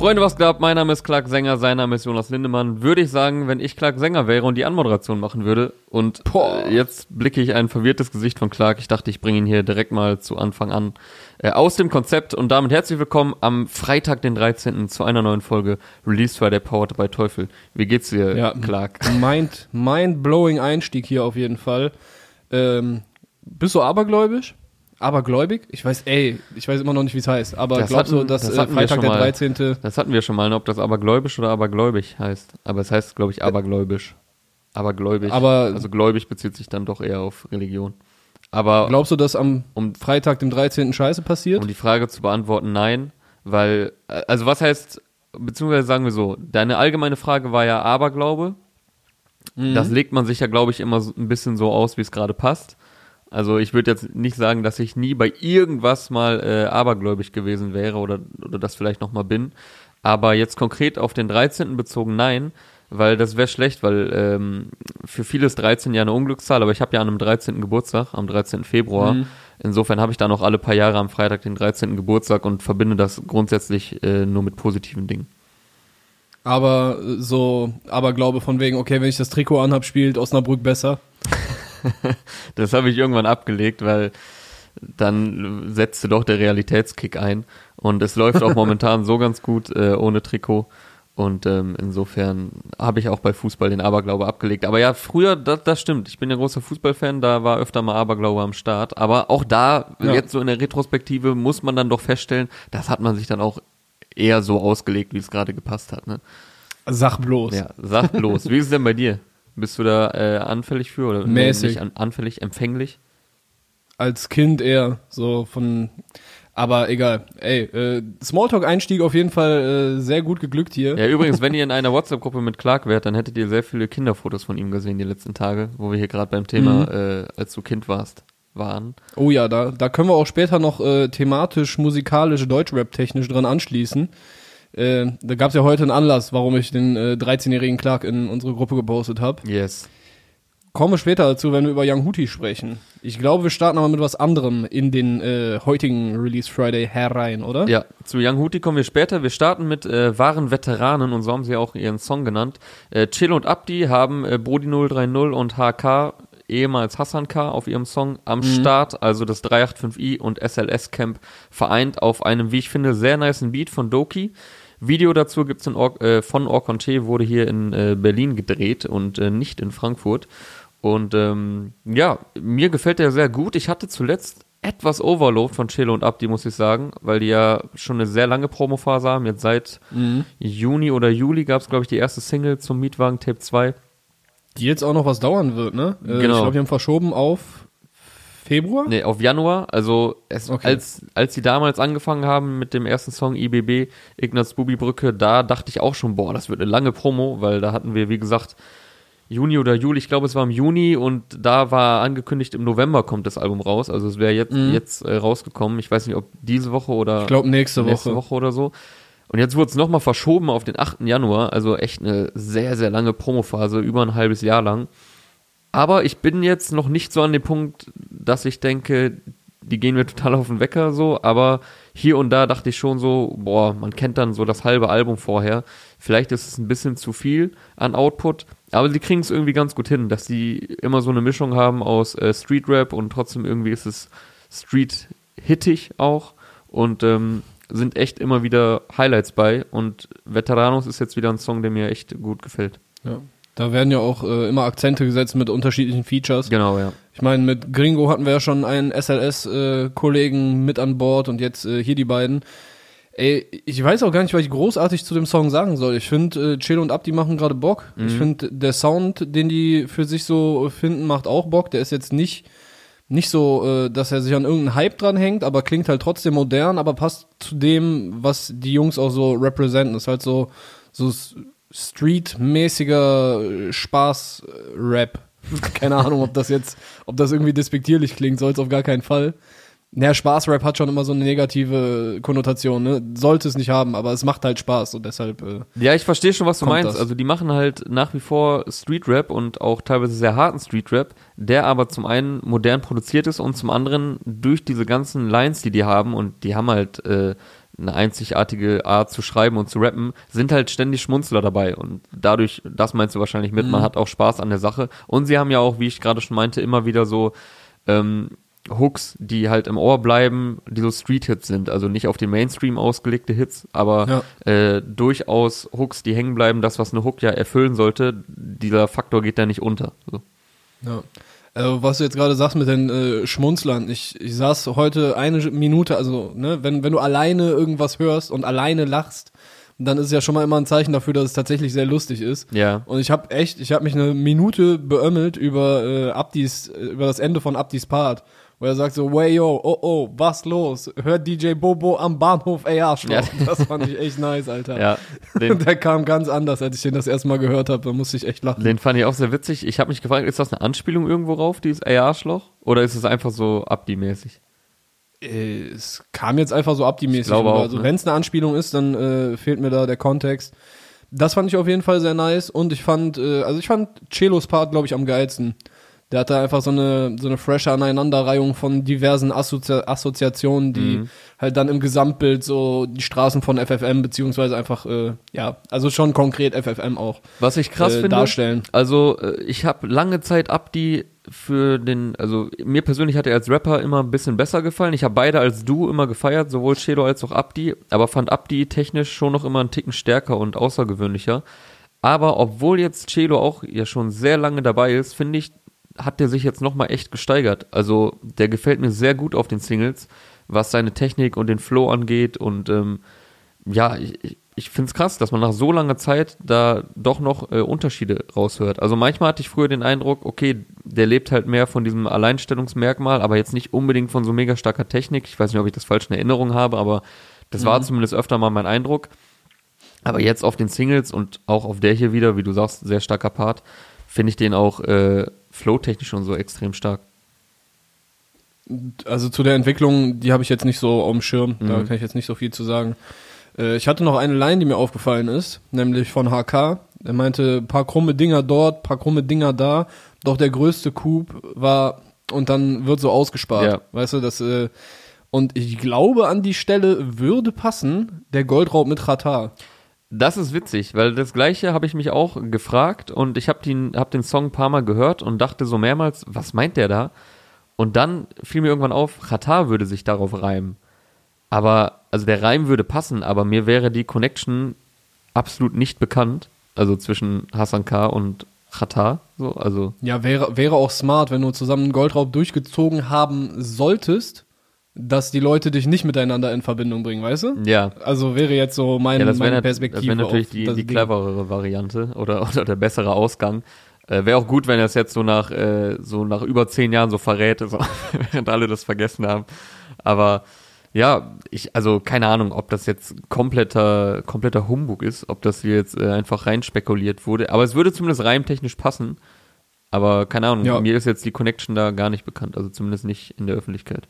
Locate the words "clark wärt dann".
122.58-123.14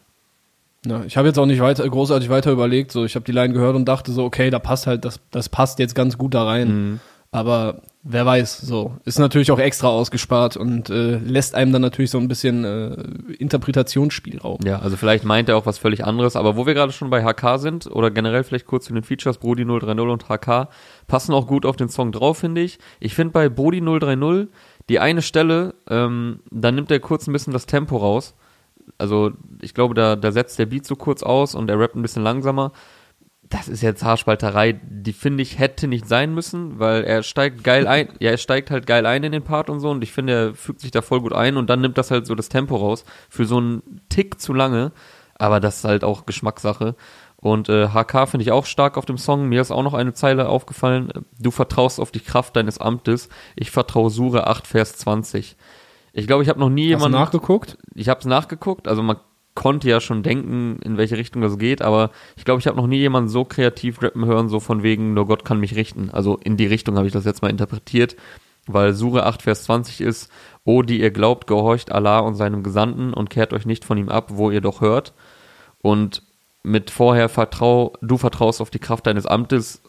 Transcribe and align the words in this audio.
Ja, 0.87 1.05
ich 1.05 1.17
habe 1.17 1.29
jetzt 1.29 1.39
auch 1.39 1.47
nicht 1.47 1.61
weiter, 1.61 1.89
großartig 1.89 2.31
weiter 2.31 2.53
überlegt. 2.53 2.93
So, 2.93 3.05
ich 3.05 3.15
habe 3.15 3.25
die 3.25 3.33
Line 3.33 3.53
gehört 3.53 3.77
und 3.77 3.87
dachte 3.87 4.13
so, 4.13 4.25
okay, 4.25 4.51
da 4.51 4.59
passt 4.59 4.87
halt, 4.87 5.05
das, 5.05 5.21
das 5.31 5.49
passt 5.49 5.79
jetzt 5.79 5.95
ganz 5.95 6.17
gut 6.17 6.35
da 6.35 6.45
rein. 6.45 6.69
Mhm. 6.69 7.01
Aber 7.33 7.83
wer 8.03 8.27
weiß, 8.27 8.59
so 8.59 8.97
ist 9.05 9.19
natürlich 9.19 9.53
auch 9.53 9.61
extra 9.61 9.89
ausgespart 9.89 10.57
und 10.57 10.91
äh, 10.91 11.19
lässt 11.19 11.55
einem 11.55 11.73
dann 11.73 11.83
natürlich 11.83 12.11
so 12.11 12.19
ein 12.19 12.27
bisschen 12.27 12.65
äh, 12.65 13.35
Interpretationsspielraum. 13.35 14.61
Ja, 14.65 14.81
also 14.81 14.97
vielleicht 14.97 15.25
meint 15.25 15.49
er 15.49 15.57
auch 15.57 15.67
was 15.67 15.79
völlig 15.79 16.05
anderes, 16.05 16.35
aber 16.35 16.57
wo 16.57 16.67
wir 16.67 16.75
gerade 16.75 16.93
schon 16.93 17.11
bei 17.11 17.23
HK 17.23 17.59
sind, 17.59 17.87
oder 17.87 18.11
generell 18.11 18.43
vielleicht 18.43 18.67
kurz 18.67 18.87
zu 18.87 18.95
den 18.95 19.05
Features, 19.05 19.39
Brody 19.39 19.65
030 19.65 20.01
und 20.01 20.29
HK, 20.29 20.69
passen 21.07 21.33
auch 21.33 21.47
gut 21.47 21.67
auf 21.67 21.77
den 21.77 21.89
Song 21.89 22.11
drauf, 22.11 22.39
finde 22.39 22.63
ich. 22.63 22.79
Ich 22.99 23.15
finde 23.15 23.33
bei 23.33 23.49
Brody 23.49 23.81
030 23.81 24.49
die 24.89 24.99
eine 24.99 25.23
Stelle, 25.23 25.75
ähm, 25.89 26.41
da 26.51 26.73
nimmt 26.73 26.91
er 26.91 26.99
kurz 26.99 27.29
ein 27.29 27.33
bisschen 27.33 27.53
das 27.53 27.67
Tempo 27.67 27.97
raus. 27.97 28.35
Also 29.01 29.33
ich 29.61 29.75
glaube, 29.75 29.95
da, 29.95 30.17
da 30.17 30.33
setzt 30.33 30.59
der 30.59 30.67
Beat 30.67 30.87
so 30.87 30.97
kurz 30.97 31.23
aus 31.23 31.55
und 31.55 31.71
er 31.71 31.79
rappt 31.79 31.97
ein 31.97 32.03
bisschen 32.03 32.23
langsamer. 32.23 32.73
Das 33.49 33.67
ist 33.67 33.83
jetzt 33.83 34.05
Haarspalterei, 34.05 34.81
die 34.85 35.13
finde 35.13 35.43
ich 35.43 35.59
hätte 35.59 35.89
nicht 35.89 36.07
sein 36.07 36.33
müssen, 36.33 36.79
weil 36.79 37.03
er 37.03 37.25
steigt 37.25 37.65
geil 37.65 37.89
ein, 37.89 38.11
ja, 38.21 38.31
er 38.31 38.37
steigt 38.37 38.71
halt 38.71 38.87
geil 38.87 39.07
ein 39.07 39.25
in 39.25 39.33
den 39.33 39.43
Part 39.43 39.71
und 39.71 39.81
so 39.81 39.91
und 39.91 40.05
ich 40.05 40.13
finde, 40.13 40.33
er 40.33 40.55
fügt 40.55 40.81
sich 40.81 40.93
da 40.93 41.03
voll 41.03 41.21
gut 41.21 41.33
ein 41.33 41.57
und 41.57 41.69
dann 41.69 41.81
nimmt 41.81 41.99
das 41.99 42.13
halt 42.13 42.27
so 42.27 42.37
das 42.37 42.49
Tempo 42.49 42.77
raus 42.77 43.05
für 43.29 43.47
so 43.47 43.57
einen 43.57 44.03
Tick 44.09 44.41
zu 44.41 44.53
lange, 44.53 44.93
aber 45.35 45.59
das 45.59 45.79
ist 45.79 45.85
halt 45.85 46.05
auch 46.05 46.27
Geschmackssache. 46.27 46.95
Und 47.41 47.71
äh, 47.71 47.89
HK 47.89 48.29
finde 48.29 48.43
ich 48.43 48.53
auch 48.53 48.67
stark 48.67 48.99
auf 48.99 49.07
dem 49.07 49.17
Song. 49.17 49.49
Mir 49.49 49.63
ist 49.63 49.71
auch 49.71 49.83
noch 49.83 49.95
eine 49.95 50.13
Zeile 50.13 50.49
aufgefallen. 50.49 51.11
Du 51.39 51.51
vertraust 51.51 51.99
auf 51.99 52.11
die 52.11 52.21
Kraft 52.21 52.55
deines 52.55 52.77
Amtes. 52.77 53.31
Ich 53.57 53.71
vertraue 53.71 54.11
Sure 54.11 54.47
8, 54.47 54.67
Vers 54.67 54.97
20. 54.99 55.57
Ich 56.13 56.27
glaube, 56.27 56.43
ich 56.43 56.49
habe 56.49 56.61
noch 56.61 56.71
nie 56.71 56.93
Hast 56.93 57.01
du 57.01 57.07
jemanden 57.07 57.19
nachgeguckt? 57.19 57.79
ich 57.95 58.09
habe 58.09 58.21
es 58.21 58.27
nachgeguckt, 58.27 58.89
also 58.89 59.03
man 59.03 59.17
konnte 59.55 59.89
ja 59.89 60.01
schon 60.01 60.23
denken, 60.23 60.79
in 60.83 60.97
welche 60.97 61.17
Richtung 61.17 61.43
das 61.43 61.59
geht, 61.59 61.83
aber 61.83 62.11
ich 62.37 62.45
glaube, 62.45 62.61
ich 62.61 62.67
habe 62.67 62.77
noch 62.77 62.87
nie 62.87 62.99
jemanden 62.99 63.29
so 63.29 63.45
kreativ 63.45 64.03
rappen 64.03 64.25
hören, 64.25 64.49
so 64.49 64.61
von 64.61 64.83
wegen, 64.83 65.13
nur 65.15 65.27
Gott 65.27 65.45
kann 65.45 65.61
mich 65.61 65.75
richten. 65.75 66.11
Also 66.11 66.37
in 66.37 66.57
die 66.57 66.67
Richtung 66.67 66.97
habe 66.97 67.07
ich 67.07 67.13
das 67.13 67.25
jetzt 67.25 67.43
mal 67.43 67.51
interpretiert, 67.51 68.17
weil 68.67 68.95
Sure 68.95 69.27
8, 69.27 69.43
Vers 69.43 69.65
20 69.65 70.01
ist, 70.01 70.31
O, 70.65 70.83
die 70.83 71.01
ihr 71.01 71.11
glaubt, 71.11 71.47
gehorcht 71.47 71.91
Allah 71.93 72.21
und 72.21 72.35
seinem 72.35 72.63
Gesandten 72.63 73.13
und 73.13 73.31
kehrt 73.31 73.53
euch 73.53 73.67
nicht 73.67 73.85
von 73.85 73.99
ihm 73.99 74.09
ab, 74.09 74.31
wo 74.35 74.51
ihr 74.51 74.61
doch 74.61 74.81
hört. 74.81 75.15
Und 75.83 76.23
mit 76.63 76.91
vorher 76.91 77.29
vertrau, 77.29 77.95
du 78.03 78.19
vertraust 78.19 78.61
auf 78.61 78.71
die 78.71 78.79
Kraft 78.79 79.07
deines 79.07 79.27
Amtes, 79.27 79.83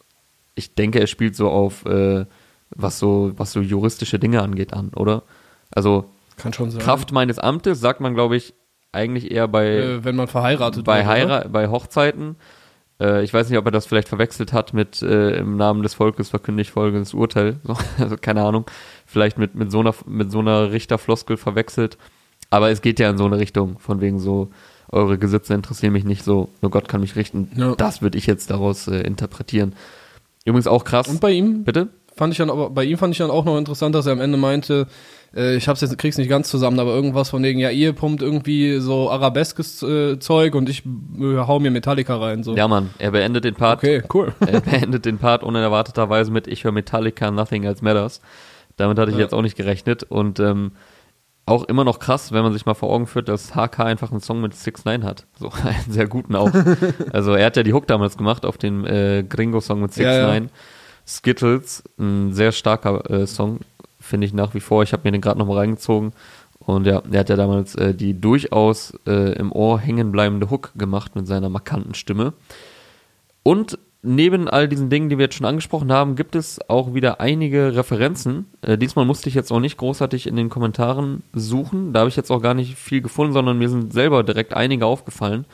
ich 0.54 0.74
denke, 0.74 1.00
er 1.00 1.06
spielt 1.06 1.36
so 1.36 1.50
auf, 1.50 1.86
äh, 1.86 2.26
was 2.70 2.98
so, 2.98 3.32
was 3.36 3.52
so 3.52 3.60
juristische 3.60 4.18
Dinge 4.18 4.42
angeht 4.42 4.72
an, 4.72 4.90
oder? 4.94 5.22
Also, 5.70 6.10
Kann 6.36 6.52
schon 6.52 6.70
sein. 6.70 6.82
Kraft 6.82 7.12
meines 7.12 7.38
Amtes 7.38 7.80
sagt 7.80 8.00
man, 8.00 8.14
glaube 8.14 8.36
ich, 8.36 8.54
eigentlich 8.92 9.30
eher 9.30 9.48
bei, 9.48 9.66
äh, 9.68 10.04
wenn 10.04 10.16
man 10.16 10.28
verheiratet 10.28 10.84
bei, 10.84 11.06
wird, 11.06 11.52
bei 11.52 11.68
Hochzeiten. 11.68 12.36
Äh, 13.00 13.24
ich 13.24 13.32
weiß 13.32 13.48
nicht, 13.48 13.58
ob 13.58 13.64
er 13.64 13.70
das 13.70 13.86
vielleicht 13.86 14.08
verwechselt 14.08 14.52
hat 14.52 14.74
mit 14.74 15.02
äh, 15.02 15.38
im 15.38 15.56
Namen 15.56 15.82
des 15.82 15.94
Volkes 15.94 16.30
verkündigt 16.30 16.70
folgendes 16.70 17.14
Urteil. 17.14 17.56
So, 17.64 17.76
also 17.98 18.16
keine 18.16 18.42
Ahnung. 18.42 18.66
Vielleicht 19.06 19.38
mit, 19.38 19.54
mit 19.54 19.70
so 19.70 19.80
einer, 19.80 19.94
mit 20.06 20.30
so 20.30 20.40
einer 20.40 20.72
Richterfloskel 20.72 21.36
verwechselt. 21.36 21.98
Aber 22.50 22.70
es 22.70 22.82
geht 22.82 22.98
ja 23.00 23.08
in 23.08 23.16
so 23.16 23.24
eine 23.24 23.38
Richtung, 23.38 23.78
von 23.78 24.00
wegen 24.00 24.18
so, 24.18 24.50
eure 24.90 25.16
Gesetze 25.16 25.54
interessieren 25.54 25.94
mich 25.94 26.04
nicht 26.04 26.22
so, 26.22 26.50
nur 26.60 26.70
Gott 26.70 26.86
kann 26.86 27.00
mich 27.00 27.16
richten. 27.16 27.50
Ja. 27.56 27.74
Das 27.74 28.02
würde 28.02 28.18
ich 28.18 28.26
jetzt 28.26 28.50
daraus 28.50 28.88
äh, 28.88 29.00
interpretieren. 29.00 29.74
Übrigens 30.44 30.66
auch 30.66 30.84
krass. 30.84 31.08
Und 31.08 31.20
bei 31.20 31.30
ihm 31.30 31.64
Bitte? 31.64 31.88
fand 32.14 32.32
ich 32.32 32.38
dann 32.38 32.50
aber 32.50 32.68
bei 32.68 32.84
ihm 32.84 32.98
fand 32.98 33.12
ich 33.12 33.18
dann 33.18 33.30
auch 33.30 33.46
noch 33.46 33.56
interessant, 33.56 33.94
dass 33.94 34.06
er 34.06 34.12
am 34.12 34.20
Ende 34.20 34.36
meinte, 34.36 34.86
äh, 35.34 35.56
ich 35.56 35.68
hab's 35.68 35.80
jetzt 35.80 35.96
krieg's 35.98 36.18
nicht 36.18 36.28
ganz 36.28 36.48
zusammen, 36.48 36.78
aber 36.78 36.94
irgendwas 36.94 37.30
von 37.30 37.42
wegen 37.42 37.58
ja 37.60 37.70
ihr 37.70 37.92
pumpt 37.92 38.22
irgendwie 38.22 38.78
so 38.78 39.10
arabeskes 39.10 39.82
äh, 39.82 40.18
Zeug 40.18 40.54
und 40.54 40.68
ich 40.68 40.84
äh, 40.86 41.36
hau 41.38 41.58
mir 41.60 41.70
Metallica 41.70 42.16
rein 42.16 42.42
so. 42.42 42.56
Ja, 42.56 42.68
Mann, 42.68 42.90
er 42.98 43.10
beendet 43.10 43.44
den 43.44 43.54
Part 43.54 43.78
Okay, 43.78 44.02
cool. 44.12 44.32
er 44.40 44.60
beendet 44.60 45.04
den 45.04 45.18
Part 45.18 45.42
unerwarteterweise 45.42 46.30
mit 46.30 46.46
Ich 46.46 46.64
höre 46.64 46.72
Metallica, 46.72 47.30
Nothing 47.30 47.64
Else 47.64 47.84
Matters. 47.84 48.20
Damit 48.76 48.98
hatte 48.98 49.10
ich 49.10 49.16
Ja. 49.16 49.22
jetzt 49.24 49.34
auch 49.34 49.42
nicht 49.42 49.56
gerechnet 49.56 50.02
und 50.02 50.40
ähm, 50.40 50.72
auch 51.44 51.64
immer 51.64 51.84
noch 51.84 51.98
krass, 51.98 52.32
wenn 52.32 52.42
man 52.42 52.52
sich 52.52 52.66
mal 52.66 52.74
vor 52.74 52.90
Augen 52.90 53.06
führt, 53.06 53.28
dass 53.28 53.54
HK 53.56 53.80
einfach 53.80 54.12
einen 54.12 54.20
Song 54.20 54.40
mit 54.40 54.54
6 54.54 54.84
9 54.84 55.02
hat. 55.04 55.26
So 55.38 55.50
einen 55.64 55.90
sehr 55.92 56.06
guten 56.06 56.36
auch. 56.36 56.50
also 57.12 57.34
er 57.34 57.46
hat 57.46 57.56
ja 57.56 57.62
die 57.64 57.72
Hook 57.72 57.86
damals 57.88 58.16
gemacht 58.16 58.46
auf 58.46 58.58
dem 58.58 58.86
äh, 58.86 59.22
Gringo-Song 59.24 59.80
mit 59.82 59.92
6 59.92 60.04
Ja, 60.04 60.18
ja. 60.18 60.26
9 60.26 60.50
Skittles, 61.06 61.82
ein 61.98 62.32
sehr 62.32 62.52
starker 62.52 63.10
äh, 63.10 63.26
Song, 63.26 63.58
finde 64.02 64.26
ich 64.26 64.34
nach 64.34 64.54
wie 64.54 64.60
vor. 64.60 64.82
Ich 64.82 64.92
habe 64.92 65.02
mir 65.04 65.12
den 65.12 65.20
gerade 65.20 65.38
nochmal 65.38 65.58
reingezogen. 65.58 66.12
Und 66.58 66.86
ja, 66.86 67.02
er 67.10 67.20
hat 67.20 67.28
ja 67.28 67.36
damals 67.36 67.74
äh, 67.74 67.94
die 67.94 68.20
durchaus 68.20 68.94
äh, 69.06 69.32
im 69.32 69.50
Ohr 69.52 69.80
hängen 69.80 70.12
bleibende 70.12 70.50
Hook 70.50 70.72
gemacht 70.76 71.16
mit 71.16 71.26
seiner 71.26 71.48
markanten 71.48 71.94
Stimme. 71.94 72.34
Und 73.42 73.78
neben 74.02 74.48
all 74.48 74.68
diesen 74.68 74.90
Dingen, 74.90 75.08
die 75.08 75.18
wir 75.18 75.24
jetzt 75.24 75.36
schon 75.36 75.46
angesprochen 75.46 75.92
haben, 75.92 76.16
gibt 76.16 76.34
es 76.34 76.60
auch 76.68 76.94
wieder 76.94 77.20
einige 77.20 77.74
Referenzen. 77.76 78.46
Äh, 78.60 78.76
diesmal 78.76 79.04
musste 79.04 79.28
ich 79.28 79.34
jetzt 79.34 79.52
auch 79.52 79.60
nicht 79.60 79.76
großartig 79.76 80.26
in 80.26 80.36
den 80.36 80.50
Kommentaren 80.50 81.22
suchen. 81.32 81.92
Da 81.92 82.00
habe 82.00 82.10
ich 82.10 82.16
jetzt 82.16 82.30
auch 82.30 82.42
gar 82.42 82.54
nicht 82.54 82.76
viel 82.76 83.00
gefunden, 83.00 83.32
sondern 83.32 83.58
mir 83.58 83.68
sind 83.68 83.92
selber 83.92 84.22
direkt 84.24 84.54
einige 84.54 84.86
aufgefallen. 84.86 85.44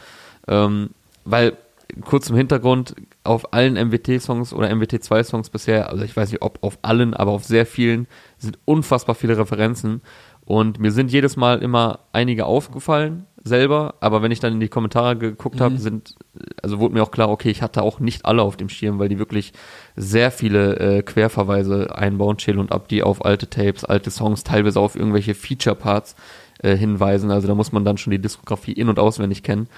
Ähm, 0.47 0.91
weil, 1.25 1.57
kurz 2.05 2.31
im 2.31 2.37
Hintergrund, 2.37 2.95
auf 3.23 3.53
allen 3.53 3.75
MWT-Songs 3.75 4.55
oder 4.55 4.69
MWT2-Songs 4.69 5.51
bisher, 5.51 5.91
also 5.91 6.05
ich 6.05 6.17
weiß 6.17 6.33
nicht, 6.33 6.43
ob 6.43 6.63
auf 6.63 6.79
allen, 6.83 7.13
aber 7.13 7.33
auf 7.33 7.45
sehr 7.45 7.67
vielen, 7.67 8.07
sind 8.39 8.59
unfassbar 8.65 9.15
viele 9.15 9.37
Referenzen. 9.37 10.03
Und 10.45 10.79
mir 10.81 10.93
sind 10.93 11.13
jedes 11.13 11.37
Mal 11.37 11.59
immer 11.63 12.01
einige 12.13 12.47
aufgefallen, 12.47 13.27
selber, 13.45 13.95
aber 14.01 14.23
wenn 14.23 14.33
ich 14.33 14.41
dann 14.41 14.55
in 14.55 14.61
die 14.61 14.69
Kommentare 14.69 15.17
geguckt 15.17 15.61
habe, 15.61 15.77
sind, 15.77 16.15
also 16.63 16.79
wurde 16.79 16.95
mir 16.95 17.03
auch 17.03 17.11
klar, 17.11 17.29
okay, 17.29 17.51
ich 17.51 17.61
hatte 17.61 17.83
auch 17.83 18.01
nicht 18.01 18.25
alle 18.25 18.43
auf 18.43 18.57
dem 18.57 18.69
Schirm, 18.71 18.99
weil 18.99 19.09
die 19.11 19.19
wirklich 19.19 19.53
sehr 19.95 20.31
viele 20.31 20.77
äh, 20.79 21.03
Querverweise 21.03 21.95
einbauen, 21.95 22.39
Chill 22.39 22.59
und 22.59 22.73
Abdi 22.73 23.03
auf 23.03 23.25
alte 23.25 23.49
Tapes, 23.51 23.85
alte 23.85 24.11
Songs, 24.11 24.43
teilweise 24.43 24.81
auf 24.81 24.97
irgendwelche 24.97 25.35
Feature-Parts 25.35 26.17
äh, 26.63 26.77
hinweisen. 26.77 27.31
Also 27.31 27.47
da 27.47 27.55
muss 27.55 27.73
man 27.73 27.85
dann 27.85 27.99
schon 27.99 28.11
die 28.11 28.19
Diskografie 28.21 28.73
in- 28.73 28.89
und 28.89 28.99
auswendig 28.99 29.43
kennen. 29.43 29.69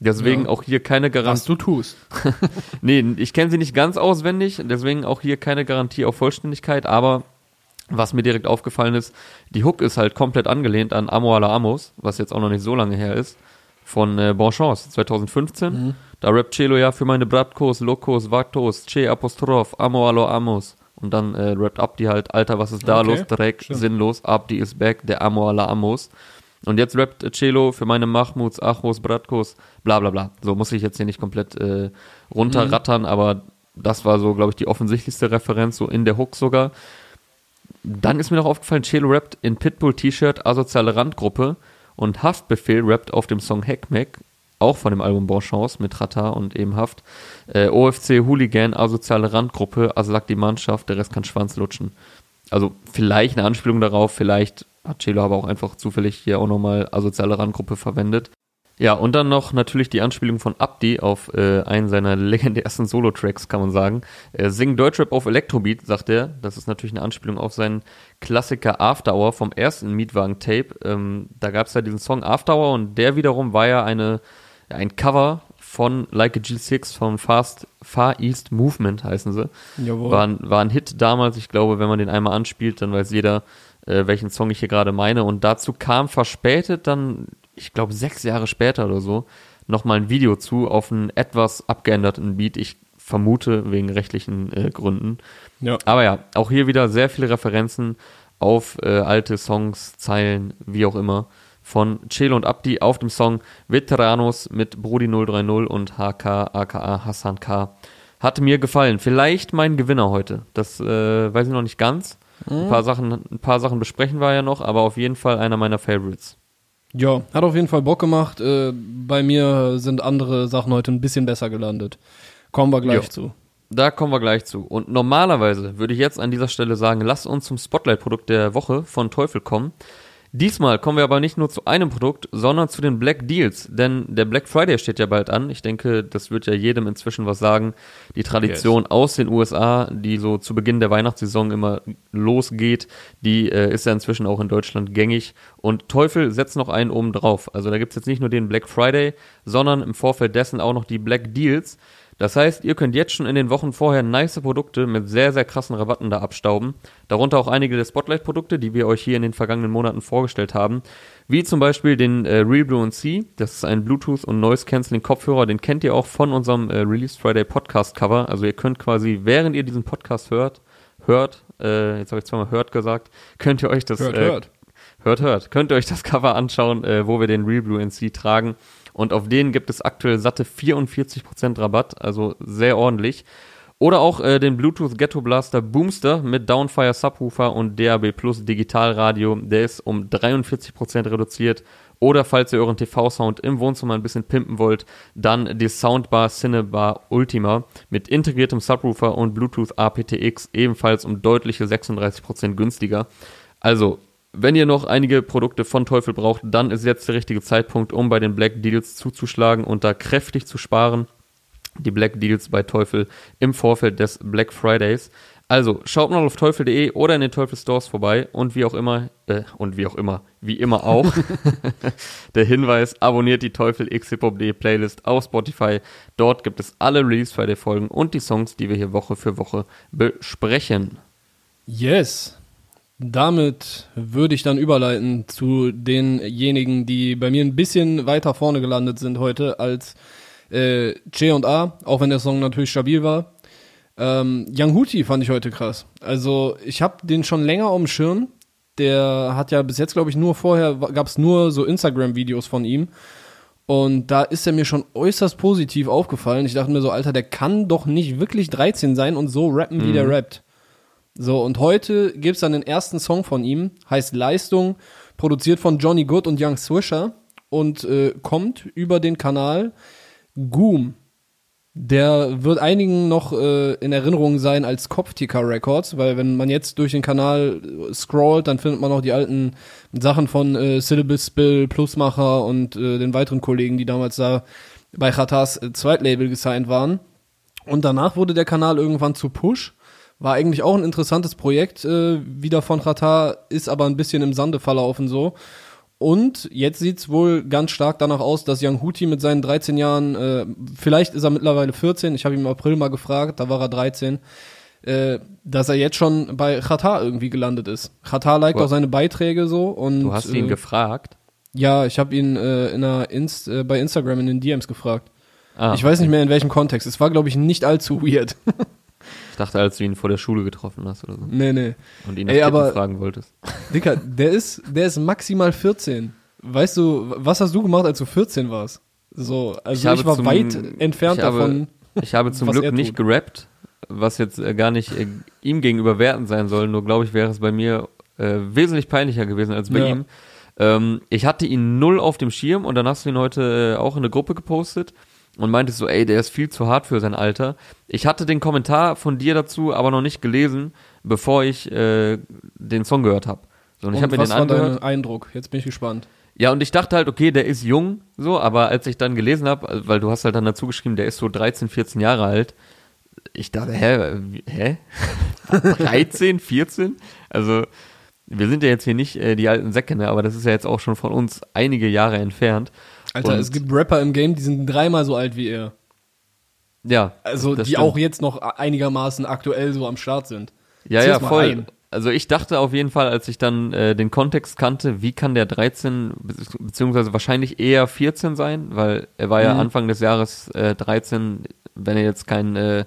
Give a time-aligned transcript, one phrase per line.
[0.00, 0.48] Deswegen Ja.
[0.50, 1.46] auch hier keine Was Garantie.
[1.46, 1.96] du tust.
[2.82, 7.24] Nee, ich kenne sie nicht ganz auswendig, deswegen auch hier keine Garantie auf Vollständigkeit, aber
[7.90, 9.14] was mir direkt aufgefallen ist,
[9.50, 12.62] die Hook ist halt komplett angelehnt an Amo la Amos, was jetzt auch noch nicht
[12.62, 13.38] so lange her ist,
[13.84, 15.94] von äh, Bonchance 2015.
[16.20, 20.76] Da rappt Chelo ja für meine Bratkos, Lokos, Vatos, Che Apostroph, Amo a la Amos.
[20.96, 23.26] Und dann äh, rappt Abdi halt, Alter, was ist da Okay, los?
[23.26, 23.80] Dreck, stimmt.
[23.80, 26.10] sinnlos, Abdi ist back, der Amo a la Amos.
[26.66, 30.30] Und jetzt rappt äh, Celo für meine Mahmuds, Achos, Bratkos, bla bla bla.
[30.42, 31.90] So muss ich jetzt hier nicht komplett äh,
[32.34, 33.42] runterrattern, aber
[33.74, 36.70] das war so, glaube ich, die offensichtlichste Referenz, so in der Hook sogar.
[37.82, 41.56] Dann ist mir noch aufgefallen, Celo rappt in Pitbull-T-Shirt asoziale Randgruppe
[41.96, 44.18] und Haftbefehl rappt auf dem Song Hackmack,
[44.58, 47.02] auch von dem Album Bonchance mit Rata und eben Haft.
[47.46, 51.92] Äh, OFC Hooligan, asoziale Randgruppe, also sagt die Mannschaft, der Rest kann Schwanz lutschen.
[52.50, 56.88] Also vielleicht eine Anspielung darauf, vielleicht hat Celo aber auch einfach zufällig hier auch nochmal
[56.92, 58.30] asoziale Randgruppe verwendet.
[58.80, 63.46] Ja, und dann noch natürlich die Anspielung von Abdi auf äh, einen seiner legendärsten Solo-Tracks,
[63.46, 64.00] kann man sagen.
[64.32, 66.28] Äh, Sing Deutschrap auf Elektrobeat, sagt er.
[66.40, 67.82] Das ist natürlich eine Anspielung auf seinen
[68.20, 70.76] Klassiker After Hour vom ersten Mietwagen-Tape.
[70.82, 74.22] Ähm, da gab es ja diesen Song After Hour und der wiederum war ja eine,
[74.70, 79.50] ein Cover von Like a G6 von Fast Far East Movement heißen sie.
[79.76, 80.10] Jawohl.
[80.10, 81.36] War ein, war ein Hit damals.
[81.36, 83.42] Ich glaube, wenn man den einmal anspielt, dann weiß jeder,
[83.86, 85.24] äh, welchen Song ich hier gerade meine.
[85.24, 87.26] Und dazu kam verspätet dann,
[87.60, 89.26] ich glaube, sechs Jahre später oder so,
[89.66, 92.56] nochmal ein Video zu auf einen etwas abgeänderten Beat.
[92.56, 95.18] Ich vermute wegen rechtlichen äh, Gründen.
[95.60, 95.78] Ja.
[95.84, 97.96] Aber ja, auch hier wieder sehr viele Referenzen
[98.38, 101.28] auf äh, alte Songs, Zeilen, wie auch immer.
[101.62, 107.38] Von Chelo und Abdi auf dem Song Veteranos mit Brody 030 und HK, aka Hassan
[107.38, 107.76] K.
[108.18, 108.98] Hat mir gefallen.
[108.98, 110.46] Vielleicht mein Gewinner heute.
[110.54, 112.18] Das äh, weiß ich noch nicht ganz.
[112.48, 115.58] Ein, paar Sachen, ein paar Sachen besprechen wir ja noch, aber auf jeden Fall einer
[115.58, 116.38] meiner Favorites.
[116.92, 118.40] Ja, hat auf jeden Fall Bock gemacht.
[118.40, 121.98] Äh, bei mir sind andere Sachen heute ein bisschen besser gelandet.
[122.50, 123.08] Kommen wir gleich Jo.
[123.08, 123.32] zu.
[123.70, 124.62] Da kommen wir gleich zu.
[124.66, 128.82] Und normalerweise würde ich jetzt an dieser Stelle sagen, lasst uns zum Spotlight-Produkt der Woche
[128.82, 129.72] von Teufel kommen.
[130.32, 133.68] Diesmal kommen wir aber nicht nur zu einem Produkt, sondern zu den Black Deals.
[133.68, 135.50] Denn der Black Friday steht ja bald an.
[135.50, 137.74] Ich denke, das wird ja jedem inzwischen was sagen.
[138.14, 141.82] Die Tradition aus den USA, die so zu Beginn der Weihnachtssaison immer
[142.12, 142.86] losgeht,
[143.22, 145.34] die äh, ist ja inzwischen auch in Deutschland gängig.
[145.56, 147.52] Und Teufel setzt noch einen oben drauf.
[147.52, 150.84] Also da gibt's jetzt nicht nur den Black Friday, sondern im Vorfeld dessen auch noch
[150.84, 151.76] die Black Deals.
[152.20, 155.46] Das heißt, ihr könnt jetzt schon in den Wochen vorher nice Produkte mit sehr, sehr
[155.46, 156.74] krassen Rabatten da abstauben.
[157.08, 160.82] Darunter auch einige der Spotlight-Produkte, die wir euch hier in den vergangenen Monaten vorgestellt haben.
[161.28, 163.24] Wie zum Beispiel den äh, Real Blue C.
[163.36, 165.46] Das ist ein Bluetooth- und Noise-Canceling-Kopfhörer.
[165.46, 168.28] Den kennt ihr auch von unserem äh, Release Friday Podcast-Cover.
[168.28, 170.60] Also ihr könnt quasi, während ihr diesen Podcast hört,
[171.06, 174.50] hört, äh, jetzt habe ich zweimal hört gesagt, könnt ihr euch das Hört, äh, hört.
[175.04, 175.50] hört, hört.
[175.50, 178.56] Könnt ihr euch das Cover anschauen, äh, wo wir den Real Blue NC tragen.
[179.00, 183.24] Und auf denen gibt es aktuell satte 44% Rabatt, also sehr ordentlich.
[183.78, 189.36] Oder auch äh, den Bluetooth Ghetto Blaster Boomster mit Downfire Subwoofer und DAB Plus Digitalradio.
[189.36, 191.64] Der ist um 43% reduziert
[191.98, 197.06] Oder falls ihr euren TV-Sound im Wohnzimmer ein bisschen pimpen wollt, dann die Soundbar Cinebar
[197.08, 203.06] Ultima mit integriertem Subwoofer und Bluetooth aptX ebenfalls um deutliche 36% günstiger.
[203.60, 203.98] Also,
[204.32, 208.08] wenn ihr noch einige Produkte von Teufel braucht, dann ist jetzt der richtige Zeitpunkt, um
[208.08, 211.06] bei den Black Deals zuzuschlagen und da kräftig zu sparen.
[211.78, 213.08] Die Black Deals bei Teufel
[213.38, 215.10] im Vorfeld des Black Fridays.
[215.50, 219.10] Also, schaut mal auf teufel.de oder in den Teufel Stores vorbei und wie auch immer,
[219.26, 221.12] äh, und wie auch immer, wie immer auch,
[222.36, 225.80] der Hinweis, abonniert die Teufel X Hip Hop Playlist auf Spotify.
[226.16, 229.38] Dort gibt es alle Release Friday Folgen und die Songs, die wir hier Woche für
[229.38, 230.98] Woche besprechen.
[231.66, 232.39] Yes.
[233.02, 238.98] Damit würde ich dann überleiten zu denjenigen, die bei mir ein bisschen weiter vorne gelandet
[238.98, 239.94] sind heute als
[240.50, 243.32] äh, C und A, auch wenn der Song natürlich stabil war.
[243.96, 245.86] Ähm, Young Hootie fand ich heute krass.
[246.02, 248.28] Also ich habe den schon länger auf dem Schirm.
[248.76, 252.66] Der hat ja bis jetzt, glaube ich, nur vorher, gab es nur so Instagram-Videos von
[252.66, 252.88] ihm.
[253.64, 256.44] Und da ist er mir schon äußerst positiv aufgefallen.
[256.44, 259.80] Ich dachte mir so, Alter, der kann doch nicht wirklich 13 sein und so rappen,
[259.82, 259.94] wie mhm.
[259.94, 260.42] der rappt.
[261.14, 264.76] So, und heute gibt's dann den ersten Song von ihm, heißt Leistung,
[265.16, 267.14] produziert von Johnny Good und Young Swisher
[267.48, 269.72] und äh, kommt über den Kanal
[270.36, 270.94] Goom.
[271.74, 276.78] Der wird einigen noch äh, in Erinnerung sein als Kopfticker Records, weil wenn man jetzt
[276.78, 277.60] durch den Kanal
[277.92, 279.52] scrollt, dann findet man auch die alten
[279.92, 284.44] Sachen von äh, Syllable Spill, Plusmacher und äh, den weiteren Kollegen, die damals da
[284.96, 287.00] bei Khatas äh, Zweitlabel gesigned waren.
[287.66, 289.74] Und danach wurde der Kanal irgendwann zu Push
[290.20, 294.34] war eigentlich auch ein interessantes Projekt äh, wieder von Qatar, ist aber ein bisschen im
[294.34, 295.34] Sande verlaufen so.
[295.98, 300.14] Und jetzt sieht's wohl ganz stark danach aus, dass Young Huti mit seinen 13 Jahren,
[300.14, 303.60] äh, vielleicht ist er mittlerweile 14, ich habe ihn im April mal gefragt, da war
[303.60, 304.18] er 13,
[304.82, 307.92] äh, dass er jetzt schon bei Qatar irgendwie gelandet ist.
[308.02, 311.16] Qatar liked auch seine Beiträge so und Du hast ihn äh, gefragt?
[311.52, 315.10] Ja, ich habe ihn äh, in einer Inst äh, bei Instagram in den DMs gefragt.
[315.56, 316.86] Ah, ich weiß nicht mehr in welchem Kontext.
[316.86, 318.36] Es war glaube ich nicht allzu weird.
[319.36, 321.26] dachte, als du ihn vor der Schule getroffen hast oder so.
[321.28, 321.74] Nee, nee.
[322.06, 323.32] Und ihn nach Ey, aber, fragen wolltest.
[323.74, 326.12] Dicker, der ist, der ist maximal 14.
[326.42, 328.80] Weißt du, was hast du gemacht, als du 14 warst?
[329.12, 331.68] So, also ich, ich war zum, weit entfernt ich davon.
[331.94, 333.48] Habe, ich habe zum Glück nicht gerappt,
[333.88, 335.06] was jetzt äh, gar nicht äh,
[335.42, 337.88] ihm gegenüber wertend sein soll, nur glaube ich, wäre es bei mir
[338.18, 339.86] äh, wesentlich peinlicher gewesen als bei ja.
[339.86, 340.04] ihm.
[340.58, 343.80] Ähm, ich hatte ihn null auf dem Schirm und dann hast du ihn heute äh,
[343.80, 344.94] auch in eine Gruppe gepostet
[345.42, 347.56] und meinte so, ey, der ist viel zu hart für sein Alter.
[347.88, 350.72] Ich hatte den Kommentar von dir dazu aber noch nicht gelesen,
[351.02, 352.18] bevor ich äh,
[352.54, 353.42] den Song gehört habe.
[353.80, 354.76] So, und, und ich habe mir den angehört.
[354.76, 355.28] Dein Eindruck?
[355.32, 356.08] Jetzt bin ich gespannt.
[356.36, 359.48] Ja, und ich dachte halt, okay, der ist jung, so, aber als ich dann gelesen
[359.48, 362.54] habe, weil du hast halt dann dazu geschrieben, der ist so 13, 14 Jahre alt,
[363.32, 364.78] ich dachte, hä, hä?
[365.50, 366.96] 13, 14?
[367.28, 367.64] Also,
[368.26, 370.52] wir sind ja jetzt hier nicht äh, die alten Säcke, ne, aber das ist ja
[370.52, 372.72] jetzt auch schon von uns einige Jahre entfernt.
[373.12, 375.72] Alter, und es gibt Rapper im Game, die sind dreimal so alt wie er.
[376.84, 377.12] Ja.
[377.24, 377.78] Also, die stimmt.
[377.78, 380.52] auch jetzt noch einigermaßen aktuell so am Start sind.
[380.88, 381.44] Ja, Zieh's ja, voll.
[381.44, 381.66] Ein.
[381.92, 385.34] Also ich dachte auf jeden Fall, als ich dann äh, den Kontext kannte, wie kann
[385.34, 386.12] der 13
[386.60, 389.60] beziehungsweise wahrscheinlich eher 14 sein, weil er war ja mhm.
[389.60, 391.42] Anfang des Jahres äh, 13,
[391.74, 392.84] wenn er jetzt kein äh,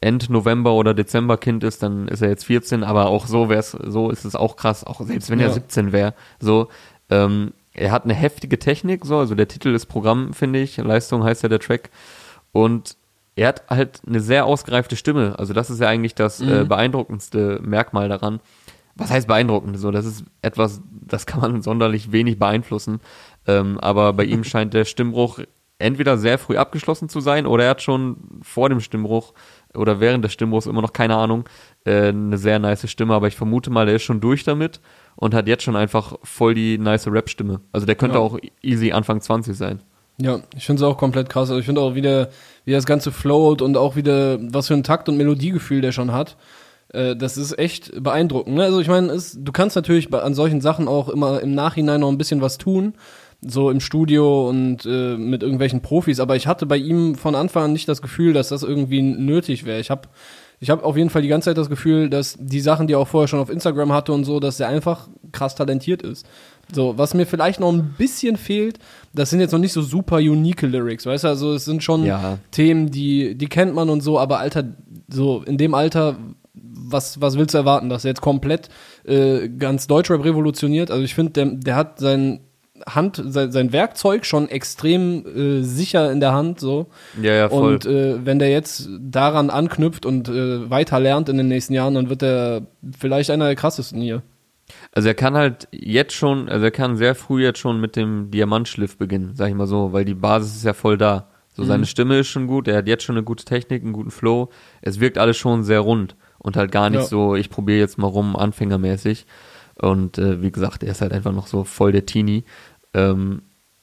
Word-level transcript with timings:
End 0.00 0.30
November 0.30 0.74
oder 0.74 0.94
Dezember 0.94 1.38
Kind 1.38 1.64
ist, 1.64 1.82
dann 1.82 2.06
ist 2.06 2.22
er 2.22 2.28
jetzt 2.28 2.44
14, 2.44 2.84
aber 2.84 3.06
auch 3.06 3.26
so 3.26 3.48
wär's, 3.48 3.72
so 3.72 4.10
ist 4.10 4.24
es 4.24 4.36
auch 4.36 4.54
krass, 4.54 4.84
auch 4.84 5.00
selbst 5.00 5.28
wenn 5.28 5.40
ja. 5.40 5.46
er 5.46 5.52
17 5.52 5.90
wäre, 5.90 6.14
so 6.38 6.68
ähm, 7.10 7.52
er 7.72 7.92
hat 7.92 8.04
eine 8.04 8.14
heftige 8.14 8.58
Technik, 8.58 9.04
so, 9.04 9.18
also 9.18 9.34
der 9.34 9.48
Titel 9.48 9.74
ist 9.74 9.86
Programm, 9.86 10.32
finde 10.32 10.60
ich. 10.60 10.76
Leistung 10.76 11.22
heißt 11.22 11.42
ja 11.42 11.48
der 11.48 11.60
Track. 11.60 11.90
Und 12.52 12.96
er 13.36 13.48
hat 13.48 13.62
halt 13.70 14.02
eine 14.06 14.20
sehr 14.20 14.44
ausgereifte 14.44 14.96
Stimme. 14.96 15.38
Also 15.38 15.52
das 15.54 15.70
ist 15.70 15.80
ja 15.80 15.88
eigentlich 15.88 16.14
das 16.14 16.40
äh, 16.40 16.44
mhm. 16.44 16.52
äh, 16.52 16.64
beeindruckendste 16.64 17.60
Merkmal 17.62 18.08
daran. 18.08 18.40
Was 18.96 19.10
heißt 19.10 19.28
beeindruckend? 19.28 19.78
So, 19.78 19.90
das 19.90 20.04
ist 20.04 20.24
etwas, 20.42 20.82
das 20.90 21.26
kann 21.26 21.40
man 21.40 21.62
sonderlich 21.62 22.12
wenig 22.12 22.38
beeinflussen. 22.38 23.00
Ähm, 23.46 23.78
aber 23.80 24.12
bei 24.12 24.24
ihm 24.24 24.44
scheint 24.44 24.74
der 24.74 24.84
Stimmbruch 24.84 25.40
entweder 25.78 26.18
sehr 26.18 26.38
früh 26.38 26.58
abgeschlossen 26.58 27.08
zu 27.08 27.20
sein 27.20 27.46
oder 27.46 27.64
er 27.64 27.70
hat 27.70 27.80
schon 27.82 28.18
vor 28.42 28.68
dem 28.68 28.80
Stimmbruch 28.80 29.32
oder 29.72 29.98
während 29.98 30.22
des 30.22 30.34
Stimmbruchs 30.34 30.66
immer 30.66 30.82
noch 30.82 30.92
keine 30.92 31.16
Ahnung 31.16 31.48
äh, 31.86 32.08
eine 32.08 32.36
sehr 32.36 32.58
nice 32.58 32.90
Stimme. 32.90 33.14
Aber 33.14 33.28
ich 33.28 33.36
vermute 33.36 33.70
mal, 33.70 33.88
er 33.88 33.94
ist 33.94 34.02
schon 34.02 34.20
durch 34.20 34.44
damit 34.44 34.80
und 35.20 35.34
hat 35.34 35.46
jetzt 35.46 35.62
schon 35.62 35.76
einfach 35.76 36.16
voll 36.24 36.54
die 36.54 36.78
nice 36.78 37.06
Rap-Stimme. 37.06 37.60
Also 37.72 37.86
der 37.86 37.94
könnte 37.94 38.16
ja. 38.16 38.22
auch 38.22 38.38
easy 38.62 38.90
Anfang 38.90 39.20
20 39.20 39.56
sein. 39.56 39.80
Ja, 40.18 40.40
ich 40.56 40.66
finde 40.66 40.82
es 40.82 40.88
auch 40.88 40.98
komplett 40.98 41.28
krass. 41.28 41.50
Also 41.50 41.60
ich 41.60 41.66
finde 41.66 41.82
auch 41.82 41.94
wieder, 41.94 42.30
wie 42.64 42.72
das 42.72 42.86
Ganze 42.86 43.12
float 43.12 43.62
und 43.62 43.76
auch 43.76 43.96
wieder, 43.96 44.38
was 44.40 44.66
für 44.66 44.74
ein 44.74 44.82
Takt 44.82 45.08
und 45.08 45.16
Melodiegefühl 45.16 45.82
der 45.82 45.92
schon 45.92 46.12
hat. 46.12 46.36
Äh, 46.92 47.16
das 47.16 47.36
ist 47.36 47.58
echt 47.58 48.02
beeindruckend. 48.02 48.56
Ne? 48.56 48.64
Also 48.64 48.80
ich 48.80 48.88
meine, 48.88 49.16
du 49.16 49.52
kannst 49.52 49.76
natürlich 49.76 50.12
an 50.12 50.34
solchen 50.34 50.62
Sachen 50.62 50.88
auch 50.88 51.08
immer 51.08 51.40
im 51.40 51.54
Nachhinein 51.54 52.00
noch 52.00 52.08
ein 52.08 52.18
bisschen 52.18 52.40
was 52.40 52.58
tun. 52.58 52.94
So 53.42 53.70
im 53.70 53.80
Studio 53.80 54.48
und 54.48 54.84
äh, 54.84 55.16
mit 55.16 55.42
irgendwelchen 55.42 55.80
Profis. 55.80 56.20
Aber 56.20 56.36
ich 56.36 56.46
hatte 56.46 56.66
bei 56.66 56.76
ihm 56.76 57.14
von 57.14 57.34
Anfang 57.34 57.64
an 57.64 57.72
nicht 57.72 57.88
das 57.88 58.02
Gefühl, 58.02 58.32
dass 58.32 58.48
das 58.48 58.62
irgendwie 58.62 59.00
nötig 59.00 59.64
wäre. 59.64 59.80
Ich 59.80 59.90
habe 59.90 60.08
ich 60.62 60.68
habe 60.68 60.84
auf 60.84 60.96
jeden 60.96 61.08
Fall 61.08 61.22
die 61.22 61.28
ganze 61.28 61.46
Zeit 61.46 61.56
das 61.56 61.70
Gefühl, 61.70 62.10
dass 62.10 62.36
die 62.38 62.60
Sachen, 62.60 62.86
die 62.86 62.92
er 62.92 62.98
auch 62.98 63.08
vorher 63.08 63.28
schon 63.28 63.40
auf 63.40 63.48
Instagram 63.48 63.92
hatte 63.92 64.12
und 64.12 64.24
so, 64.24 64.40
dass 64.40 64.60
er 64.60 64.68
einfach 64.68 65.08
krass 65.32 65.54
talentiert 65.54 66.02
ist. 66.02 66.26
So, 66.70 66.98
was 66.98 67.14
mir 67.14 67.26
vielleicht 67.26 67.60
noch 67.60 67.72
ein 67.72 67.94
bisschen 67.96 68.36
fehlt, 68.36 68.78
das 69.14 69.30
sind 69.30 69.40
jetzt 69.40 69.52
noch 69.52 69.58
nicht 69.58 69.72
so 69.72 69.80
super 69.80 70.16
unique 70.16 70.60
Lyrics, 70.62 71.06
weißt 71.06 71.24
du? 71.24 71.28
Also 71.28 71.54
es 71.54 71.64
sind 71.64 71.82
schon 71.82 72.04
ja. 72.04 72.38
Themen, 72.50 72.90
die, 72.90 73.36
die 73.36 73.48
kennt 73.48 73.74
man 73.74 73.88
und 73.88 74.02
so, 74.02 74.18
aber 74.18 74.38
Alter, 74.38 74.64
so 75.08 75.42
in 75.42 75.56
dem 75.56 75.72
Alter, 75.72 76.16
was, 76.52 77.22
was 77.22 77.38
willst 77.38 77.54
du 77.54 77.58
erwarten, 77.58 77.88
dass 77.88 78.04
er 78.04 78.10
jetzt 78.10 78.20
komplett 78.20 78.68
äh, 79.04 79.48
ganz 79.48 79.86
Deutschrap 79.86 80.22
revolutioniert? 80.24 80.90
Also 80.90 81.02
ich 81.02 81.14
finde, 81.14 81.32
der, 81.32 81.46
der 81.46 81.76
hat 81.76 81.98
sein 81.98 82.40
Hand, 82.88 83.22
sein, 83.26 83.52
sein 83.52 83.72
Werkzeug 83.72 84.24
schon 84.26 84.48
extrem 84.48 85.24
äh, 85.26 85.62
sicher 85.62 86.10
in 86.12 86.20
der 86.20 86.32
Hand, 86.32 86.60
so. 86.60 86.86
Ja, 87.20 87.32
ja, 87.34 87.48
voll. 87.48 87.74
Und 87.74 87.86
äh, 87.86 88.24
wenn 88.24 88.38
der 88.38 88.50
jetzt 88.50 88.88
daran 89.00 89.50
anknüpft 89.50 90.06
und 90.06 90.28
äh, 90.28 90.70
weiter 90.70 91.00
lernt 91.00 91.28
in 91.28 91.36
den 91.36 91.48
nächsten 91.48 91.74
Jahren, 91.74 91.94
dann 91.94 92.08
wird 92.10 92.22
er 92.22 92.62
vielleicht 92.98 93.30
einer 93.30 93.46
der 93.46 93.56
krassesten 93.56 94.00
hier. 94.00 94.22
Also 94.92 95.08
er 95.08 95.14
kann 95.14 95.34
halt 95.34 95.66
jetzt 95.72 96.12
schon, 96.14 96.48
also 96.48 96.64
er 96.64 96.70
kann 96.70 96.96
sehr 96.96 97.14
früh 97.14 97.42
jetzt 97.42 97.58
schon 97.58 97.80
mit 97.80 97.96
dem 97.96 98.30
Diamantschliff 98.30 98.96
beginnen, 98.98 99.32
sag 99.34 99.48
ich 99.48 99.54
mal 99.54 99.66
so, 99.66 99.92
weil 99.92 100.04
die 100.04 100.14
Basis 100.14 100.56
ist 100.56 100.64
ja 100.64 100.74
voll 100.74 100.96
da. 100.96 101.28
So 101.52 101.64
seine 101.64 101.80
Mhm. 101.80 101.86
Stimme 101.86 102.18
ist 102.20 102.28
schon 102.28 102.46
gut, 102.46 102.68
er 102.68 102.76
hat 102.76 102.86
jetzt 102.86 103.02
schon 103.02 103.16
eine 103.16 103.24
gute 103.24 103.44
Technik, 103.44 103.82
einen 103.82 103.92
guten 103.92 104.12
Flow. 104.12 104.48
Es 104.80 105.00
wirkt 105.00 105.18
alles 105.18 105.36
schon 105.36 105.64
sehr 105.64 105.80
rund 105.80 106.14
und 106.38 106.56
halt 106.56 106.70
gar 106.70 106.88
nicht 106.88 107.00
Ja. 107.00 107.06
so, 107.06 107.34
ich 107.34 107.50
probiere 107.50 107.80
jetzt 107.80 107.98
mal 107.98 108.06
rum, 108.06 108.36
anfängermäßig. 108.36 109.26
Und 109.74 110.18
äh, 110.18 110.42
wie 110.42 110.52
gesagt, 110.52 110.84
er 110.84 110.92
ist 110.92 111.00
halt 111.00 111.12
einfach 111.12 111.32
noch 111.32 111.46
so 111.46 111.64
voll 111.64 111.90
der 111.90 112.04
Teenie. 112.06 112.44
Ähm, 112.94 113.42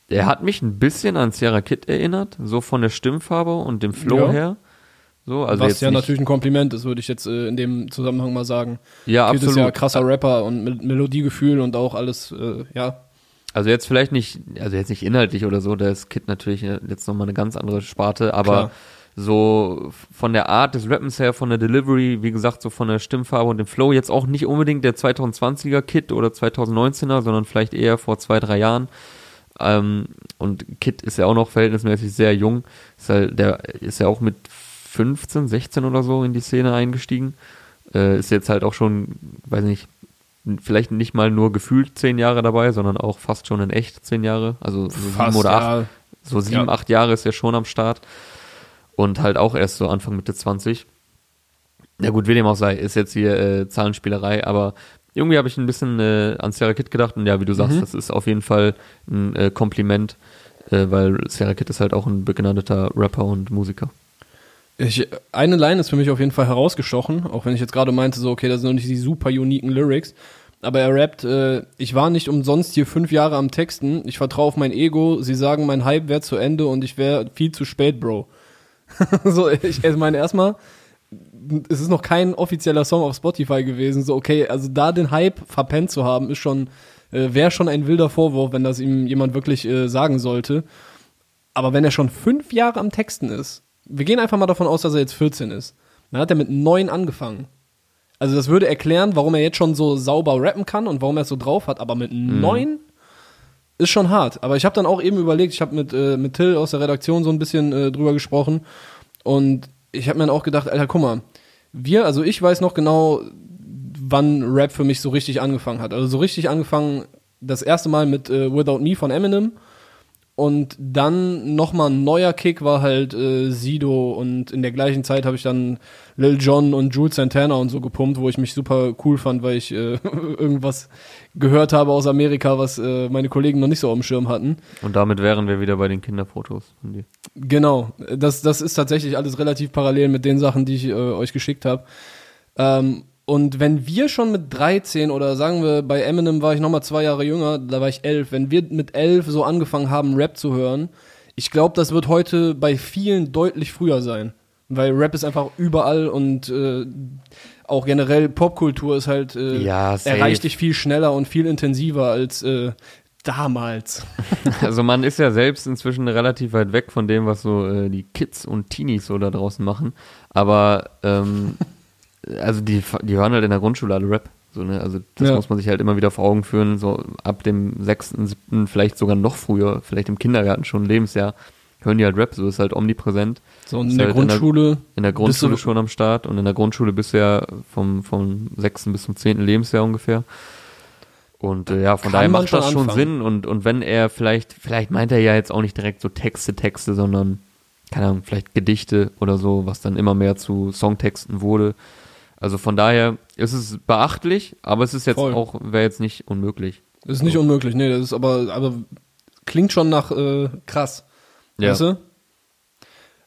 er 0.10 0.26
hat 0.26 0.43
mich 0.43 0.62
ein 0.62 0.80
bisschen 0.80 1.17
an 1.17 1.32
Sierra 1.32 1.62
Kid 1.62 1.89
erinnert, 1.89 2.38
so 2.43 2.62
von 2.62 2.82
der 2.82 2.89
Stimmfarbe 2.89 3.56
und 3.56 3.84
dem 3.84 3.93
Flow 3.93 4.28
Ja. 4.28 4.32
her. 4.32 4.58
So, 5.26 5.43
also 5.43 5.62
Was 5.65 5.82
ja 5.82 5.91
natürlich 5.91 6.22
ein 6.22 6.26
Kompliment 6.26 6.74
ist, 6.74 6.86
würde 6.86 7.02
ich 7.02 7.10
jetzt 7.10 7.28
äh, 7.28 7.48
in 7.50 7.58
dem 7.58 7.91
Zusammenhang 7.91 8.32
mal 8.32 8.46
sagen. 8.46 8.80
ja, 9.06 9.26
Kid 9.30 9.36
absolut. 9.41 9.52
ist 9.58 9.58
ja 9.58 9.72
krasser 9.72 10.06
Rapper 10.08 10.46
und 10.46 10.63
mit 10.63 10.82
Melodiegefühl 10.82 11.60
und 11.60 11.76
auch 11.76 11.96
alles, 11.96 12.32
äh, 12.32 12.63
ja. 12.74 13.02
Also 13.54 13.70
jetzt 13.70 13.88
vielleicht 13.88 14.13
nicht, 14.13 14.39
also 14.60 14.78
jetzt 14.78 14.89
nicht 14.89 15.04
inhaltlich 15.04 15.43
oder 15.46 15.60
so, 15.60 15.76
da 15.76 15.89
ist 15.89 16.10
Kid 16.10 16.28
natürlich 16.30 16.63
äh, 16.63 16.80
jetzt 16.88 17.08
nochmal 17.08 17.26
eine 17.26 17.34
ganz 17.34 17.58
andere 17.58 17.82
Sparte, 17.82 18.34
aber 18.34 18.43
Klar. 18.54 18.72
So 19.19 19.91
von 20.15 20.32
der 20.34 20.47
Art 20.47 20.75
des 20.75 20.88
Rappens 20.88 21.17
her, 21.17 21.34
von 21.34 21.49
der 21.49 21.58
Delivery, 21.58 22.19
wie 22.21 22.32
gesagt, 22.32 22.62
so 22.62 22.69
von 22.69 22.88
der 22.88 22.99
Stimmfarbe 22.99 23.49
und 23.49 23.58
dem 23.58 23.65
Flow, 23.65 23.91
jetzt 23.91 24.12
auch 24.12 24.27
nicht 24.27 24.45
unbedingt 24.45 24.86
der 24.86 24.95
2020er 24.95 25.82
Kid 25.82 26.12
oder 26.12 26.27
2019er, 26.27 27.23
sondern 27.23 27.43
vielleicht 27.43 27.73
eher 27.73 27.97
vor 27.97 28.19
zwei, 28.19 28.39
drei 28.39 28.60
Jahren. 28.60 28.89
Ähm, 29.60 30.06
und 30.38 30.65
Kid 30.80 31.01
ist 31.01 31.17
ja 31.17 31.25
auch 31.25 31.34
noch 31.34 31.49
verhältnismäßig 31.49 32.13
sehr 32.13 32.36
jung, 32.36 32.63
ist 32.95 33.10
halt, 33.10 33.39
der 33.39 33.73
ist 33.82 33.99
ja 33.99 34.08
auch 34.08 34.21
mit 34.21 34.36
15, 34.91 35.47
16 35.47 35.84
oder 35.84 36.03
so 36.03 36.23
in 36.23 36.34
die 36.34 36.39
Szene 36.39 36.71
eingestiegen. 36.75 37.34
Äh, 37.95 38.19
ist 38.19 38.30
jetzt 38.30 38.49
halt 38.49 38.63
auch 38.63 38.75
schon, 38.75 39.15
weiß 39.47 39.63
nicht, 39.63 39.88
vielleicht 40.62 40.91
nicht 40.91 41.15
mal 41.15 41.32
nur 41.32 41.51
gefühlt 41.51 41.97
zehn 41.97 42.19
Jahre 42.19 42.43
dabei, 42.43 42.71
sondern 42.71 42.97
auch 42.97 43.17
fast 43.17 43.47
schon 43.47 43.62
in 43.62 43.71
echt 43.71 44.06
zehn 44.06 44.23
Jahre. 44.23 44.58
Also 44.60 44.89
so 44.89 44.99
sieben 44.99 45.36
oder 45.36 45.51
acht, 45.51 45.63
ja. 45.63 45.86
so 46.21 46.39
sieben, 46.39 46.67
Ja. 46.67 46.71
acht 46.71 46.89
Jahre 46.89 47.13
ist 47.13 47.25
er 47.25 47.32
schon 47.32 47.56
am 47.56 47.65
Start. 47.65 48.01
Und 48.97 49.21
halt 49.21 49.38
auch 49.38 49.55
erst 49.55 49.77
so 49.77 49.88
Anfang 49.88 50.15
Mitte 50.17 50.33
20. 50.33 50.86
Ja 52.01 52.10
gut, 52.10 52.27
wie 52.27 52.33
dem 52.33 52.45
auch 52.45 52.55
sei, 52.55 52.75
ist 52.75 52.95
jetzt 52.95 53.13
hier 53.13 53.39
äh, 53.39 53.69
Zahlenspielerei, 53.69 54.45
aber 54.45 54.73
irgendwie 55.13 55.38
habe 55.38 55.47
ich 55.47 55.57
ein 55.57 55.65
bisschen 55.65 55.99
äh, 55.99 56.36
an 56.39 56.51
Sarah 56.51 56.73
Kid 56.73 56.91
gedacht 56.91 57.15
und 57.15 57.25
ja, 57.25 57.39
wie 57.39 57.45
du 57.45 57.53
sagst, 57.53 57.77
Mhm. 57.77 57.81
das 57.81 57.93
ist 57.93 58.12
auf 58.12 58.27
jeden 58.27 58.41
Fall 58.41 58.75
ein 59.10 59.36
äh, 59.36 59.49
Kompliment, 59.51 60.15
äh, 60.69 60.88
weil 60.89 61.17
Sarah 61.29 61.53
Kid 61.53 61.69
ist 61.69 61.79
halt 61.79 61.93
auch 61.93 62.05
ein 62.05 62.25
begnadeter 62.25 62.91
Rapper 62.95 63.23
und 63.25 63.49
Musiker. 63.51 63.89
Ich, 64.79 65.07
eine 65.31 65.55
Line 65.55 65.79
ist 65.79 65.89
für 65.89 65.95
mich 65.95 66.10
auf 66.12 66.19
jeden 66.19 66.31
Fall 66.31 66.45
herausgestochen, 66.47 67.25
auch 67.25 67.45
wenn 67.45 67.55
ich 67.55 67.62
jetzt 67.62 67.73
gerade 67.73 67.91
meinte, 67.91 68.19
so, 68.19 68.29
okay, 68.29 68.47
das 68.49 68.62
sind 68.62 68.69
noch 68.69 68.75
nicht 68.75 68.88
die 68.89 68.97
super 68.97 69.29
uniken 69.29 69.69
Lyrics. 69.69 70.13
Aber 70.62 70.79
er 70.79 70.93
rappt, 70.93 71.23
äh, 71.23 71.63
ich 71.77 71.93
war 71.95 72.10
nicht 72.10 72.29
umsonst 72.29 72.73
hier 72.73 72.86
fünf 72.88 73.12
Jahre 73.12 73.36
am 73.38 73.49
Texten, 73.51 74.01
ich 74.07 74.17
vertraue 74.17 74.45
auf 74.45 74.57
mein 74.57 74.71
Ego, 74.71 75.21
sie 75.21 75.36
sagen, 75.36 75.65
mein 75.67 75.86
Hype 75.86 76.07
wäre 76.10 76.21
zu 76.21 76.36
Ende 76.36 76.65
und 76.67 76.83
ich 76.83 76.97
wäre 76.97 77.29
viel 77.33 77.51
zu 77.51 77.63
spät, 77.65 77.99
Bro. 77.99 78.27
so, 79.23 79.50
ich, 79.50 79.84
ich 79.84 79.95
meine, 79.95 80.17
erstmal, 80.17 80.56
es 81.69 81.80
ist 81.80 81.89
noch 81.89 82.02
kein 82.02 82.34
offizieller 82.34 82.86
Song 82.86 83.02
auf 83.02 83.15
Spotify 83.15 83.63
gewesen, 83.63 84.04
so, 84.04 84.15
okay, 84.15 84.47
also 84.47 84.67
da 84.67 84.91
den 84.91 85.12
Hype 85.12 85.39
verpennt 85.47 85.91
zu 85.91 86.04
haben, 86.04 86.30
ist 86.30 86.39
schon, 86.39 86.69
äh, 87.12 87.30
wäre 87.32 87.52
schon 87.52 87.69
ein 87.69 87.88
wilder 87.88 88.10
Vorwurf, 88.10 88.52
wenn 88.52 88.63
das 88.63 88.80
ihm 88.80 89.08
jemand 89.08 89.34
wirklich 89.34 89.65
äh, 89.65 89.88
sagen 89.88 90.19
sollte. 90.19 90.63
Aber 91.54 91.73
wenn 91.73 91.84
er 91.84 91.91
schon 91.91 92.10
fünf 92.10 92.54
Jahre 92.54 92.80
am 92.80 92.91
Texten 92.91 93.30
ist, 93.30 93.63
wir 93.86 94.06
gehen 94.06 94.19
einfach 94.19 94.38
mal 94.38 94.45
davon 94.45 94.67
aus, 94.67 94.82
dass 94.82 94.93
er 94.93 95.00
jetzt 95.00 95.13
14 95.13 95.52
ist, 95.52 95.76
dann 96.12 96.21
hat 96.21 96.30
er 96.30 96.38
mit 96.38 96.50
neun 96.50 96.89
angefangen. 96.89 97.47
Also 98.19 98.36
das 98.36 98.47
würde 98.47 98.67
erklären, 98.67 99.15
warum 99.15 99.36
er 99.36 99.41
jetzt 99.41 99.58
schon 99.58 99.76
so 99.76 99.95
sauber 99.95 100.41
rappen 100.41 100.65
kann 100.65 100.88
und 100.88 101.02
warum 101.02 101.17
er 101.17 101.21
es 101.21 101.30
so 101.30 101.36
drauf 101.36 101.67
hat, 101.67 101.80
aber 101.80 101.95
mit 101.95 102.12
neun 102.12 102.80
ist 103.78 103.90
schon 103.90 104.10
hart. 104.10 104.44
Aber 104.44 104.58
ich 104.58 104.66
habe 104.66 104.76
dann 104.76 104.86
auch 104.86 105.02
eben 105.02 105.18
überlegt, 105.18 105.54
ich 105.54 105.62
habe 105.62 105.76
mit, 105.76 105.94
äh, 105.94 106.18
mit 106.18 106.34
Till 106.34 106.56
aus 106.56 106.72
der 106.72 106.80
Redaktion 106.80 107.24
so 107.24 107.30
ein 107.30 107.40
bisschen 107.40 107.72
äh, 107.74 107.92
drüber 107.92 108.13
gesprochen 108.13 108.62
und 109.24 109.70
ich 109.92 110.10
habe 110.10 110.20
mir 110.20 110.26
dann 110.26 110.36
auch 110.36 110.44
gedacht, 110.44 110.70
Alter, 110.70 110.88
guck 110.88 111.02
mal, 111.02 111.22
wir, 111.74 112.06
also 112.06 112.24
ich 112.24 112.42
weiß 112.42 112.62
noch 112.62 112.74
genau, 112.74 113.22
wann 114.00 114.44
Rap 114.44 114.72
für 114.72 114.84
mich 114.84 115.02
so 115.02 115.10
richtig 115.10 115.42
angefangen 115.42 115.82
hat. 115.82 115.94
Also 115.94 116.08
so 116.08 116.18
richtig 116.18 116.50
angefangen 116.50 117.06
das 117.40 117.62
erste 117.62 117.90
Mal 117.90 118.06
mit 118.06 118.30
äh, 118.30 118.52
Without 118.52 118.80
Me 118.80 118.96
von 118.96 119.12
Eminem 119.12 119.54
und 120.38 120.76
dann 120.78 121.56
nochmal 121.56 121.89
ein 121.89 122.04
neuer 122.04 122.32
Kick 122.32 122.62
war 122.62 122.84
halt 122.84 123.15
äh, 123.15 123.50
Sido 123.50 124.12
und 124.12 124.52
in 124.52 124.62
der 124.62 124.71
gleichen 124.71 125.04
Zeit 125.04 125.26
habe 125.26 125.36
ich 125.36 125.41
dann 125.41 125.80
Lil 126.15 126.38
Jon 126.39 126.76
und 126.76 126.93
Jules 126.93 127.15
Santana 127.15 127.56
und 127.56 127.69
so 127.69 127.82
gepumpt, 127.82 128.19
wo 128.19 128.30
ich 128.30 128.38
mich 128.38 128.54
super 128.54 128.93
cool 129.04 129.17
fand, 129.17 129.41
weil 129.41 129.58
ich 129.58 129.71
äh, 129.71 129.93
irgendwas 130.04 130.89
gehört 131.34 131.73
habe 131.73 131.91
aus 131.91 132.06
Amerika, 132.06 132.60
was 132.60 132.78
äh, 132.78 133.10
meine 133.10 133.30
Kollegen 133.30 133.60
noch 133.60 133.67
nicht 133.67 133.80
so 133.80 133.89
auf 133.89 133.95
dem 133.95 134.04
Schirm 134.04 134.30
hatten. 134.30 134.58
Und 134.84 134.95
damit 134.95 135.23
wären 135.23 135.47
wir 135.47 135.60
wieder 135.60 135.78
bei 135.78 135.88
den 135.88 136.02
Kinderfotos 136.02 136.76
von 136.82 136.93
dir. 136.93 137.06
Genau, 137.34 137.93
das, 138.15 138.43
das 138.43 138.62
ist 138.62 138.76
tatsächlich 138.76 139.17
alles 139.17 139.39
relativ 139.39 139.71
parallel 139.71 140.10
mit 140.10 140.23
den 140.23 140.38
Sachen, 140.38 140.65
die 140.65 140.76
ich 140.76 140.86
äh, 140.86 140.93
euch 140.93 141.34
geschickt 141.34 141.65
habe. 141.65 141.86
Ähm, 142.58 143.06
und 143.30 143.60
wenn 143.60 143.86
wir 143.86 144.08
schon 144.08 144.32
mit 144.32 144.54
13 144.54 145.12
oder 145.12 145.36
sagen 145.36 145.62
wir, 145.62 145.82
bei 145.82 146.02
Eminem 146.02 146.42
war 146.42 146.54
ich 146.54 146.62
nochmal 146.62 146.82
zwei 146.82 147.04
Jahre 147.04 147.26
jünger, 147.26 147.60
da 147.60 147.82
war 147.82 147.90
ich 147.90 148.06
elf, 148.06 148.32
wenn 148.32 148.52
wir 148.52 148.63
mit 148.70 148.96
elf 148.96 149.26
so 149.28 149.44
angefangen 149.44 149.90
haben, 149.90 150.16
Rap 150.16 150.38
zu 150.38 150.56
hören, 150.56 150.88
ich 151.36 151.52
glaube, 151.52 151.76
das 151.76 151.92
wird 151.92 152.08
heute 152.08 152.56
bei 152.56 152.78
vielen 152.78 153.34
deutlich 153.34 153.74
früher 153.74 154.02
sein. 154.02 154.34
Weil 154.70 154.94
Rap 154.94 155.13
ist 155.13 155.26
einfach 155.26 155.50
überall 155.58 156.08
und 156.08 156.48
äh, 156.48 156.86
auch 157.66 157.86
generell 157.86 158.30
Popkultur 158.30 158.96
ist 158.96 159.08
halt, 159.08 159.36
äh, 159.36 159.58
Ja, 159.58 159.98
erreicht 160.06 160.46
dich 160.46 160.56
viel 160.56 160.74
schneller 160.74 161.12
und 161.12 161.28
viel 161.28 161.48
intensiver 161.48 162.06
als 162.06 162.44
äh, 162.44 162.72
damals. 163.26 164.06
Also 164.62 164.84
man 164.84 165.04
ist 165.04 165.20
ja 165.20 165.32
selbst 165.32 165.68
inzwischen 165.68 166.08
relativ 166.08 166.54
weit 166.54 166.72
weg 166.72 166.94
von 166.94 167.10
dem, 167.10 167.26
was 167.26 167.42
so 167.42 167.68
äh, 167.68 167.90
die 167.90 168.04
Kids 168.04 168.46
und 168.46 168.70
Teenies 168.70 169.06
so 169.06 169.18
da 169.18 169.30
draußen 169.30 169.63
machen. 169.63 169.94
Aber 170.30 170.92
ähm, 171.04 171.58
also 172.39 172.62
die, 172.62 172.84
die 173.03 173.15
hören 173.15 173.34
halt 173.34 173.43
in 173.43 173.49
der 173.49 173.60
Grundschule 173.60 173.93
alle 173.93 174.10
Rap. 174.10 174.30
So, 174.53 174.63
ne? 174.63 174.80
Also 174.82 174.99
das 175.15 175.30
Ja. 175.30 175.36
muss 175.36 175.49
man 175.49 175.58
sich 175.58 175.67
halt 175.67 175.82
immer 175.82 175.95
wieder 175.97 176.12
vor 176.12 176.25
Augen 176.25 176.43
führen. 176.43 176.77
So 176.77 177.03
ab 177.23 177.43
dem 177.43 177.73
sechsten, 177.84 178.27
siebten, 178.27 178.67
vielleicht 178.67 178.97
sogar 178.97 179.15
noch 179.15 179.36
früher, 179.36 179.82
vielleicht 179.84 180.10
im 180.10 180.17
Kindergarten 180.17 180.63
schon 180.63 180.86
Lebensjahr, 180.86 181.36
hören 181.82 181.97
die 181.99 182.06
halt 182.06 182.17
Rap. 182.17 182.34
So 182.34 182.47
ist 182.47 182.60
halt 182.60 182.73
omnipräsent. 182.73 183.41
So 183.65 183.80
und 183.80 183.91
in 183.91 183.97
der 183.97 184.08
halt 184.08 184.15
in 184.15 184.27
der- 184.27 184.38
Grundschule. 184.39 184.77
In 184.95 185.03
der 185.03 185.13
Grundschule 185.13 185.51
du- 185.51 185.58
schon 185.58 185.77
am 185.77 185.88
Start 185.88 186.25
und 186.25 186.38
in 186.38 186.45
der 186.45 186.53
Grundschule 186.53 186.91
bist 186.93 187.13
du 187.13 187.17
ja 187.19 187.45
vom, 187.71 188.03
vom 188.03 188.47
sechsten 188.58 188.91
bis 188.93 189.03
zum 189.03 189.15
zehnten 189.15 189.43
Lebensjahr 189.43 189.84
ungefähr. 189.84 190.23
Und 191.39 191.69
äh, 191.69 191.84
ja, 191.84 191.97
von 191.97 192.12
daher 192.12 192.30
macht 192.30 192.51
das 192.51 192.65
schon 192.65 192.71
schon 192.73 192.82
anfangen. 192.89 192.97
Sinn. 192.97 193.21
Und, 193.21 193.45
und 193.45 193.63
wenn 193.63 193.84
er 193.84 194.10
vielleicht, 194.10 194.53
vielleicht 194.53 194.89
meint 194.89 195.12
er 195.12 195.19
ja 195.19 195.36
jetzt 195.36 195.51
auch 195.51 195.62
nicht 195.62 195.77
direkt 195.77 196.01
so 196.01 196.10
Texte, 196.10 196.56
Texte, 196.56 196.95
sondern, 196.95 197.39
keine 197.91 198.08
Ahnung, 198.08 198.21
vielleicht 198.23 198.56
Gedichte 198.56 199.12
oder 199.19 199.38
so, 199.38 199.67
was 199.67 199.80
dann 199.82 199.97
immer 199.97 200.15
mehr 200.15 200.36
zu 200.36 200.71
Songtexten 200.71 201.41
wurde. 201.41 201.75
Also 202.39 202.58
von 202.58 202.78
daher 202.78 203.17
ist 203.36 203.54
es 203.54 203.80
beachtlich, 203.86 204.56
aber 204.62 204.84
es 204.84 204.93
ist 204.93 205.08
jetzt 205.08 205.15
Voll. 205.15 205.34
auch, 205.34 205.56
wäre 205.60 205.84
jetzt 205.84 206.00
nicht 206.00 206.28
unmöglich. 206.28 206.84
Ist 207.06 207.23
nicht 207.23 207.38
unmöglich, 207.38 207.73
nee, 207.73 207.89
das 207.89 208.02
ist 208.02 208.13
aber, 208.13 208.54
aber 208.54 208.73
klingt 209.45 209.71
schon 209.71 209.89
nach 209.89 210.12
äh, 210.12 210.50
krass. 210.65 211.06
Ja. 211.60 211.71
Weißt 211.71 211.82
du? 211.82 211.97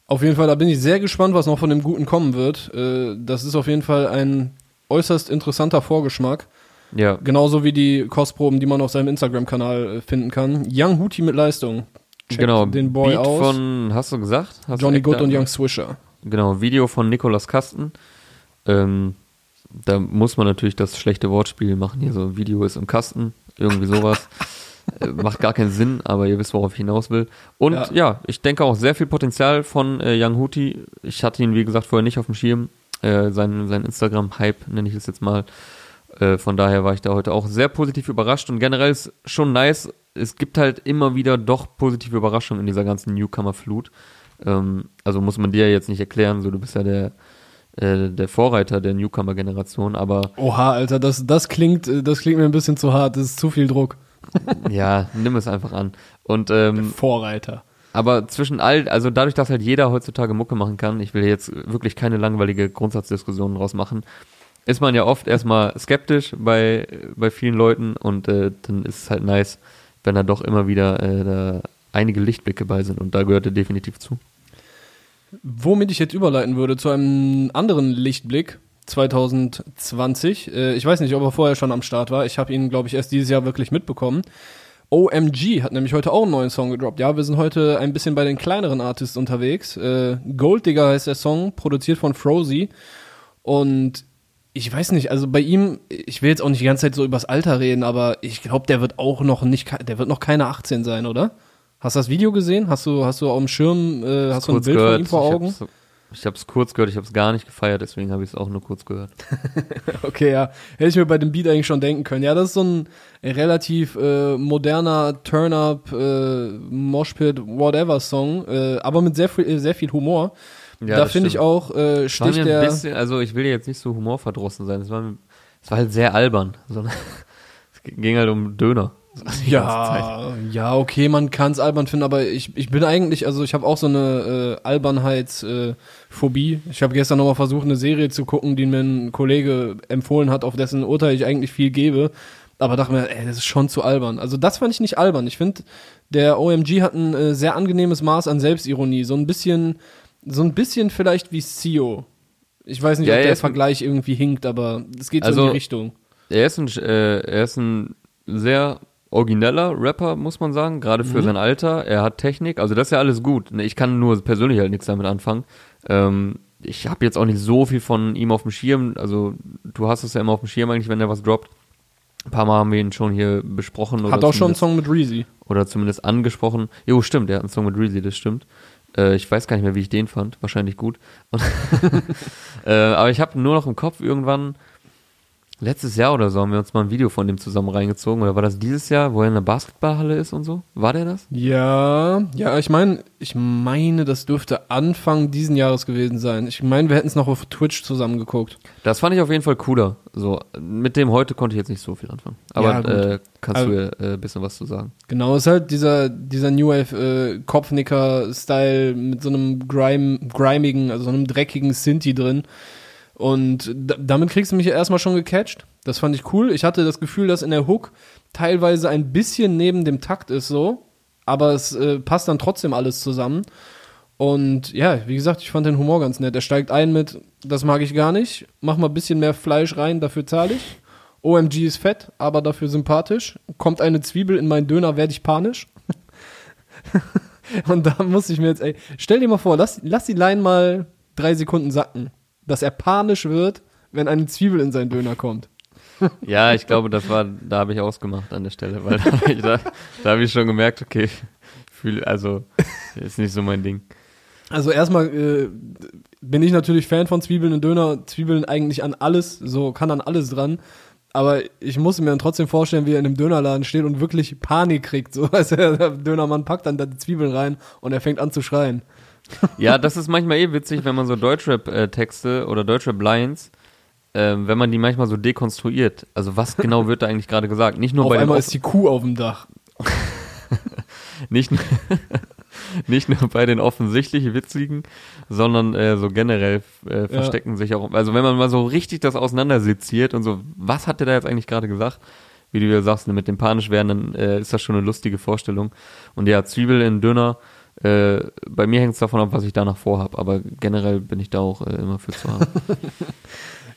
Auf 0.06 0.22
jeden 0.22 0.36
Fall, 0.36 0.48
da 0.48 0.54
bin 0.54 0.68
ich 0.68 0.80
sehr 0.80 1.00
gespannt, 1.00 1.34
was 1.34 1.46
noch 1.46 1.58
von 1.58 1.70
dem 1.70 1.82
Guten 1.82 2.06
kommen 2.06 2.34
wird. 2.34 2.72
Äh, 2.74 3.16
das 3.18 3.44
ist 3.44 3.54
auf 3.54 3.66
jeden 3.66 3.82
Fall 3.82 4.06
ein 4.06 4.56
äußerst 4.88 5.30
interessanter 5.30 5.82
Vorgeschmack. 5.82 6.48
Ja, 6.94 7.16
Genauso 7.22 7.62
wie 7.62 7.72
die 7.72 8.06
Kostproben, 8.06 8.58
die 8.58 8.66
man 8.66 8.80
auf 8.80 8.90
seinem 8.90 9.08
Instagram-Kanal 9.08 9.96
äh, 9.96 10.00
finden 10.00 10.30
kann. 10.30 10.66
Young 10.70 10.98
Hootie 10.98 11.22
mit 11.22 11.36
Leistung. 11.36 11.86
Checkt 12.28 12.40
genau. 12.40 12.66
den 12.66 12.92
Boy 12.92 13.14
Beat 13.14 13.18
aus. 13.18 13.38
von, 13.38 13.90
hast 13.94 14.12
du 14.12 14.18
gesagt? 14.18 14.60
Hast 14.66 14.82
Johnny? 14.82 15.00
Good 15.00 15.20
und 15.20 15.32
Young 15.32 15.46
Swisher. 15.46 15.96
Genau, 16.24 16.60
Video 16.60 16.86
von 16.86 17.08
Nikolas 17.08 17.48
Kasten. 17.48 17.92
Ähm, 18.66 19.14
da 19.86 19.98
muss 20.00 20.36
man 20.36 20.46
natürlich 20.46 20.76
das 20.76 20.98
schlechte 20.98 21.30
Wortspiel 21.30 21.76
machen. 21.76 22.00
Hier 22.00 22.12
so, 22.12 22.36
Video 22.36 22.64
ist 22.64 22.76
im 22.76 22.86
Kasten, 22.86 23.34
irgendwie 23.56 23.86
sowas. 23.86 24.28
äh, 25.00 25.06
macht 25.08 25.38
gar 25.38 25.52
keinen 25.52 25.70
Sinn, 25.70 26.00
aber 26.04 26.26
ihr 26.26 26.38
wisst, 26.38 26.54
worauf 26.54 26.72
ich 26.72 26.78
hinaus 26.78 27.10
will. 27.10 27.28
Und 27.58 27.74
ja, 27.74 27.88
Ja. 27.92 28.20
ich 28.26 28.40
denke 28.40 28.64
auch 28.64 28.74
sehr 28.74 28.94
viel 28.94 29.06
Potenzial 29.06 29.62
von 29.62 30.00
äh, 30.00 30.22
Young 30.22 30.36
Hootie. 30.36 30.84
Ich 31.02 31.22
hatte 31.22 31.42
ihn, 31.42 31.54
wie 31.54 31.64
gesagt, 31.64 31.86
vorher 31.86 32.02
nicht 32.02 32.18
auf 32.18 32.26
dem 32.26 32.34
Schirm. 32.34 32.68
Äh, 33.02 33.30
sein 33.30 33.66
sein 33.68 33.84
Instagram-Hype 33.84 34.68
nenne 34.68 34.88
ich 34.88 34.94
es 34.94 35.06
jetzt 35.06 35.22
mal. 35.22 35.44
Äh, 36.18 36.36
von 36.38 36.56
daher 36.56 36.82
war 36.84 36.92
ich 36.92 37.00
da 37.00 37.14
heute 37.14 37.32
auch 37.32 37.46
sehr 37.46 37.68
positiv 37.68 38.08
überrascht 38.08 38.50
und 38.50 38.58
generell 38.58 38.90
ist 38.90 39.12
schon 39.24 39.52
nice. 39.52 39.88
Es 40.14 40.34
gibt 40.36 40.58
halt 40.58 40.80
immer 40.80 41.14
wieder 41.14 41.38
doch 41.38 41.76
positive 41.76 42.16
Überraschungen 42.16 42.60
in 42.60 42.66
dieser 42.66 42.82
ganzen 42.84 43.14
Newcomer-Flut. 43.14 43.92
Ähm, 44.44 44.86
also 45.04 45.20
muss 45.20 45.38
man 45.38 45.52
dir 45.52 45.70
jetzt 45.70 45.88
nicht 45.88 46.00
erklären, 46.00 46.42
so 46.42 46.50
du 46.50 46.58
bist 46.58 46.74
ja 46.74 46.82
der, 46.82 47.12
äh, 47.76 48.08
der 48.08 48.28
Vorreiter 48.28 48.80
der 48.80 48.94
Newcomer-Generation, 48.94 49.96
aber 49.96 50.30
Oha, 50.36 50.72
Alter, 50.72 50.98
das, 50.98 51.26
das 51.26 51.48
klingt, 51.48 51.88
äh, 51.88 52.02
das 52.02 52.20
klingt 52.20 52.38
mir 52.38 52.44
ein 52.44 52.50
bisschen 52.50 52.76
zu 52.76 52.92
hart. 52.92 53.16
Das 53.16 53.24
ist 53.24 53.40
zu 53.40 53.50
viel 53.50 53.66
Druck. 53.66 53.96
ja, 54.70 55.08
nimm 55.14 55.36
es 55.36 55.48
einfach 55.48 55.72
an. 55.72 55.92
Und 56.24 56.50
ähm, 56.50 56.92
Vorreiter. 56.92 57.64
aber 57.92 58.28
zwischen 58.28 58.60
all, 58.60 58.88
also 58.88 59.10
dadurch, 59.10 59.34
dass 59.34 59.50
halt 59.50 59.62
jeder 59.62 59.90
heutzutage 59.90 60.34
Mucke 60.34 60.54
machen 60.54 60.76
kann, 60.76 61.00
ich 61.00 61.14
will 61.14 61.24
jetzt 61.24 61.52
wirklich 61.54 61.96
keine 61.96 62.16
langweilige 62.16 62.68
Grundsatzdiskussion 62.68 63.54
draus 63.54 63.74
machen, 63.74 64.04
ist 64.66 64.80
man 64.80 64.94
ja 64.94 65.04
oft 65.04 65.26
erstmal 65.26 65.76
skeptisch 65.78 66.34
bei, 66.38 66.86
bei 67.16 67.30
vielen 67.30 67.54
Leuten 67.54 67.96
und 67.96 68.28
äh, 68.28 68.52
dann 68.62 68.84
ist 68.84 69.04
es 69.04 69.10
halt 69.10 69.24
nice, 69.24 69.58
wenn 70.04 70.14
da 70.14 70.22
doch 70.22 70.42
immer 70.42 70.66
wieder 70.66 71.02
äh, 71.02 71.24
da 71.24 71.62
einige 71.92 72.20
Lichtblicke 72.20 72.64
bei 72.64 72.82
sind 72.82 73.00
und 73.00 73.14
da 73.14 73.22
gehört 73.22 73.46
er 73.46 73.52
definitiv 73.52 73.98
zu. 73.98 74.18
Womit 75.42 75.90
ich 75.90 75.98
jetzt 75.98 76.14
überleiten 76.14 76.56
würde 76.56 76.76
zu 76.76 76.90
einem 76.90 77.50
anderen 77.52 77.90
Lichtblick 77.90 78.58
2020. 78.86 80.52
Äh, 80.52 80.74
ich 80.74 80.84
weiß 80.84 81.00
nicht, 81.00 81.14
ob 81.14 81.22
er 81.22 81.32
vorher 81.32 81.56
schon 81.56 81.72
am 81.72 81.82
Start 81.82 82.10
war. 82.10 82.26
Ich 82.26 82.38
habe 82.38 82.52
ihn, 82.52 82.68
glaube 82.68 82.88
ich, 82.88 82.94
erst 82.94 83.12
dieses 83.12 83.30
Jahr 83.30 83.44
wirklich 83.44 83.70
mitbekommen. 83.70 84.22
OMG 84.90 85.62
hat 85.62 85.72
nämlich 85.72 85.94
heute 85.94 86.12
auch 86.12 86.22
einen 86.22 86.32
neuen 86.32 86.50
Song 86.50 86.70
gedroppt. 86.70 86.98
Ja, 86.98 87.16
wir 87.16 87.22
sind 87.22 87.36
heute 87.36 87.78
ein 87.78 87.92
bisschen 87.92 88.16
bei 88.16 88.24
den 88.24 88.36
kleineren 88.36 88.80
Artists 88.80 89.16
unterwegs. 89.16 89.76
Äh, 89.76 90.18
Gold 90.36 90.66
Digger 90.66 90.88
heißt 90.88 91.06
der 91.06 91.14
Song, 91.14 91.54
produziert 91.54 91.98
von 91.98 92.14
Frozy. 92.14 92.68
Und 93.42 94.04
ich 94.52 94.72
weiß 94.72 94.90
nicht, 94.92 95.12
also 95.12 95.28
bei 95.28 95.38
ihm, 95.38 95.78
ich 95.88 96.22
will 96.22 96.30
jetzt 96.30 96.42
auch 96.42 96.48
nicht 96.48 96.60
die 96.60 96.64
ganze 96.64 96.82
Zeit 96.82 96.96
so 96.96 97.04
übers 97.04 97.24
Alter 97.24 97.60
reden, 97.60 97.84
aber 97.84 98.18
ich 98.22 98.42
glaube, 98.42 98.66
der 98.66 98.80
wird 98.80 98.98
auch 98.98 99.20
noch 99.20 99.42
nicht, 99.42 99.70
der 99.86 99.98
wird 99.98 100.08
noch 100.08 100.18
keine 100.18 100.46
18 100.46 100.82
sein, 100.82 101.06
oder? 101.06 101.36
Hast 101.80 101.96
du 101.96 102.00
das 102.00 102.08
Video 102.08 102.30
gesehen? 102.30 102.68
Hast 102.68 102.84
du, 102.84 103.04
hast 103.04 103.22
du 103.22 103.30
auf 103.30 103.38
dem 103.38 103.48
Schirm, 103.48 104.04
äh, 104.04 104.32
hast 104.32 104.48
du 104.48 104.52
ein 104.52 104.60
Bild 104.60 104.76
gehört. 104.76 104.92
von 104.92 105.00
ihm 105.00 105.06
vor 105.06 105.22
Augen? 105.22 105.54
Ich 106.12 106.26
habe 106.26 106.36
es 106.36 106.46
kurz 106.46 106.74
gehört, 106.74 106.90
ich 106.90 106.96
habe 106.96 107.06
es 107.06 107.12
gar 107.12 107.32
nicht 107.32 107.46
gefeiert, 107.46 107.80
deswegen 107.80 108.10
habe 108.10 108.24
ich 108.24 108.30
es 108.30 108.34
auch 108.34 108.48
nur 108.48 108.60
kurz 108.60 108.84
gehört. 108.84 109.10
okay, 110.02 110.32
ja. 110.32 110.50
Hätte 110.76 110.88
ich 110.88 110.96
mir 110.96 111.06
bei 111.06 111.18
dem 111.18 111.30
Beat 111.30 111.46
eigentlich 111.46 111.66
schon 111.66 111.80
denken 111.80 112.02
können. 112.02 112.24
Ja, 112.24 112.34
das 112.34 112.48
ist 112.48 112.54
so 112.54 112.64
ein 112.64 112.88
relativ 113.22 113.96
äh, 113.96 114.36
moderner 114.36 115.22
Turn-Up, 115.22 115.92
äh, 115.92 116.48
Moshpit, 116.48 117.40
whatever 117.46 118.00
Song, 118.00 118.44
äh, 118.48 118.78
aber 118.80 119.02
mit 119.02 119.14
sehr 119.14 119.28
viel, 119.28 119.58
sehr 119.60 119.74
viel 119.74 119.90
Humor. 119.92 120.32
Ja, 120.80 120.96
da 120.96 121.06
finde 121.06 121.28
ich 121.28 121.38
auch, 121.38 121.70
äh, 121.70 122.04
Es 122.04 122.20
war 122.20 122.26
mir 122.26 122.32
sticht 122.32 122.38
ein 122.40 122.46
der. 122.46 122.60
bisschen, 122.62 122.94
also 122.94 123.20
ich 123.20 123.34
will 123.34 123.46
jetzt 123.46 123.68
nicht 123.68 123.78
so 123.78 123.94
humorverdrossen 123.94 124.66
sein, 124.66 124.80
es 124.80 124.90
war, 124.90 125.14
es 125.62 125.70
war 125.70 125.78
halt 125.78 125.92
sehr 125.92 126.14
albern, 126.14 126.56
es 126.68 127.82
ging 127.84 128.16
halt 128.16 128.28
um 128.28 128.56
Döner. 128.56 128.92
Ja, 129.46 130.34
ja, 130.52 130.76
okay, 130.76 131.08
man 131.08 131.30
kann 131.30 131.50
es 131.52 131.58
albern 131.58 131.86
finden, 131.88 132.04
aber 132.04 132.24
ich, 132.26 132.56
ich 132.56 132.70
bin 132.70 132.84
eigentlich, 132.84 133.26
also 133.26 133.42
ich 133.42 133.54
habe 133.54 133.66
auch 133.66 133.76
so 133.76 133.86
eine 133.86 134.58
äh, 134.62 134.66
Albernheitsphobie. 134.66 136.54
Äh, 136.54 136.70
ich 136.70 136.82
habe 136.82 136.94
gestern 136.94 137.18
nochmal 137.18 137.34
versucht, 137.34 137.64
eine 137.64 137.76
Serie 137.76 138.08
zu 138.08 138.24
gucken, 138.24 138.56
die 138.56 138.66
mir 138.66 138.80
ein 138.80 139.12
Kollege 139.12 139.76
empfohlen 139.88 140.30
hat, 140.30 140.44
auf 140.44 140.56
dessen 140.56 140.84
Urteil 140.84 141.14
ich 141.14 141.24
eigentlich 141.26 141.52
viel 141.52 141.70
gebe. 141.70 142.10
Aber 142.58 142.76
dachte 142.76 142.92
mir, 142.92 143.08
ey, 143.10 143.24
das 143.26 143.38
ist 143.38 143.46
schon 143.46 143.68
zu 143.68 143.82
albern. 143.82 144.18
Also 144.18 144.36
das 144.36 144.58
fand 144.58 144.72
ich 144.74 144.80
nicht 144.80 144.98
albern. 144.98 145.26
Ich 145.26 145.38
finde, 145.38 145.62
der 146.10 146.38
OMG 146.38 146.82
hat 146.82 146.94
ein 146.94 147.14
äh, 147.14 147.34
sehr 147.34 147.56
angenehmes 147.56 148.02
Maß 148.02 148.28
an 148.28 148.38
Selbstironie. 148.38 149.04
So 149.04 149.14
ein 149.14 149.26
bisschen, 149.26 149.78
so 150.26 150.42
ein 150.42 150.52
bisschen 150.54 150.90
vielleicht 150.90 151.32
wie 151.32 151.40
Sio. 151.40 152.04
Ich 152.66 152.82
weiß 152.82 152.98
nicht, 152.98 153.08
Ja, 153.08 153.14
ob 153.14 153.20
er 153.20 153.26
der 153.28 153.36
Vergleich 153.36 153.80
irgendwie 153.80 154.14
hinkt, 154.14 154.44
aber 154.44 154.84
es 154.98 155.10
geht 155.10 155.24
so 155.24 155.30
in 155.30 155.34
Also- 155.38 155.46
die 155.48 155.52
Richtung. 155.54 155.92
Er 156.28 156.46
ist 156.46 156.58
ein, 156.58 156.68
äh, 156.68 157.20
er 157.20 157.42
ist 157.44 157.56
ein 157.56 157.96
sehr 158.26 158.78
origineller 159.10 159.74
Rapper, 159.76 160.16
muss 160.16 160.40
man 160.40 160.52
sagen, 160.52 160.80
gerade 160.80 161.04
für 161.04 161.22
sein 161.22 161.36
Alter. 161.36 161.84
Er 161.84 162.02
hat 162.02 162.18
Technik, 162.18 162.58
also 162.60 162.74
das 162.74 162.88
ist 162.88 162.92
ja 162.92 162.98
alles 162.98 163.22
gut. 163.22 163.50
Ne, 163.50 163.64
Ich 163.64 163.74
kann 163.76 163.98
nur 163.98 164.22
persönlich 164.22 164.58
halt 164.60 164.70
nichts 164.70 164.86
damit 164.86 165.06
anfangen. 165.06 165.44
Ähm, 165.88 166.36
ich 166.62 166.86
habe 166.86 167.04
jetzt 167.04 167.16
auch 167.18 167.24
nicht 167.24 167.38
so 167.38 167.66
viel 167.66 167.80
von 167.80 168.14
ihm 168.14 168.30
auf 168.32 168.42
dem 168.42 168.50
Schirm. 168.50 168.94
Also 168.96 169.34
du 169.64 169.88
hast 169.88 170.04
es 170.04 170.14
ja 170.14 170.20
immer 170.20 170.32
auf 170.32 170.40
dem 170.40 170.46
Schirm 170.48 170.70
eigentlich, 170.70 170.88
wenn 170.88 171.00
er 171.00 171.08
was 171.08 171.22
droppt. 171.22 171.50
Ein 172.26 172.30
paar 172.30 172.44
Mal 172.44 172.58
haben 172.58 172.70
wir 172.70 172.78
ihn 172.78 172.92
schon 172.92 173.12
hier 173.12 173.42
besprochen. 173.42 174.10
Hat 174.12 174.22
auch 174.24 174.34
schon 174.34 174.48
einen 174.48 174.54
Song 174.54 174.76
mit 174.76 174.88
Reezy. 174.88 175.24
oder 175.46 175.66
zumindest 175.66 176.04
angesprochen. 176.04 176.68
Jo, 176.86 177.00
stimmt, 177.02 177.30
der 177.30 177.36
hat 177.36 177.42
einen 177.44 177.48
Song 177.48 177.64
mit 177.64 177.78
Reezy, 177.78 178.02
das 178.02 178.14
stimmt. 178.16 178.46
Äh, 178.96 179.14
ich 179.16 179.28
weiß 179.30 179.46
gar 179.46 179.56
nicht 179.56 179.64
mehr, 179.64 179.74
wie 179.74 179.80
ich 179.80 179.88
den 179.88 180.06
fand. 180.06 180.36
Wahrscheinlich 180.42 180.76
gut. 180.76 180.98
Äh, 182.66 182.72
aber 182.74 183.10
ich 183.10 183.20
habe 183.20 183.40
nur 183.40 183.54
noch 183.54 183.66
im 183.66 183.74
Kopf 183.74 184.00
irgendwann, 184.00 184.54
letztes 185.60 185.96
Jahr 185.96 186.12
oder 186.14 186.30
so, 186.30 186.40
haben 186.40 186.52
wir 186.52 186.58
uns 186.58 186.74
mal 186.74 186.80
ein 186.82 186.90
Video 186.90 187.08
von 187.08 187.26
dem 187.26 187.38
zusammen 187.38 187.68
reingezogen. 187.68 188.22
Oder 188.22 188.34
war 188.34 188.42
das 188.42 188.58
dieses 188.58 188.88
Jahr, 188.88 189.12
wo 189.14 189.22
er 189.22 189.28
in 189.28 189.34
der 189.34 189.40
Basketballhalle 189.40 190.16
ist 190.16 190.32
und 190.32 190.44
so? 190.44 190.62
War 190.74 190.92
der 190.92 191.04
das? 191.04 191.26
Ja, 191.30 192.22
ja, 192.34 192.58
ich 192.58 192.70
meine, 192.70 193.04
ich 193.18 193.34
meine, 193.34 194.04
das 194.04 194.26
dürfte 194.26 194.70
Anfang 194.70 195.30
diesen 195.30 195.56
Jahres 195.56 195.86
gewesen 195.86 196.18
sein. 196.18 196.46
Ich 196.46 196.62
meine, 196.62 196.88
wir 196.88 196.96
hätten 196.96 197.08
es 197.08 197.14
noch 197.16 197.28
auf 197.28 197.46
Twitch 197.46 197.82
zusammen 197.82 198.18
geguckt. 198.18 198.58
Das 198.82 199.00
fand 199.00 199.14
ich 199.14 199.20
auf 199.20 199.30
jeden 199.30 199.42
Fall 199.42 199.56
cooler. 199.56 199.96
So, 200.12 200.40
mit 200.58 200.96
dem 200.96 201.10
heute 201.10 201.34
konnte 201.34 201.54
ich 201.54 201.58
jetzt 201.58 201.68
nicht 201.68 201.82
so 201.82 201.94
viel 201.94 202.10
anfangen. 202.10 202.36
Aber 202.54 202.70
Ja, 202.70 202.80
äh, 202.80 203.18
kannst 203.40 203.62
Also- 203.62 203.70
du 203.72 203.82
ja 203.82 203.88
äh, 204.10 204.14
ein 204.14 204.20
bisschen 204.20 204.42
was 204.42 204.56
zu 204.56 204.64
sagen. 204.64 204.92
Genau, 205.08 205.36
ist 205.36 205.46
halt 205.46 205.70
dieser, 205.70 206.08
dieser 206.08 206.50
New 206.50 206.68
Wave 206.68 206.96
äh, 206.96 207.40
Kopfnicker-Style 207.46 208.94
mit 208.94 209.22
so 209.22 209.28
einem 209.28 209.68
grime, 209.68 210.18
grimigen, 210.28 210.90
also 210.90 211.04
so 211.04 211.10
einem 211.10 211.26
dreckigen 211.26 211.72
Sinti 211.72 212.14
drin. 212.14 212.42
Und 213.20 213.70
da, 213.76 213.96
damit 213.98 214.30
kriegst 214.30 214.50
du 214.50 214.56
mich 214.56 214.66
erstmal 214.66 214.98
schon 214.98 215.14
gecatcht. 215.14 215.66
Das 215.84 215.98
fand 215.98 216.14
ich 216.14 216.32
cool. 216.32 216.50
Ich 216.52 216.64
hatte 216.64 216.86
das 216.86 217.00
Gefühl, 217.00 217.28
dass 217.28 217.42
in 217.42 217.50
der 217.50 217.66
Hook 217.66 217.92
teilweise 218.32 218.88
ein 218.88 219.12
bisschen 219.12 219.58
neben 219.58 219.84
dem 219.84 220.00
Takt 220.00 220.30
ist 220.30 220.48
so, 220.48 220.86
aber 221.26 221.52
es 221.52 221.74
äh, 221.74 221.98
passt 221.98 222.28
dann 222.28 222.38
trotzdem 222.38 222.72
alles 222.72 223.02
zusammen. 223.02 223.42
Und 224.16 224.72
ja, 224.72 225.06
wie 225.06 225.16
gesagt, 225.16 225.42
ich 225.42 225.50
fand 225.50 225.66
den 225.66 225.76
Humor 225.76 226.00
ganz 226.00 226.18
nett. 226.18 226.34
Er 226.34 226.40
steigt 226.40 226.70
ein 226.70 226.94
mit, 226.94 227.20
das 227.44 227.62
mag 227.62 227.82
ich 227.82 227.92
gar 227.92 228.10
nicht, 228.10 228.46
mach 228.62 228.78
mal 228.78 228.86
ein 228.86 228.94
bisschen 228.94 229.18
mehr 229.18 229.34
Fleisch 229.34 229.76
rein, 229.76 230.00
dafür 230.00 230.26
zahle 230.26 230.54
ich. 230.54 230.78
OMG 231.20 231.66
ist 231.66 231.76
fett, 231.76 232.10
aber 232.16 232.40
dafür 232.40 232.68
sympathisch. 232.68 233.38
Kommt 233.58 233.82
eine 233.82 234.00
Zwiebel 234.00 234.38
in 234.38 234.48
meinen 234.48 234.66
Döner, 234.66 234.96
werde 234.96 235.12
ich 235.12 235.22
panisch. 235.22 235.66
Und 237.68 237.84
da 237.84 238.02
muss 238.02 238.30
ich 238.30 238.40
mir 238.40 238.46
jetzt, 238.46 238.62
ey, 238.62 238.76
stell 238.96 239.20
dir 239.20 239.28
mal 239.28 239.36
vor, 239.36 239.58
lass, 239.58 239.78
lass 239.82 240.06
die 240.06 240.14
Line 240.14 240.40
mal 240.40 240.86
drei 241.16 241.34
Sekunden 241.34 241.70
sacken, 241.70 242.08
dass 242.50 242.62
er 242.62 242.70
panisch 242.70 243.24
wird, 243.26 243.62
wenn 243.92 244.08
eine 244.08 244.26
Zwiebel 244.26 244.60
in 244.60 244.72
seinen 244.72 244.90
Döner 244.90 245.14
kommt. 245.16 245.48
Ja, 246.26 246.54
ich 246.54 246.66
glaube, 246.66 246.88
das 246.88 247.10
war, 247.10 247.24
da 247.24 247.58
habe 247.58 247.74
ich 247.74 247.80
ausgemacht 247.80 248.32
an 248.32 248.42
der 248.44 248.50
Stelle, 248.50 248.82
weil 248.86 248.96
da, 248.98 249.04
hab 249.12 249.28
ich- 249.28 249.42
da, 249.42 249.60
da 250.02 250.10
habe 250.12 250.22
ich 250.22 250.32
schon 250.32 250.46
gemerkt, 250.46 250.80
okay, 250.80 251.04
ich 251.04 251.22
fühl, 251.70 252.02
also 252.04 252.44
ist 252.96 253.18
nicht 253.18 253.32
so 253.32 253.42
mein 253.42 253.62
Ding. 253.62 253.82
Also 254.48 254.70
erstmal 254.70 255.06
äh, 255.08 255.48
bin 256.22 256.42
ich 256.42 256.52
natürlich 256.52 256.86
Fan 256.88 257.06
von 257.06 257.20
Zwiebeln 257.20 257.52
und 257.52 257.62
Döner. 257.62 258.06
Zwiebeln 258.06 258.46
eigentlich 258.46 258.82
an 258.82 258.94
alles, 258.94 259.38
so 259.38 259.72
kann 259.72 259.90
an 259.90 260.00
alles 260.00 260.30
dran. 260.30 260.58
Aber 261.12 261.42
ich 261.60 261.78
muss 261.78 262.00
mir 262.00 262.06
dann 262.06 262.18
trotzdem 262.18 262.48
vorstellen, 262.48 262.86
wie 262.86 262.92
er 262.94 262.98
in 263.00 263.04
einem 263.06 263.16
Dönerladen 263.16 263.64
steht 263.64 263.84
und 263.84 264.00
wirklich 264.00 264.40
Panik 264.40 264.84
kriegt. 264.84 265.12
So, 265.12 265.24
also 265.32 265.54
der 265.56 265.90
Dönermann 265.90 266.44
packt 266.46 266.64
dann 266.66 266.78
da 266.78 266.86
die 266.86 266.96
Zwiebeln 266.96 267.32
rein 267.32 267.58
und 267.80 267.92
er 267.92 268.00
fängt 268.00 268.20
an 268.20 268.30
zu 268.32 268.40
schreien. 268.42 268.82
Ja, 269.58 269.78
das 269.78 269.96
ist 269.96 270.08
manchmal 270.08 270.38
eh 270.38 270.52
witzig, 270.52 270.84
wenn 270.84 270.94
man 270.94 271.06
so 271.06 271.16
Deutschrap-Texte 271.16 272.46
oder 272.46 272.64
Deutschrap-Lines, 272.64 273.50
ähm, 274.14 274.46
wenn 274.48 274.58
man 274.58 274.70
die 274.72 274.78
manchmal 274.78 275.06
so 275.06 275.16
dekonstruiert. 275.16 276.06
Also 276.14 276.36
was 276.36 276.56
genau 276.58 276.86
wird 276.86 277.02
da 277.02 277.06
eigentlich 277.06 277.28
gerade 277.28 277.48
gesagt? 277.48 277.78
Nicht 277.78 277.94
nur 277.94 278.04
Auf 278.06 278.10
bei 278.10 278.18
einmal 278.18 278.38
ist 278.38 278.52
die 278.52 278.60
Kuh 278.60 278.88
auf 278.88 279.02
dem 279.02 279.14
Dach. 279.14 279.46
nicht, 281.30 281.50
nur- 281.50 281.60
nicht 282.86 283.08
nur 283.08 283.28
bei 283.28 283.46
den 283.46 283.60
offensichtlich 283.60 284.32
witzigen, 284.34 284.82
sondern 285.28 285.74
äh, 285.74 285.96
so 285.96 286.08
generell 286.08 286.62
äh, 286.86 287.08
verstecken 287.08 287.56
sich 287.56 287.74
auch. 287.74 287.92
Also 287.92 288.14
wenn 288.14 288.22
man 288.22 288.36
mal 288.36 288.50
so 288.50 288.64
richtig 288.64 289.00
das 289.00 289.16
auseinanderseziert 289.16 290.14
und 290.14 290.22
so, 290.22 290.40
was 290.56 290.86
hat 290.86 291.00
der 291.00 291.06
da 291.06 291.12
jetzt 291.14 291.26
eigentlich 291.26 291.46
gerade 291.46 291.68
gesagt? 291.68 292.00
Wie 292.52 292.58
du 292.58 292.66
ja 292.66 292.82
sagst, 292.82 293.06
mit 293.06 293.28
dem 293.28 293.38
panisch 293.38 293.70
werden, 293.70 293.88
dann 293.88 294.14
äh, 294.16 294.40
ist 294.40 294.52
das 294.52 294.60
schon 294.60 294.74
eine 294.74 294.84
lustige 294.84 295.18
Vorstellung. 295.18 295.70
Und 296.16 296.26
ja, 296.26 296.44
Zwiebel 296.44 296.80
in 296.82 297.00
Döner, 297.00 297.38
äh, 297.82 298.20
bei 298.48 298.66
mir 298.66 298.80
hängt 298.80 298.94
es 298.94 298.98
davon 299.00 299.20
ab, 299.20 299.28
was 299.32 299.44
ich 299.44 299.52
danach 299.52 299.76
vorhab, 299.76 300.18
aber 300.18 300.40
generell 300.60 301.00
bin 301.00 301.18
ich 301.20 301.30
da 301.30 301.38
auch 301.40 301.66
äh, 301.66 301.74
immer 301.76 301.98
für 301.98 302.12
zu 302.12 302.28
haben. 302.32 302.46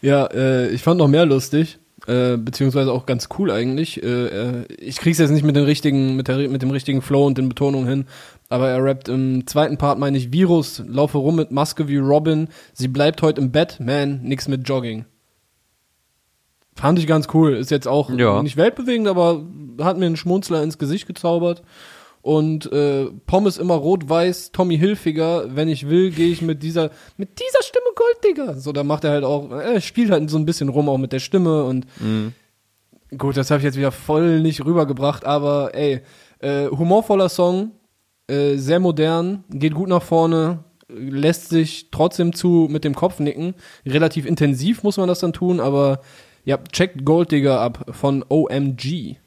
Ja, 0.02 0.26
äh, 0.26 0.68
ich 0.72 0.82
fand 0.84 0.98
noch 0.98 1.08
mehr 1.08 1.26
lustig, 1.26 1.80
äh, 2.08 2.36
beziehungsweise 2.36 2.92
auch 2.92 3.06
ganz 3.06 3.30
cool 3.40 3.50
eigentlich. 3.52 4.04
Äh, 4.04 4.66
ich 4.74 4.98
krieg's 4.98 5.18
jetzt 5.18 5.30
nicht 5.30 5.46
mit 5.46 5.56
dem 5.56 5.64
richtigen, 5.64 6.18
mit, 6.18 6.28
der, 6.28 6.50
mit 6.50 6.62
dem 6.62 6.72
richtigen 6.72 7.02
Flow 7.02 7.26
und 7.26 7.38
den 7.38 7.48
Betonungen 7.48 7.88
hin, 7.88 8.06
aber 8.50 8.68
er 8.68 8.84
rappt 8.84 9.08
im 9.08 9.48
zweiten 9.48 9.78
Part, 9.78 10.00
meine 10.00 10.18
ich, 10.18 10.34
Virus, 10.34 10.84
laufe 10.86 11.18
rum 11.20 11.38
mit 11.38 11.52
Maske 11.52 11.88
wie 11.88 11.96
Robin, 12.00 12.50
sie 12.74 12.90
bleibt 12.90 13.22
heute 13.22 13.40
im 13.40 13.52
Bett, 13.54 13.78
man, 13.80 14.22
nix 14.24 14.50
mit 14.50 14.68
Jogging. 14.68 15.06
Fand 16.76 17.00
ich 17.00 17.08
ganz 17.08 17.28
cool. 17.34 17.54
Ist 17.54 17.72
jetzt 17.72 17.88
auch 17.88 18.10
Ja. 18.10 18.44
nicht 18.44 18.58
weltbewegend, 18.58 19.08
aber 19.08 19.42
hat 19.80 19.98
mir 19.98 20.08
einen 20.08 20.18
Schmunzler 20.18 20.64
ins 20.64 20.78
Gesicht 20.80 21.08
gezaubert. 21.08 21.62
Und 22.24 22.72
äh, 22.72 23.08
Pommes 23.28 23.58
immer 23.58 23.74
rot-weiß, 23.76 24.54
Tommy 24.54 24.78
Hilfiger, 24.78 25.54
wenn 25.56 25.68
ich 25.68 25.90
will, 25.90 26.10
gehe 26.10 26.32
ich 26.32 26.42
mit 26.42 26.64
dieser, 26.64 26.90
mit 27.18 27.38
dieser 27.38 27.62
Stimme 27.62 27.86
Gold, 27.96 28.18
Digga. 28.24 28.54
So, 28.54 28.72
da 28.72 28.84
macht 28.86 29.04
er 29.04 29.12
halt 29.12 29.26
auch, 29.26 29.52
er 29.52 29.82
spielt 29.82 30.10
halt 30.10 30.30
so 30.30 30.38
ein 30.38 30.46
bisschen 30.46 30.70
rum 30.70 30.88
auch 30.88 30.98
mit 30.98 31.12
der 31.12 31.20
Stimme 31.20 31.66
und 31.66 31.86
Mhm. 32.00 32.32
gut, 33.18 33.36
das 33.36 33.52
habe 33.52 33.60
ich 33.60 33.66
jetzt 33.66 33.78
wieder 33.78 33.92
voll 33.92 34.40
nicht 34.40 34.64
rübergebracht, 34.66 35.26
aber 35.26 35.76
ey, 35.76 36.00
äh, 36.40 36.68
humorvoller 36.68 37.28
Song, 37.28 37.72
äh, 38.30 38.56
sehr 38.56 38.80
modern, 38.80 39.44
geht 39.50 39.74
gut 39.74 39.90
nach 39.90 40.02
vorne, 40.02 40.64
lässt 40.88 41.50
sich 41.50 41.90
trotzdem 41.92 42.32
zu 42.32 42.68
mit 42.72 42.86
dem 42.86 42.96
Kopf 42.96 43.20
nicken. 43.20 43.54
Relativ 43.86 44.26
intensiv 44.26 44.82
muss 44.84 44.96
man 44.96 45.10
das 45.10 45.20
dann 45.20 45.34
tun, 45.34 45.60
aber 45.60 46.00
ja, 46.46 46.58
checkt 46.72 47.04
Gold 47.04 47.32
Digger 47.34 47.60
ab 47.60 47.86
von 47.92 48.24
OMG. 48.30 49.18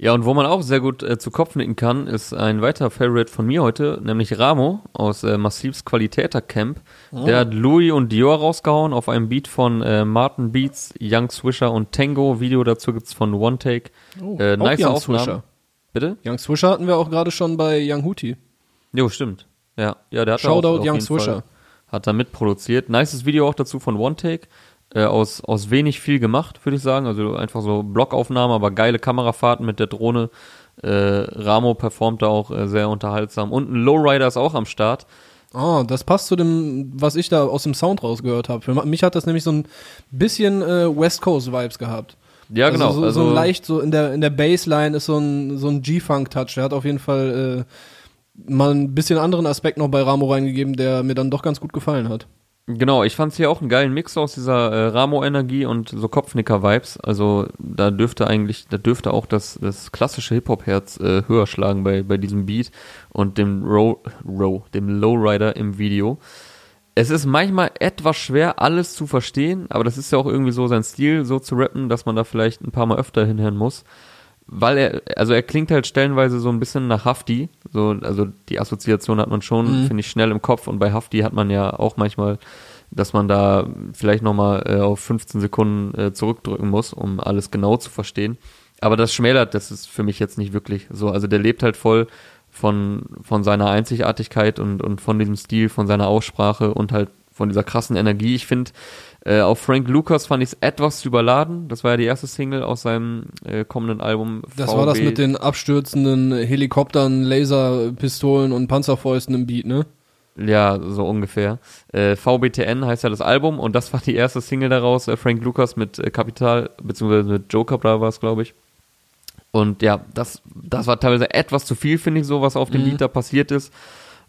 Ja, 0.00 0.12
und 0.14 0.24
wo 0.24 0.32
man 0.32 0.46
auch 0.46 0.62
sehr 0.62 0.78
gut 0.78 1.02
äh, 1.02 1.18
zu 1.18 1.32
Kopf 1.32 1.56
nicken 1.56 1.74
kann, 1.74 2.06
ist 2.06 2.32
ein 2.32 2.62
weiterer 2.62 2.88
Favorite 2.90 3.32
von 3.32 3.46
mir 3.46 3.64
heute, 3.64 4.00
nämlich 4.00 4.38
Ramo 4.38 4.80
aus 4.92 5.24
äh, 5.24 5.36
Massivs 5.36 5.84
Qualitäter 5.84 6.40
Camp. 6.40 6.80
Oh. 7.10 7.24
Der 7.26 7.40
hat 7.40 7.52
Louis 7.52 7.90
und 7.90 8.10
Dior 8.12 8.36
rausgehauen 8.38 8.92
auf 8.92 9.08
einem 9.08 9.28
Beat 9.28 9.48
von 9.48 9.82
äh, 9.82 10.04
Martin 10.04 10.52
Beats, 10.52 10.94
Young 11.00 11.30
Swisher 11.30 11.72
und 11.72 11.90
Tango. 11.90 12.38
Video 12.38 12.62
dazu 12.62 12.92
gibt's 12.92 13.12
von 13.12 13.34
One 13.34 13.58
Take. 13.58 13.90
Oh, 14.22 14.36
äh, 14.38 14.56
nice 14.56 14.78
Young 14.80 14.86
Aufnahmen. 14.86 15.18
Swisher. 15.24 15.42
Bitte? 15.92 16.16
Young 16.24 16.38
Swisher 16.38 16.70
hatten 16.70 16.86
wir 16.86 16.96
auch 16.96 17.10
gerade 17.10 17.32
schon 17.32 17.56
bei 17.56 17.80
Young 17.84 18.04
Hootie. 18.04 18.36
Jo, 18.92 19.08
stimmt. 19.08 19.48
Ja, 19.76 19.96
ja, 20.12 20.24
der 20.24 20.34
hat 20.34 20.40
Shoutout 20.40 20.68
auch, 20.68 20.72
auf 20.74 20.86
Young 20.86 20.94
jeden 20.94 21.06
Fall- 21.06 21.18
Swisher. 21.20 21.42
Hat 21.88 22.06
da 22.06 22.12
mitproduziert. 22.12 22.90
Nices 22.90 23.24
Video 23.24 23.48
auch 23.48 23.54
dazu 23.54 23.80
von 23.80 23.96
One 23.96 24.14
Take. 24.14 24.46
Äh, 24.94 25.04
aus, 25.04 25.42
aus 25.44 25.68
wenig 25.68 26.00
viel 26.00 26.18
gemacht, 26.18 26.64
würde 26.64 26.76
ich 26.76 26.82
sagen. 26.82 27.06
Also 27.06 27.34
einfach 27.34 27.60
so 27.60 27.82
Blockaufnahmen, 27.82 28.54
aber 28.54 28.70
geile 28.70 28.98
Kamerafahrten 28.98 29.66
mit 29.66 29.78
der 29.78 29.86
Drohne. 29.86 30.30
Äh, 30.82 30.88
Ramo 30.88 31.74
performt 31.74 32.22
da 32.22 32.28
auch 32.28 32.50
äh, 32.50 32.66
sehr 32.68 32.88
unterhaltsam. 32.88 33.52
Und 33.52 33.70
ein 33.70 33.82
Lowrider 33.82 34.26
ist 34.26 34.36
auch 34.36 34.54
am 34.54 34.64
Start. 34.64 35.06
Oh, 35.54 35.82
das 35.86 36.04
passt 36.04 36.26
zu 36.26 36.36
dem, 36.36 36.90
was 36.94 37.16
ich 37.16 37.28
da 37.28 37.44
aus 37.44 37.62
dem 37.62 37.74
Sound 37.74 38.02
rausgehört 38.02 38.48
habe. 38.48 38.62
Für 38.62 38.74
mich 38.86 39.02
hat 39.02 39.14
das 39.14 39.26
nämlich 39.26 39.44
so 39.44 39.52
ein 39.52 39.66
bisschen 40.10 40.62
äh, 40.62 40.94
West 40.94 41.20
Coast 41.22 41.52
Vibes 41.52 41.78
gehabt. 41.78 42.16
Ja, 42.50 42.70
genau. 42.70 42.88
Also 42.88 43.00
so, 43.00 43.06
Also, 43.06 43.24
so 43.24 43.30
leicht 43.34 43.66
so 43.66 43.80
in 43.80 43.90
der 43.90 44.14
in 44.14 44.20
der 44.20 44.30
Bassline 44.30 44.96
ist 44.96 45.06
so 45.06 45.18
ein 45.18 45.58
so 45.58 45.68
ein 45.68 45.82
G-Funk 45.82 46.30
Touch. 46.30 46.54
Der 46.54 46.64
hat 46.64 46.72
auf 46.72 46.84
jeden 46.84 46.98
Fall 46.98 47.66
äh, 47.66 48.50
mal 48.50 48.70
ein 48.70 48.94
bisschen 48.94 49.18
anderen 49.18 49.46
Aspekt 49.46 49.78
noch 49.78 49.88
bei 49.88 50.02
Ramo 50.02 50.30
reingegeben, 50.30 50.74
der 50.76 51.02
mir 51.02 51.14
dann 51.14 51.30
doch 51.30 51.42
ganz 51.42 51.60
gut 51.60 51.72
gefallen 51.72 52.08
hat. 52.08 52.26
Genau, 52.70 53.02
ich 53.02 53.16
fand 53.16 53.32
hier 53.32 53.50
auch 53.50 53.62
einen 53.62 53.70
geilen 53.70 53.94
Mix 53.94 54.18
aus 54.18 54.34
dieser 54.34 54.70
äh, 54.70 54.86
Ramo-Energie 54.88 55.64
und 55.64 55.88
so 55.88 56.06
Kopfnicker-Vibes. 56.06 57.00
Also 57.00 57.46
da 57.58 57.90
dürfte 57.90 58.26
eigentlich, 58.26 58.68
da 58.68 58.76
dürfte 58.76 59.14
auch 59.14 59.24
das, 59.24 59.58
das 59.58 59.90
klassische 59.90 60.34
Hip-Hop-Herz 60.34 61.00
äh, 61.00 61.22
höher 61.26 61.46
schlagen 61.46 61.82
bei, 61.82 62.02
bei 62.02 62.18
diesem 62.18 62.44
Beat 62.44 62.70
und 63.08 63.38
dem 63.38 63.64
Row, 63.64 63.96
Row, 64.22 64.68
dem 64.74 65.00
Lowrider 65.00 65.56
im 65.56 65.78
Video. 65.78 66.18
Es 66.94 67.08
ist 67.08 67.24
manchmal 67.24 67.70
etwas 67.80 68.18
schwer, 68.18 68.60
alles 68.60 68.92
zu 68.92 69.06
verstehen, 69.06 69.64
aber 69.70 69.84
das 69.84 69.96
ist 69.96 70.12
ja 70.12 70.18
auch 70.18 70.26
irgendwie 70.26 70.52
so 70.52 70.66
sein 70.66 70.82
Stil, 70.82 71.24
so 71.24 71.38
zu 71.38 71.54
rappen, 71.54 71.88
dass 71.88 72.04
man 72.04 72.16
da 72.16 72.24
vielleicht 72.24 72.60
ein 72.60 72.70
paar 72.70 72.84
Mal 72.84 72.98
öfter 72.98 73.24
hinhören 73.24 73.56
muss. 73.56 73.84
Weil 74.50 74.78
er, 74.78 75.02
also 75.16 75.34
er 75.34 75.42
klingt 75.42 75.70
halt 75.70 75.86
stellenweise 75.86 76.40
so 76.40 76.48
ein 76.48 76.58
bisschen 76.58 76.88
nach 76.88 77.04
Hafti. 77.04 77.50
So, 77.70 77.94
also 78.00 78.28
die 78.48 78.58
Assoziation 78.58 79.20
hat 79.20 79.28
man 79.28 79.42
schon, 79.42 79.86
finde 79.86 80.00
ich, 80.00 80.10
schnell 80.10 80.30
im 80.30 80.40
Kopf. 80.40 80.66
Und 80.66 80.78
bei 80.78 80.90
Hafti 80.90 81.18
hat 81.18 81.34
man 81.34 81.50
ja 81.50 81.78
auch 81.78 81.98
manchmal, 81.98 82.38
dass 82.90 83.12
man 83.12 83.28
da 83.28 83.68
vielleicht 83.92 84.22
nochmal 84.22 84.62
äh, 84.66 84.80
auf 84.80 85.00
15 85.00 85.42
Sekunden 85.42 85.98
äh, 86.00 86.12
zurückdrücken 86.14 86.70
muss, 86.70 86.94
um 86.94 87.20
alles 87.20 87.50
genau 87.50 87.76
zu 87.76 87.90
verstehen. 87.90 88.38
Aber 88.80 88.96
das 88.96 89.12
schmälert, 89.12 89.54
das 89.54 89.70
ist 89.70 89.86
für 89.86 90.02
mich 90.02 90.18
jetzt 90.18 90.38
nicht 90.38 90.54
wirklich 90.54 90.86
so. 90.90 91.10
Also 91.10 91.26
der 91.26 91.40
lebt 91.40 91.62
halt 91.62 91.76
voll 91.76 92.06
von, 92.50 93.02
von 93.22 93.44
seiner 93.44 93.68
Einzigartigkeit 93.68 94.58
und, 94.58 94.82
und 94.82 95.02
von 95.02 95.18
diesem 95.18 95.36
Stil, 95.36 95.68
von 95.68 95.86
seiner 95.86 96.06
Aussprache 96.06 96.72
und 96.72 96.92
halt 96.92 97.10
von 97.32 97.48
dieser 97.48 97.64
krassen 97.64 97.96
Energie. 97.96 98.34
Ich 98.34 98.46
finde, 98.46 98.70
äh, 99.24 99.40
auf 99.40 99.58
Frank 99.58 99.88
Lucas 99.88 100.26
fand 100.26 100.42
ich 100.42 100.50
es 100.50 100.58
etwas 100.60 101.00
zu 101.00 101.08
überladen. 101.08 101.68
Das 101.68 101.84
war 101.84 101.92
ja 101.92 101.96
die 101.96 102.04
erste 102.04 102.26
Single 102.26 102.62
aus 102.62 102.82
seinem 102.82 103.26
äh, 103.44 103.64
kommenden 103.64 104.00
Album. 104.00 104.42
Das 104.56 104.70
VB. 104.70 104.78
war 104.78 104.86
das 104.86 105.00
mit 105.00 105.18
den 105.18 105.36
abstürzenden 105.36 106.32
Helikoptern, 106.32 107.22
Laserpistolen 107.22 108.52
und 108.52 108.68
Panzerfäusten 108.68 109.34
im 109.34 109.46
Beat, 109.46 109.66
ne? 109.66 109.86
Ja, 110.36 110.78
so 110.80 111.04
ungefähr. 111.04 111.58
Äh, 111.92 112.14
VBTN 112.14 112.86
heißt 112.86 113.02
ja 113.02 113.10
das 113.10 113.20
Album 113.20 113.58
und 113.58 113.74
das 113.74 113.92
war 113.92 114.00
die 114.00 114.14
erste 114.14 114.40
Single 114.40 114.68
daraus, 114.68 115.08
äh, 115.08 115.16
Frank 115.16 115.42
Lucas 115.42 115.74
mit 115.76 115.98
äh, 115.98 116.10
Kapital, 116.10 116.70
beziehungsweise 116.80 117.28
mit 117.28 117.52
Joker 117.52 117.78
da 117.78 118.00
war 118.00 118.08
es, 118.08 118.20
glaube 118.20 118.42
ich. 118.42 118.54
Und 119.50 119.82
ja, 119.82 120.04
das, 120.14 120.42
das 120.54 120.86
war 120.86 121.00
teilweise 121.00 121.34
etwas 121.34 121.64
zu 121.64 121.74
viel, 121.74 121.98
finde 121.98 122.20
ich, 122.20 122.26
so, 122.26 122.40
was 122.40 122.54
auf 122.54 122.70
dem 122.70 122.84
Lied 122.84 123.00
da 123.00 123.08
passiert 123.08 123.50
ist. 123.50 123.72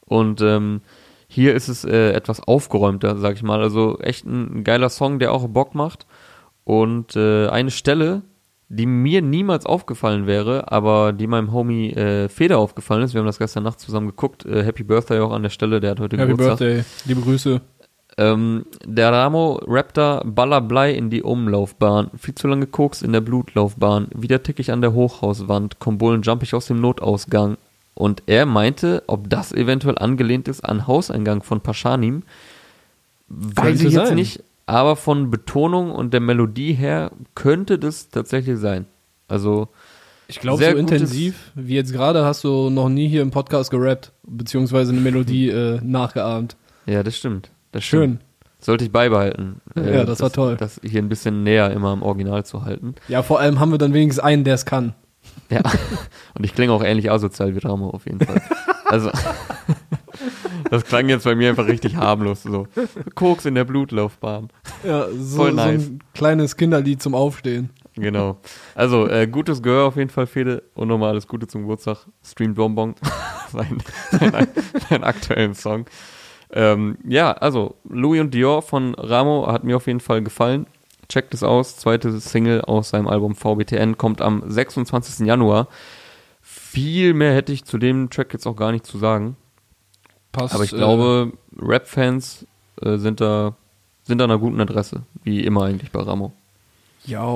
Und 0.06 0.42
ähm, 0.42 0.82
hier 1.32 1.54
ist 1.54 1.68
es 1.68 1.86
äh, 1.86 2.12
etwas 2.12 2.42
aufgeräumter, 2.42 3.18
sag 3.18 3.36
ich 3.36 3.44
mal. 3.44 3.62
Also 3.62 4.00
echt 4.00 4.26
ein, 4.26 4.64
geiler 4.64 4.90
Song, 4.90 5.20
der 5.20 5.32
auch 5.32 5.48
Bock 5.48 5.76
macht. 5.76 6.08
Und 6.64 7.16
äh, 7.16 7.48
eine 7.48 7.70
Stelle, 7.70 8.24
die 8.68 8.88
mir 8.88 9.22
niemals 9.22 9.68
aufgefallen 9.68 10.26
wäre, 10.26 10.72
aber 10.72 11.14
die 11.14 11.28
meinem 11.28 11.52
Homie 11.54 11.92
äh, 11.92 12.30
Feder 12.30 12.58
aufgefallen 12.58 13.04
ist. 13.04 13.14
Wir 13.14 13.20
haben 13.20 13.28
das 13.28 13.38
gestern 13.38 13.64
Nacht 13.64 13.80
zusammen 13.80 14.08
geguckt. 14.08 14.44
Äh, 14.46 14.64
Happy 14.64 14.84
Birthday 14.84 15.20
auch 15.20 15.32
an 15.32 15.44
der 15.44 15.52
Stelle, 15.52 15.80
der 15.80 15.92
hat 15.92 16.00
heute 16.00 16.18
Happy 16.18 16.32
Geburtstag. 16.32 16.68
Birthday, 16.68 16.84
liebe 17.06 17.22
Grüße. 17.22 17.62
Ähm, 18.18 18.66
der 18.84 19.12
Ramo 19.12 19.62
rappt 19.68 19.98
da 19.98 20.24
Ballerblei 20.26 20.94
in 20.94 21.12
die 21.12 21.22
Umlaufbahn. 21.22 22.10
Viel 22.18 22.34
zu 22.34 22.48
lange 22.48 22.66
Koks 22.66 23.04
in 23.04 23.14
der 23.14 23.22
Blutlaufbahn. 23.22 24.08
Wieder 24.16 24.42
tick 24.42 24.60
ich 24.60 24.72
an 24.72 24.82
der 24.82 24.94
Hochhauswand. 24.94 25.78
Komm 25.78 26.00
Bullen, 26.00 26.24
jump 26.24 26.42
ich 26.42 26.56
aus 26.56 26.66
dem 26.66 26.82
Notausgang. 26.82 27.58
Und 28.00 28.24
er 28.28 28.46
meinte, 28.46 29.04
ob 29.08 29.30
das 29.30 29.52
eventuell 29.52 29.98
angelehnt 29.98 30.48
ist 30.48 30.62
an 30.62 30.88
Hauseingang 30.88 31.44
von 31.44 31.60
Paschanim. 31.60 32.24
Weiß 33.28 33.82
ich 33.82 33.92
jetzt 33.92 34.08
sein. 34.08 34.16
nicht. 34.16 34.42
Aber 34.68 34.96
von 34.96 35.30
Betonung 35.30 35.92
und 35.92 36.14
der 36.14 36.22
Melodie 36.22 36.72
her 36.72 37.12
könnte 37.36 37.78
das 37.78 38.08
tatsächlich 38.08 38.58
sein. 38.58 38.86
Also, 39.28 39.68
Ich 40.28 40.40
glaube, 40.40 40.60
Sehr 40.64 40.72
so 40.72 40.78
intensiv 40.78 41.52
wie 41.56 41.76
jetzt 41.76 41.92
gerade 41.92 42.24
hast 42.24 42.46
du 42.46 42.70
noch 42.70 42.88
nie 42.88 43.10
hier 43.10 43.22
im 43.22 43.32
Podcast 43.32 43.70
gerappt, 43.70 44.14
beziehungsweise 44.24 44.94
eine 44.94 45.02
Melodie 45.02 45.50
äh, 45.50 45.82
nachgeahmt. 45.84 46.56
ja, 46.86 47.04
das 47.04 47.18
stimmt. 47.18 47.52
Das 47.74 47.84
stimmt. 47.84 48.02
Schön. 48.02 48.20
Sollte 48.62 48.86
ich 48.86 48.94
beibehalten. 48.94 49.60
Äh, 49.76 49.94
Ja, 49.94 50.04
das 50.06 50.22
war 50.22 50.32
toll. 50.32 50.56
Das 50.58 50.80
hier 50.82 51.02
ein 51.02 51.10
bisschen 51.10 51.44
näher 51.44 51.70
immer 51.72 51.90
am 51.90 52.02
Original 52.02 52.46
zu 52.46 52.64
halten. 52.64 52.96
Ja, 53.10 53.24
vor 53.24 53.42
allem 53.42 53.60
haben 53.60 53.72
wir 53.72 53.78
dann 53.78 53.94
wenigstens 53.94 54.24
einen, 54.24 54.46
der 54.46 54.54
es 54.56 54.66
kann. 54.66 54.96
Ja, 55.50 55.62
und 56.36 56.44
ich 56.44 56.54
klinge 56.54 56.74
auch 56.74 56.84
ähnlich 56.84 57.12
asozial 57.12 57.56
wie 57.56 57.60
Ramo 57.60 57.90
auf 57.90 58.06
jeden 58.06 58.20
Fall. 58.20 58.42
Also, 58.86 59.12
das 60.72 60.84
klang 60.86 61.10
jetzt 61.10 61.24
bei 61.24 61.36
mir 61.36 61.50
einfach 61.50 61.68
richtig 61.68 61.96
harmlos. 61.96 62.44
So, 62.44 62.68
Koks 63.16 63.46
in 63.46 63.56
der 63.56 63.66
Blutlaufbahn. 63.66 64.50
Ja, 64.84 65.08
so, 65.18 65.38
Voll 65.38 65.50
so 65.52 65.56
nice. 65.56 65.88
ein 65.88 66.00
kleines 66.14 66.58
Kinderlied 66.58 67.02
zum 67.02 67.16
Aufstehen. 67.16 67.70
Genau. 67.96 68.38
Also, 68.76 69.08
äh, 69.08 69.28
gutes 69.28 69.62
Gehör 69.62 69.88
auf 69.88 69.96
jeden 69.98 70.10
Fall, 70.10 70.28
Fede. 70.28 70.64
Und 70.74 70.88
nochmal 70.88 71.10
alles 71.10 71.28
Gute 71.28 71.48
zum 71.48 71.62
Geburtstag. 71.62 72.06
Stream 72.24 72.54
Bonbon. 72.54 72.96
sein, 73.52 73.78
sein, 74.12 74.48
seinen 74.90 75.04
aktuellen 75.04 75.54
Song. 75.54 75.86
Ähm, 76.52 76.98
ja, 77.06 77.32
also, 77.34 77.76
Louis 77.88 78.22
und 78.22 78.34
Dior 78.34 78.62
von 78.62 78.96
Ramo 78.96 79.48
hat 79.52 79.64
mir 79.64 79.76
auf 79.76 79.88
jeden 79.88 80.00
Fall 80.00 80.24
gefallen. 80.24 80.66
Checkt 81.10 81.34
es 81.34 81.44
aus. 81.44 81.76
Zweite 81.78 82.20
Single 82.20 82.62
aus 82.62 82.90
seinem 82.90 83.08
Album 83.08 83.36
VBTN 83.36 83.98
kommt 83.98 84.22
am 84.22 84.44
26. 84.48 85.26
Januar. 85.26 85.68
Viel 86.42 87.14
mehr 87.14 87.34
hätte 87.34 87.52
ich 87.52 87.66
zu 87.66 87.78
dem 87.78 88.10
Track 88.10 88.32
jetzt 88.34 88.46
auch 88.46 88.56
gar 88.56 88.72
nicht 88.72 88.86
zu 88.86 88.98
sagen. 89.00 89.36
Passt. 90.32 90.54
Aber 90.54 90.64
ich 90.64 90.74
äh, 90.74 90.78
glaube, 90.78 91.34
Rap-Fans 91.60 92.46
äh, 92.82 92.98
sind 92.98 93.20
da 93.22 93.56
sind 94.04 94.18
da 94.20 94.24
einer 94.26 94.40
guten 94.40 94.60
Adresse, 94.60 95.04
wie 95.24 95.42
immer 95.44 95.66
eigentlich 95.66 95.92
bei 95.92 96.02
Ramo. 96.02 96.32
Ja. 97.06 97.36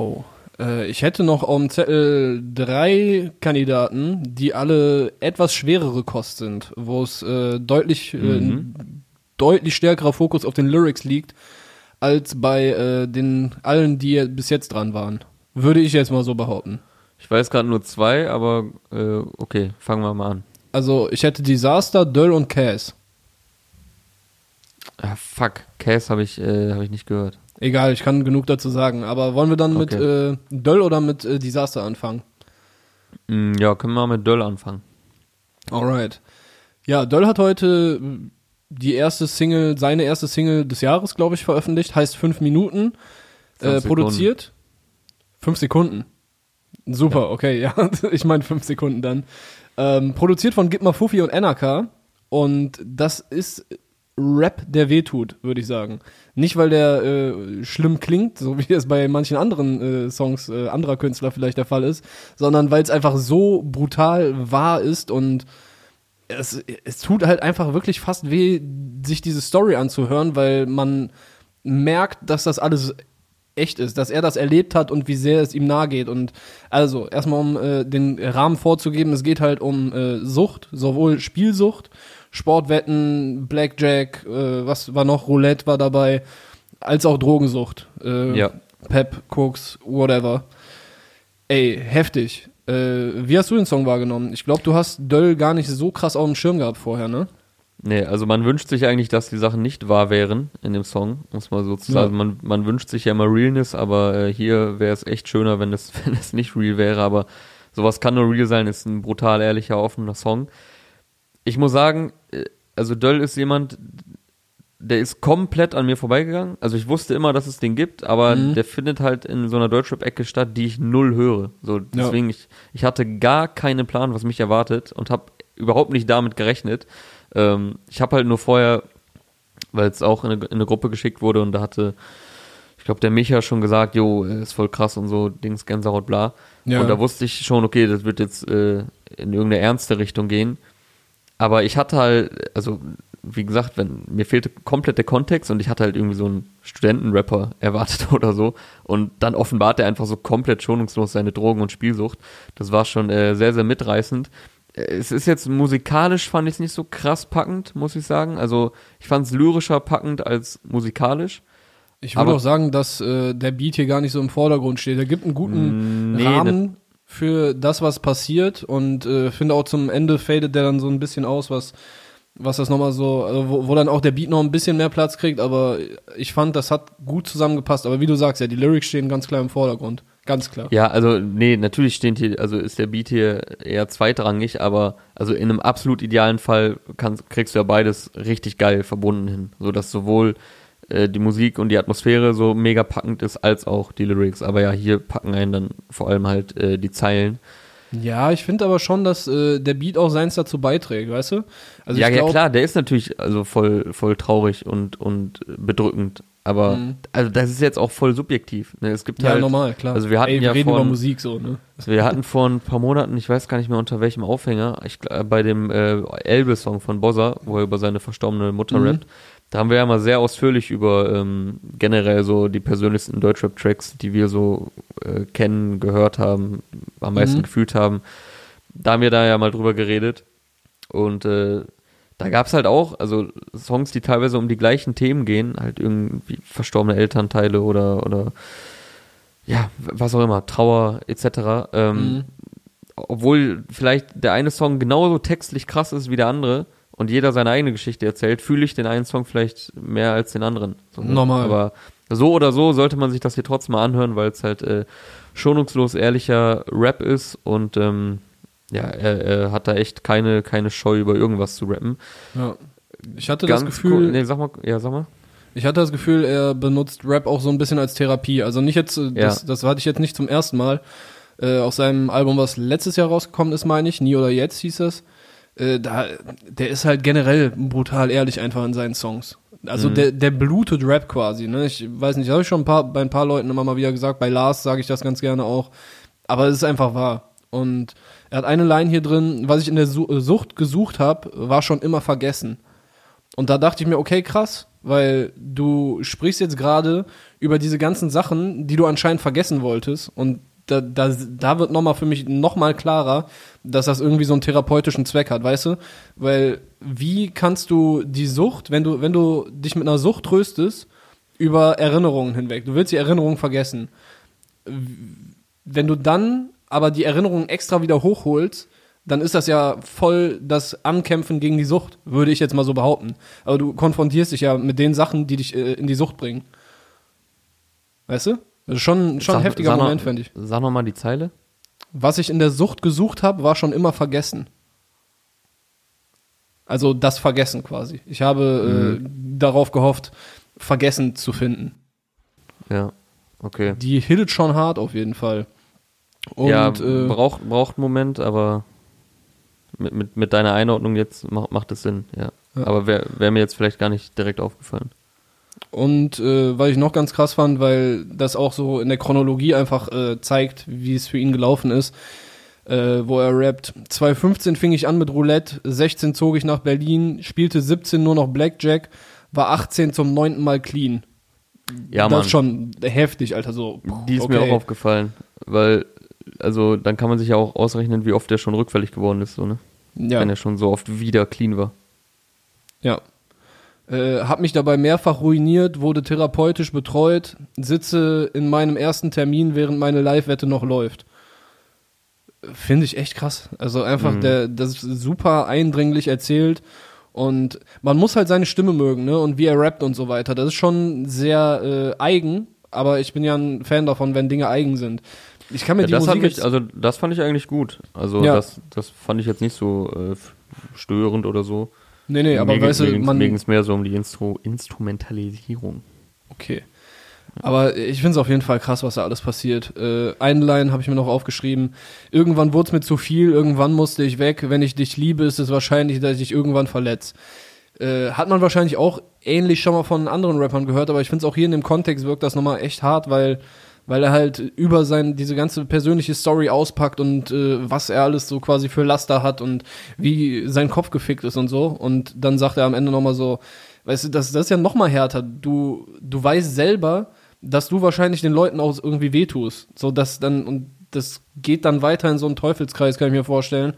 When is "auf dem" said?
1.44-1.70, 96.16-96.34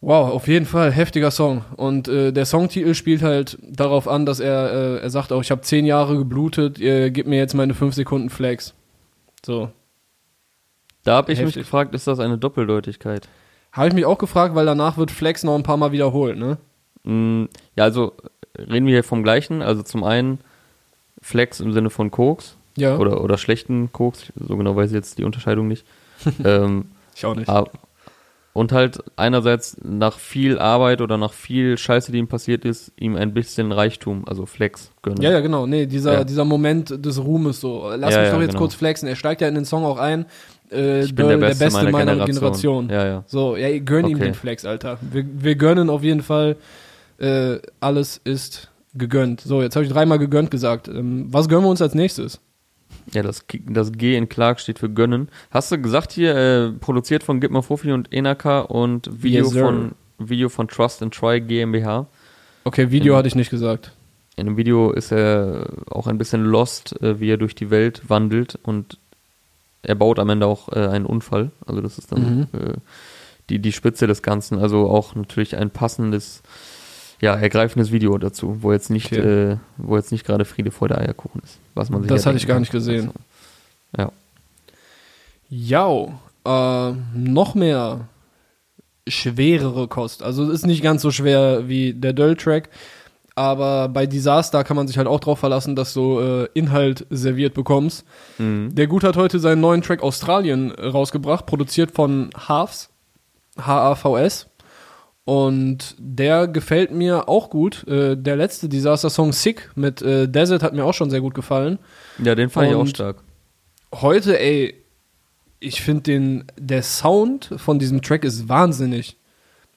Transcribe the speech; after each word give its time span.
Wow, 0.00 0.32
auf 0.34 0.48
jeden 0.48 0.66
Fall 0.66 0.92
heftiger 0.92 1.30
Song. 1.30 1.64
Und 1.76 2.08
äh, 2.08 2.30
der 2.32 2.44
Songtitel 2.44 2.94
spielt 2.94 3.22
halt 3.22 3.58
darauf 3.62 4.06
an, 4.06 4.26
dass 4.26 4.38
er, 4.38 4.70
äh, 4.70 4.96
er 5.02 5.10
sagt 5.10 5.32
auch, 5.32 5.40
ich 5.40 5.50
habe 5.50 5.62
zehn 5.62 5.86
Jahre 5.86 6.16
geblutet, 6.18 6.78
ihr 6.78 7.10
gebt 7.10 7.28
mir 7.28 7.38
jetzt 7.38 7.54
meine 7.54 7.72
fünf 7.72 7.94
Sekunden 7.94 8.28
Flex. 8.28 8.74
So. 9.44 9.70
Da 11.04 11.16
habe 11.16 11.32
ich 11.32 11.38
mich 11.38 11.48
Heftig. 11.48 11.62
gefragt, 11.62 11.94
ist 11.94 12.06
das 12.06 12.18
eine 12.20 12.36
Doppeldeutigkeit? 12.36 13.28
Habe 13.72 13.88
ich 13.88 13.94
mich 13.94 14.04
auch 14.04 14.18
gefragt, 14.18 14.54
weil 14.54 14.66
danach 14.66 14.96
wird 14.98 15.10
Flex 15.10 15.42
noch 15.42 15.54
ein 15.54 15.62
paar 15.62 15.76
Mal 15.78 15.92
wiederholt, 15.92 16.38
ne? 16.38 16.58
Mm, 17.04 17.46
Ja, 17.76 17.84
also 17.84 18.12
reden 18.58 18.86
wir 18.86 18.92
hier 18.94 19.04
vom 19.04 19.22
gleichen. 19.22 19.62
Also 19.62 19.82
zum 19.82 20.04
einen 20.04 20.38
Flex 21.22 21.60
im 21.60 21.72
Sinne 21.72 21.88
von 21.90 22.10
Koks 22.10 22.56
Ja. 22.76 22.98
oder, 22.98 23.22
oder 23.22 23.38
schlechten 23.38 23.90
Koks, 23.92 24.32
so 24.36 24.56
genau 24.58 24.76
weiß 24.76 24.90
ich 24.90 24.94
jetzt 24.94 25.18
die 25.18 25.24
Unterscheidung 25.24 25.66
nicht. 25.66 25.84
ähm, 26.44 26.86
ich 27.14 27.24
auch 27.26 27.34
nicht. 27.34 27.48
Ah, 27.48 27.64
Und 28.54 28.70
halt 28.70 29.02
einerseits 29.16 29.76
nach 29.82 30.16
viel 30.16 30.60
Arbeit 30.60 31.00
oder 31.00 31.18
nach 31.18 31.32
viel 31.32 31.76
Scheiße, 31.76 32.12
die 32.12 32.18
ihm 32.18 32.28
passiert 32.28 32.64
ist, 32.64 32.92
ihm 32.96 33.16
ein 33.16 33.34
bisschen 33.34 33.72
Reichtum, 33.72 34.22
also 34.28 34.46
Flex 34.46 34.92
gönnen. 35.02 35.20
Ja, 35.20 35.32
ja, 35.32 35.40
genau. 35.40 35.66
Nee, 35.66 35.86
dieser, 35.86 36.12
Ja. 36.14 36.24
dieser 36.24 36.44
Moment 36.44 37.04
des 37.04 37.22
Ruhmes 37.22 37.60
so. 37.60 37.90
Lass 37.96 38.14
Ja, 38.14 38.20
mich 38.22 38.30
doch 38.30 38.40
jetzt 38.40 38.50
genau. 38.50 38.60
kurz 38.60 38.74
flexen. 38.74 39.08
Er 39.08 39.16
steigt 39.16 39.40
ja 39.40 39.48
in 39.48 39.56
den 39.56 39.64
Song 39.64 39.84
auch 39.84 39.98
ein. 39.98 40.26
Äh, 40.70 41.00
Ich 41.02 41.14
bin 41.16 41.26
der 41.26 41.38
Döll, 41.38 41.54
Beste 41.56 41.90
meiner 41.90 42.24
Generation. 42.24 42.88
Ja, 42.90 43.04
ja. 43.04 43.24
So, 43.26 43.56
ja, 43.56 43.76
gönn 43.80 44.06
ihm 44.06 44.18
Okay. 44.18 44.26
den 44.26 44.34
Flex, 44.34 44.64
Alter. 44.64 44.98
Wir, 45.00 45.24
wir 45.36 45.56
gönnen 45.56 45.90
auf 45.90 46.04
jeden 46.04 46.22
Fall. 46.22 46.54
Äh, 47.18 47.56
alles 47.80 48.20
ist 48.22 48.70
gegönnt. 48.94 49.40
So, 49.40 49.62
jetzt 49.62 49.74
habe 49.74 49.84
ich 49.84 49.90
dreimal 49.92 50.20
gegönnt 50.20 50.52
gesagt. 50.52 50.86
Ähm, 50.86 51.26
was 51.28 51.48
gönnen 51.48 51.64
wir 51.64 51.70
uns 51.70 51.82
als 51.82 51.96
nächstes? 51.96 52.40
Ja, 53.12 53.22
das, 53.22 53.44
das 53.68 53.92
G 53.92 54.16
in 54.16 54.28
Clark 54.28 54.60
steht 54.60 54.78
für 54.78 54.88
gönnen. 54.88 55.28
Hast 55.50 55.70
du 55.70 55.78
gesagt 55.78 56.12
hier, 56.12 56.34
äh, 56.34 56.70
produziert 56.72 57.22
von 57.22 57.40
Gitmo 57.40 57.62
Fofi 57.62 57.92
und 57.92 58.12
Enaka 58.12 58.60
und 58.60 59.22
Video 59.22 59.44
Yes, 59.44 59.56
von 59.56 59.92
Video 60.18 60.48
von 60.48 60.68
Trust 60.68 61.02
and 61.02 61.12
Try 61.14 61.40
GmbH. 61.40 62.06
Okay, 62.64 62.90
Video 62.90 63.12
Ähm, 63.14 63.18
hatte 63.18 63.28
ich 63.28 63.34
nicht 63.34 63.50
gesagt. 63.50 63.92
In 64.36 64.46
dem 64.46 64.56
Video 64.56 64.90
ist 64.90 65.12
er 65.12 65.66
auch 65.90 66.06
ein 66.06 66.18
bisschen 66.18 66.44
lost, 66.44 67.00
äh, 67.02 67.20
wie 67.20 67.30
er 67.30 67.36
durch 67.36 67.54
die 67.54 67.70
Welt 67.70 68.02
wandelt 68.08 68.58
und 68.62 68.98
er 69.82 69.94
baut 69.94 70.18
am 70.18 70.30
Ende 70.30 70.46
auch 70.46 70.70
äh, 70.72 70.86
einen 70.88 71.04
Unfall. 71.06 71.50
Also 71.66 71.80
das 71.82 71.98
ist 71.98 72.10
dann 72.10 72.38
Mhm. 72.38 72.58
äh, 72.58 72.72
die, 73.50 73.58
die 73.58 73.72
Spitze 73.72 74.06
des 74.06 74.22
Ganzen. 74.22 74.58
Also 74.58 74.88
auch 74.88 75.14
natürlich 75.14 75.56
ein 75.56 75.70
passendes, 75.70 76.42
ja, 77.24 77.34
ergreifendes 77.34 77.90
Video 77.90 78.16
dazu, 78.18 78.58
wo 78.62 78.72
jetzt 78.72 78.90
nicht, 78.90 79.12
Okay. 79.12 79.52
äh, 79.52 79.56
wo 79.76 79.96
jetzt 79.96 80.12
nicht 80.12 80.24
gerade 80.26 80.44
Friede 80.44 80.70
vor 80.70 80.88
der 80.88 80.98
Eierkuchen 80.98 81.40
ist. 81.42 81.58
Was 81.74 81.90
man 81.90 82.02
sich 82.02 82.08
Das 82.08 82.24
ja 82.24 82.28
hatte 82.28 82.36
ich 82.38 82.46
gar 82.46 82.54
kann. 82.56 82.62
nicht 82.62 82.72
gesehen. 82.72 83.10
Ja. 83.96 84.12
Ja, 85.48 86.08
äh, 86.46 86.94
noch 87.14 87.54
mehr 87.54 88.08
schwerere 89.08 89.88
Kost. 89.88 90.22
Also 90.22 90.44
es 90.44 90.50
ist 90.50 90.66
nicht 90.66 90.82
ganz 90.82 91.02
so 91.02 91.10
schwer 91.10 91.68
wie 91.68 91.92
der 91.92 92.12
Döll-Track, 92.12 92.70
aber 93.34 93.88
bei 93.88 94.06
Disaster 94.06 94.64
kann 94.64 94.76
man 94.76 94.86
sich 94.88 94.96
halt 94.96 95.08
auch 95.08 95.20
drauf 95.20 95.38
verlassen, 95.38 95.76
dass 95.76 95.92
du 95.92 96.20
äh, 96.20 96.48
Inhalt 96.54 97.06
serviert 97.10 97.52
bekommst. 97.54 98.04
Mhm. 98.38 98.74
Der 98.74 98.86
Gut 98.86 99.04
hat 99.04 99.16
heute 99.16 99.38
seinen 99.40 99.60
neuen 99.60 99.82
Track 99.82 100.02
Australien 100.02 100.70
äh, 100.72 100.86
rausgebracht, 100.86 101.44
produziert 101.46 101.90
von 101.90 102.30
Halves, 102.48 102.90
H-A-V-S. 103.60 104.48
Und 105.24 105.96
der 105.98 106.48
gefällt 106.48 106.90
mir 106.90 107.28
auch 107.28 107.48
gut. 107.48 107.86
Äh, 107.88 108.16
der 108.16 108.36
letzte 108.36 108.68
Disaster-Song 108.68 109.32
Sick 109.32 109.70
mit 109.74 110.02
äh, 110.02 110.28
Desert 110.28 110.62
hat 110.62 110.74
mir 110.74 110.84
auch 110.84 110.92
schon 110.92 111.08
sehr 111.08 111.22
gut 111.22 111.34
gefallen. 111.34 111.78
Ja, 112.22 112.34
den 112.34 112.50
fand 112.50 112.68
ich 112.68 112.74
auch 112.74 112.86
stark. 112.86 113.22
Heute, 113.94 114.38
ey, 114.38 114.74
ich 115.60 115.80
finde 115.80 116.02
den, 116.02 116.44
der 116.58 116.82
Sound 116.82 117.50
von 117.56 117.78
diesem 117.78 118.02
Track 118.02 118.24
ist 118.24 118.48
wahnsinnig. 118.48 119.16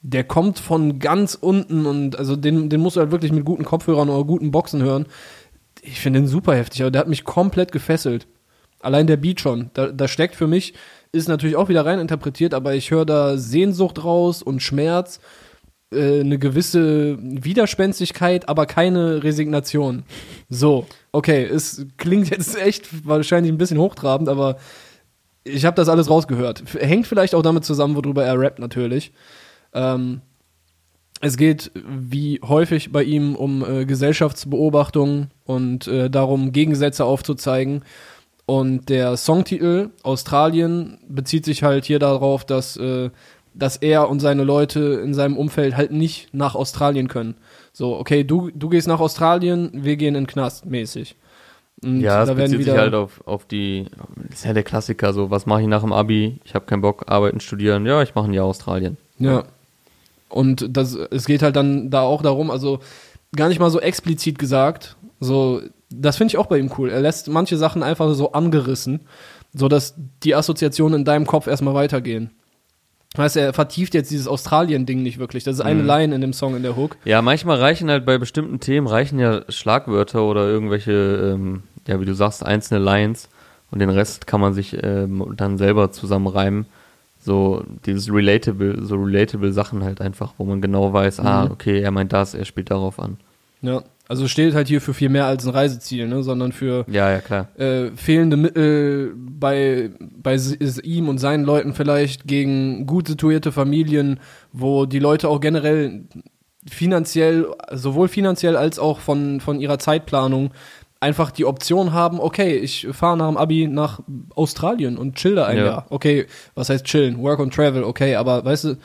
Der 0.02 0.22
kommt 0.22 0.58
von 0.58 0.98
ganz 0.98 1.34
unten 1.34 1.86
und 1.86 2.16
also 2.16 2.36
den, 2.36 2.68
den 2.68 2.80
musst 2.80 2.96
du 2.96 3.00
halt 3.00 3.10
wirklich 3.10 3.32
mit 3.32 3.44
guten 3.44 3.64
Kopfhörern 3.64 4.10
oder 4.10 4.24
guten 4.24 4.50
Boxen 4.50 4.82
hören. 4.82 5.06
Ich 5.82 6.00
finde 6.00 6.20
den 6.20 6.28
super 6.28 6.54
heftig, 6.54 6.82
aber 6.82 6.90
der 6.90 7.00
hat 7.00 7.08
mich 7.08 7.24
komplett 7.24 7.72
gefesselt. 7.72 8.26
Allein 8.80 9.06
der 9.06 9.16
Beat 9.16 9.40
schon. 9.40 9.70
Da, 9.74 9.88
da 9.88 10.06
steckt 10.06 10.36
für 10.36 10.46
mich, 10.46 10.74
ist 11.12 11.28
natürlich 11.28 11.56
auch 11.56 11.68
wieder 11.68 11.86
rein 11.86 11.98
interpretiert, 11.98 12.54
aber 12.54 12.74
ich 12.74 12.90
höre 12.90 13.06
da 13.06 13.36
Sehnsucht 13.36 14.04
raus 14.04 14.42
und 14.42 14.62
Schmerz, 14.62 15.20
äh, 15.90 16.20
eine 16.20 16.38
gewisse 16.38 17.18
Widerspenstigkeit, 17.20 18.48
aber 18.48 18.66
keine 18.66 19.22
Resignation. 19.22 20.04
So, 20.48 20.86
okay, 21.12 21.44
es 21.44 21.86
klingt 21.96 22.30
jetzt 22.30 22.60
echt 22.60 23.06
wahrscheinlich 23.06 23.52
ein 23.52 23.58
bisschen 23.58 23.78
hochtrabend, 23.78 24.28
aber 24.28 24.58
ich 25.44 25.64
habe 25.64 25.76
das 25.76 25.88
alles 25.88 26.10
rausgehört. 26.10 26.62
Hängt 26.78 27.06
vielleicht 27.06 27.34
auch 27.34 27.42
damit 27.42 27.64
zusammen, 27.64 27.96
worüber 27.96 28.24
er 28.24 28.38
rappt 28.38 28.58
natürlich. 28.58 29.12
Ähm, 29.72 30.20
es 31.20 31.36
geht 31.36 31.72
wie 31.74 32.40
häufig 32.46 32.92
bei 32.92 33.02
ihm 33.02 33.34
um 33.34 33.64
äh, 33.64 33.84
Gesellschaftsbeobachtung 33.86 35.28
und 35.44 35.88
äh, 35.88 36.10
darum, 36.10 36.52
Gegensätze 36.52 37.04
aufzuzeigen. 37.04 37.82
Und 38.48 38.88
der 38.88 39.18
Songtitel 39.18 39.90
Australien 40.02 40.96
bezieht 41.06 41.44
sich 41.44 41.62
halt 41.62 41.84
hier 41.84 41.98
darauf, 41.98 42.46
dass, 42.46 42.78
äh, 42.78 43.10
dass 43.52 43.76
er 43.76 44.08
und 44.08 44.20
seine 44.20 44.42
Leute 44.42 45.02
in 45.04 45.12
seinem 45.12 45.36
Umfeld 45.36 45.76
halt 45.76 45.92
nicht 45.92 46.32
nach 46.32 46.54
Australien 46.54 47.08
können. 47.08 47.34
So, 47.74 47.98
okay, 47.98 48.24
du, 48.24 48.50
du 48.54 48.70
gehst 48.70 48.88
nach 48.88 49.00
Australien, 49.00 49.68
wir 49.74 49.98
gehen 49.98 50.14
in 50.14 50.22
den 50.24 50.26
Knast 50.26 50.64
mäßig. 50.64 51.14
Und 51.82 52.00
Ja, 52.00 52.22
es 52.22 52.28
da 52.30 52.38
werden 52.38 52.52
bezieht 52.52 52.68
sich 52.68 52.74
halt 52.74 52.94
auf, 52.94 53.20
auf 53.26 53.44
die, 53.44 53.84
das 54.30 54.38
ist 54.38 54.44
ja 54.46 54.54
der 54.54 54.62
Klassiker, 54.62 55.12
so, 55.12 55.30
was 55.30 55.44
mache 55.44 55.60
ich 55.60 55.68
nach 55.68 55.82
dem 55.82 55.92
Abi? 55.92 56.40
Ich 56.46 56.54
habe 56.54 56.64
keinen 56.64 56.80
Bock, 56.80 57.04
arbeiten, 57.06 57.40
studieren. 57.40 57.84
Ja, 57.84 58.00
ich 58.00 58.14
mache 58.14 58.30
ein 58.30 58.32
Jahr 58.32 58.46
Australien. 58.46 58.96
Ja. 59.18 59.44
Und 60.30 60.74
das, 60.74 60.94
es 60.94 61.26
geht 61.26 61.42
halt 61.42 61.54
dann 61.54 61.90
da 61.90 62.00
auch 62.00 62.22
darum, 62.22 62.50
also 62.50 62.78
gar 63.36 63.48
nicht 63.48 63.60
mal 63.60 63.68
so 63.68 63.78
explizit 63.78 64.38
gesagt, 64.38 64.96
so, 65.20 65.60
das 65.90 66.16
finde 66.16 66.32
ich 66.32 66.38
auch 66.38 66.46
bei 66.46 66.58
ihm 66.58 66.70
cool. 66.78 66.90
Er 66.90 67.00
lässt 67.00 67.28
manche 67.28 67.56
Sachen 67.56 67.82
einfach 67.82 68.12
so 68.14 68.32
angerissen, 68.32 69.00
so 69.54 69.68
dass 69.68 69.94
die 70.22 70.34
Assoziationen 70.34 71.00
in 71.00 71.04
deinem 71.04 71.26
Kopf 71.26 71.46
erstmal 71.46 71.74
weitergehen. 71.74 72.30
Heißt, 73.16 73.36
er 73.38 73.54
vertieft 73.54 73.94
jetzt 73.94 74.10
dieses 74.10 74.28
Australien-Ding 74.28 75.02
nicht 75.02 75.18
wirklich. 75.18 75.42
Das 75.42 75.54
ist 75.54 75.60
eine 75.62 75.80
Mhm. 75.82 75.86
Line 75.88 76.14
in 76.14 76.20
dem 76.20 76.32
Song 76.34 76.54
in 76.56 76.62
der 76.62 76.76
Hook. 76.76 76.96
Ja, 77.06 77.22
manchmal 77.22 77.56
reichen 77.58 77.90
halt 77.90 78.04
bei 78.04 78.18
bestimmten 78.18 78.60
Themen, 78.60 78.86
reichen 78.86 79.18
ja 79.18 79.42
Schlagwörter 79.48 80.22
oder 80.24 80.46
irgendwelche, 80.46 80.92
ähm, 80.92 81.62
ja, 81.86 81.98
wie 82.00 82.04
du 82.04 82.14
sagst, 82.14 82.44
einzelne 82.44 82.80
Lines 82.84 83.30
und 83.70 83.78
den 83.78 83.88
Rest 83.88 84.26
kann 84.26 84.42
man 84.42 84.52
sich 84.52 84.76
ähm, 84.82 85.32
dann 85.36 85.56
selber 85.56 85.90
zusammenreimen. 85.90 86.66
So 87.18 87.64
dieses 87.86 88.12
relatable, 88.12 88.84
so 88.84 88.96
relatable 88.96 89.52
Sachen 89.54 89.82
halt 89.84 90.00
einfach, 90.02 90.34
wo 90.36 90.44
man 90.44 90.60
genau 90.60 90.92
weiß, 90.92 91.20
ah, 91.20 91.46
Mhm. 91.46 91.50
okay, 91.52 91.80
er 91.80 91.90
meint 91.90 92.12
das, 92.12 92.34
er 92.34 92.44
spielt 92.44 92.70
darauf 92.70 93.00
an. 93.00 93.16
Ja. 93.62 93.82
Also 94.10 94.26
steht 94.26 94.54
halt 94.54 94.68
hier 94.68 94.80
für 94.80 94.94
viel 94.94 95.10
mehr 95.10 95.26
als 95.26 95.44
ein 95.46 95.50
Reiseziel, 95.50 96.08
ne, 96.08 96.22
sondern 96.22 96.52
für 96.52 96.86
Ja, 96.88 97.10
ja, 97.10 97.20
klar. 97.20 97.48
äh, 97.58 97.90
fehlende 97.94 98.38
Mittel 98.38 99.14
bei, 99.16 99.90
bei 99.98 100.36
ihm 100.82 101.08
und 101.10 101.18
seinen 101.18 101.44
Leuten 101.44 101.74
vielleicht 101.74 102.26
gegen 102.26 102.86
gut 102.86 103.06
situierte 103.08 103.52
Familien, 103.52 104.18
wo 104.50 104.86
die 104.86 104.98
Leute 104.98 105.28
auch 105.28 105.40
generell 105.40 106.04
finanziell, 106.66 107.46
sowohl 107.72 108.08
finanziell 108.08 108.56
als 108.56 108.78
auch 108.78 109.00
von, 109.00 109.40
von 109.40 109.60
ihrer 109.60 109.78
Zeitplanung 109.78 110.50
einfach 111.00 111.30
die 111.30 111.44
Option 111.44 111.92
haben, 111.92 112.18
okay, 112.18 112.56
ich 112.56 112.88
fahre 112.90 113.16
nach 113.16 113.28
dem 113.28 113.36
Abi 113.36 113.68
nach 113.68 114.00
Australien 114.34 114.98
und 114.98 115.14
chill 115.16 115.36
da 115.36 115.46
ein 115.46 115.58
Ja. 115.58 115.64
Jahr. 115.66 115.86
Okay, 115.90 116.26
was 116.54 116.70
heißt 116.70 116.84
chillen? 116.86 117.22
Work 117.22 117.40
and 117.40 117.54
travel, 117.54 117.84
okay, 117.84 118.16
aber 118.16 118.44
weißt 118.44 118.64
du, 118.64 118.76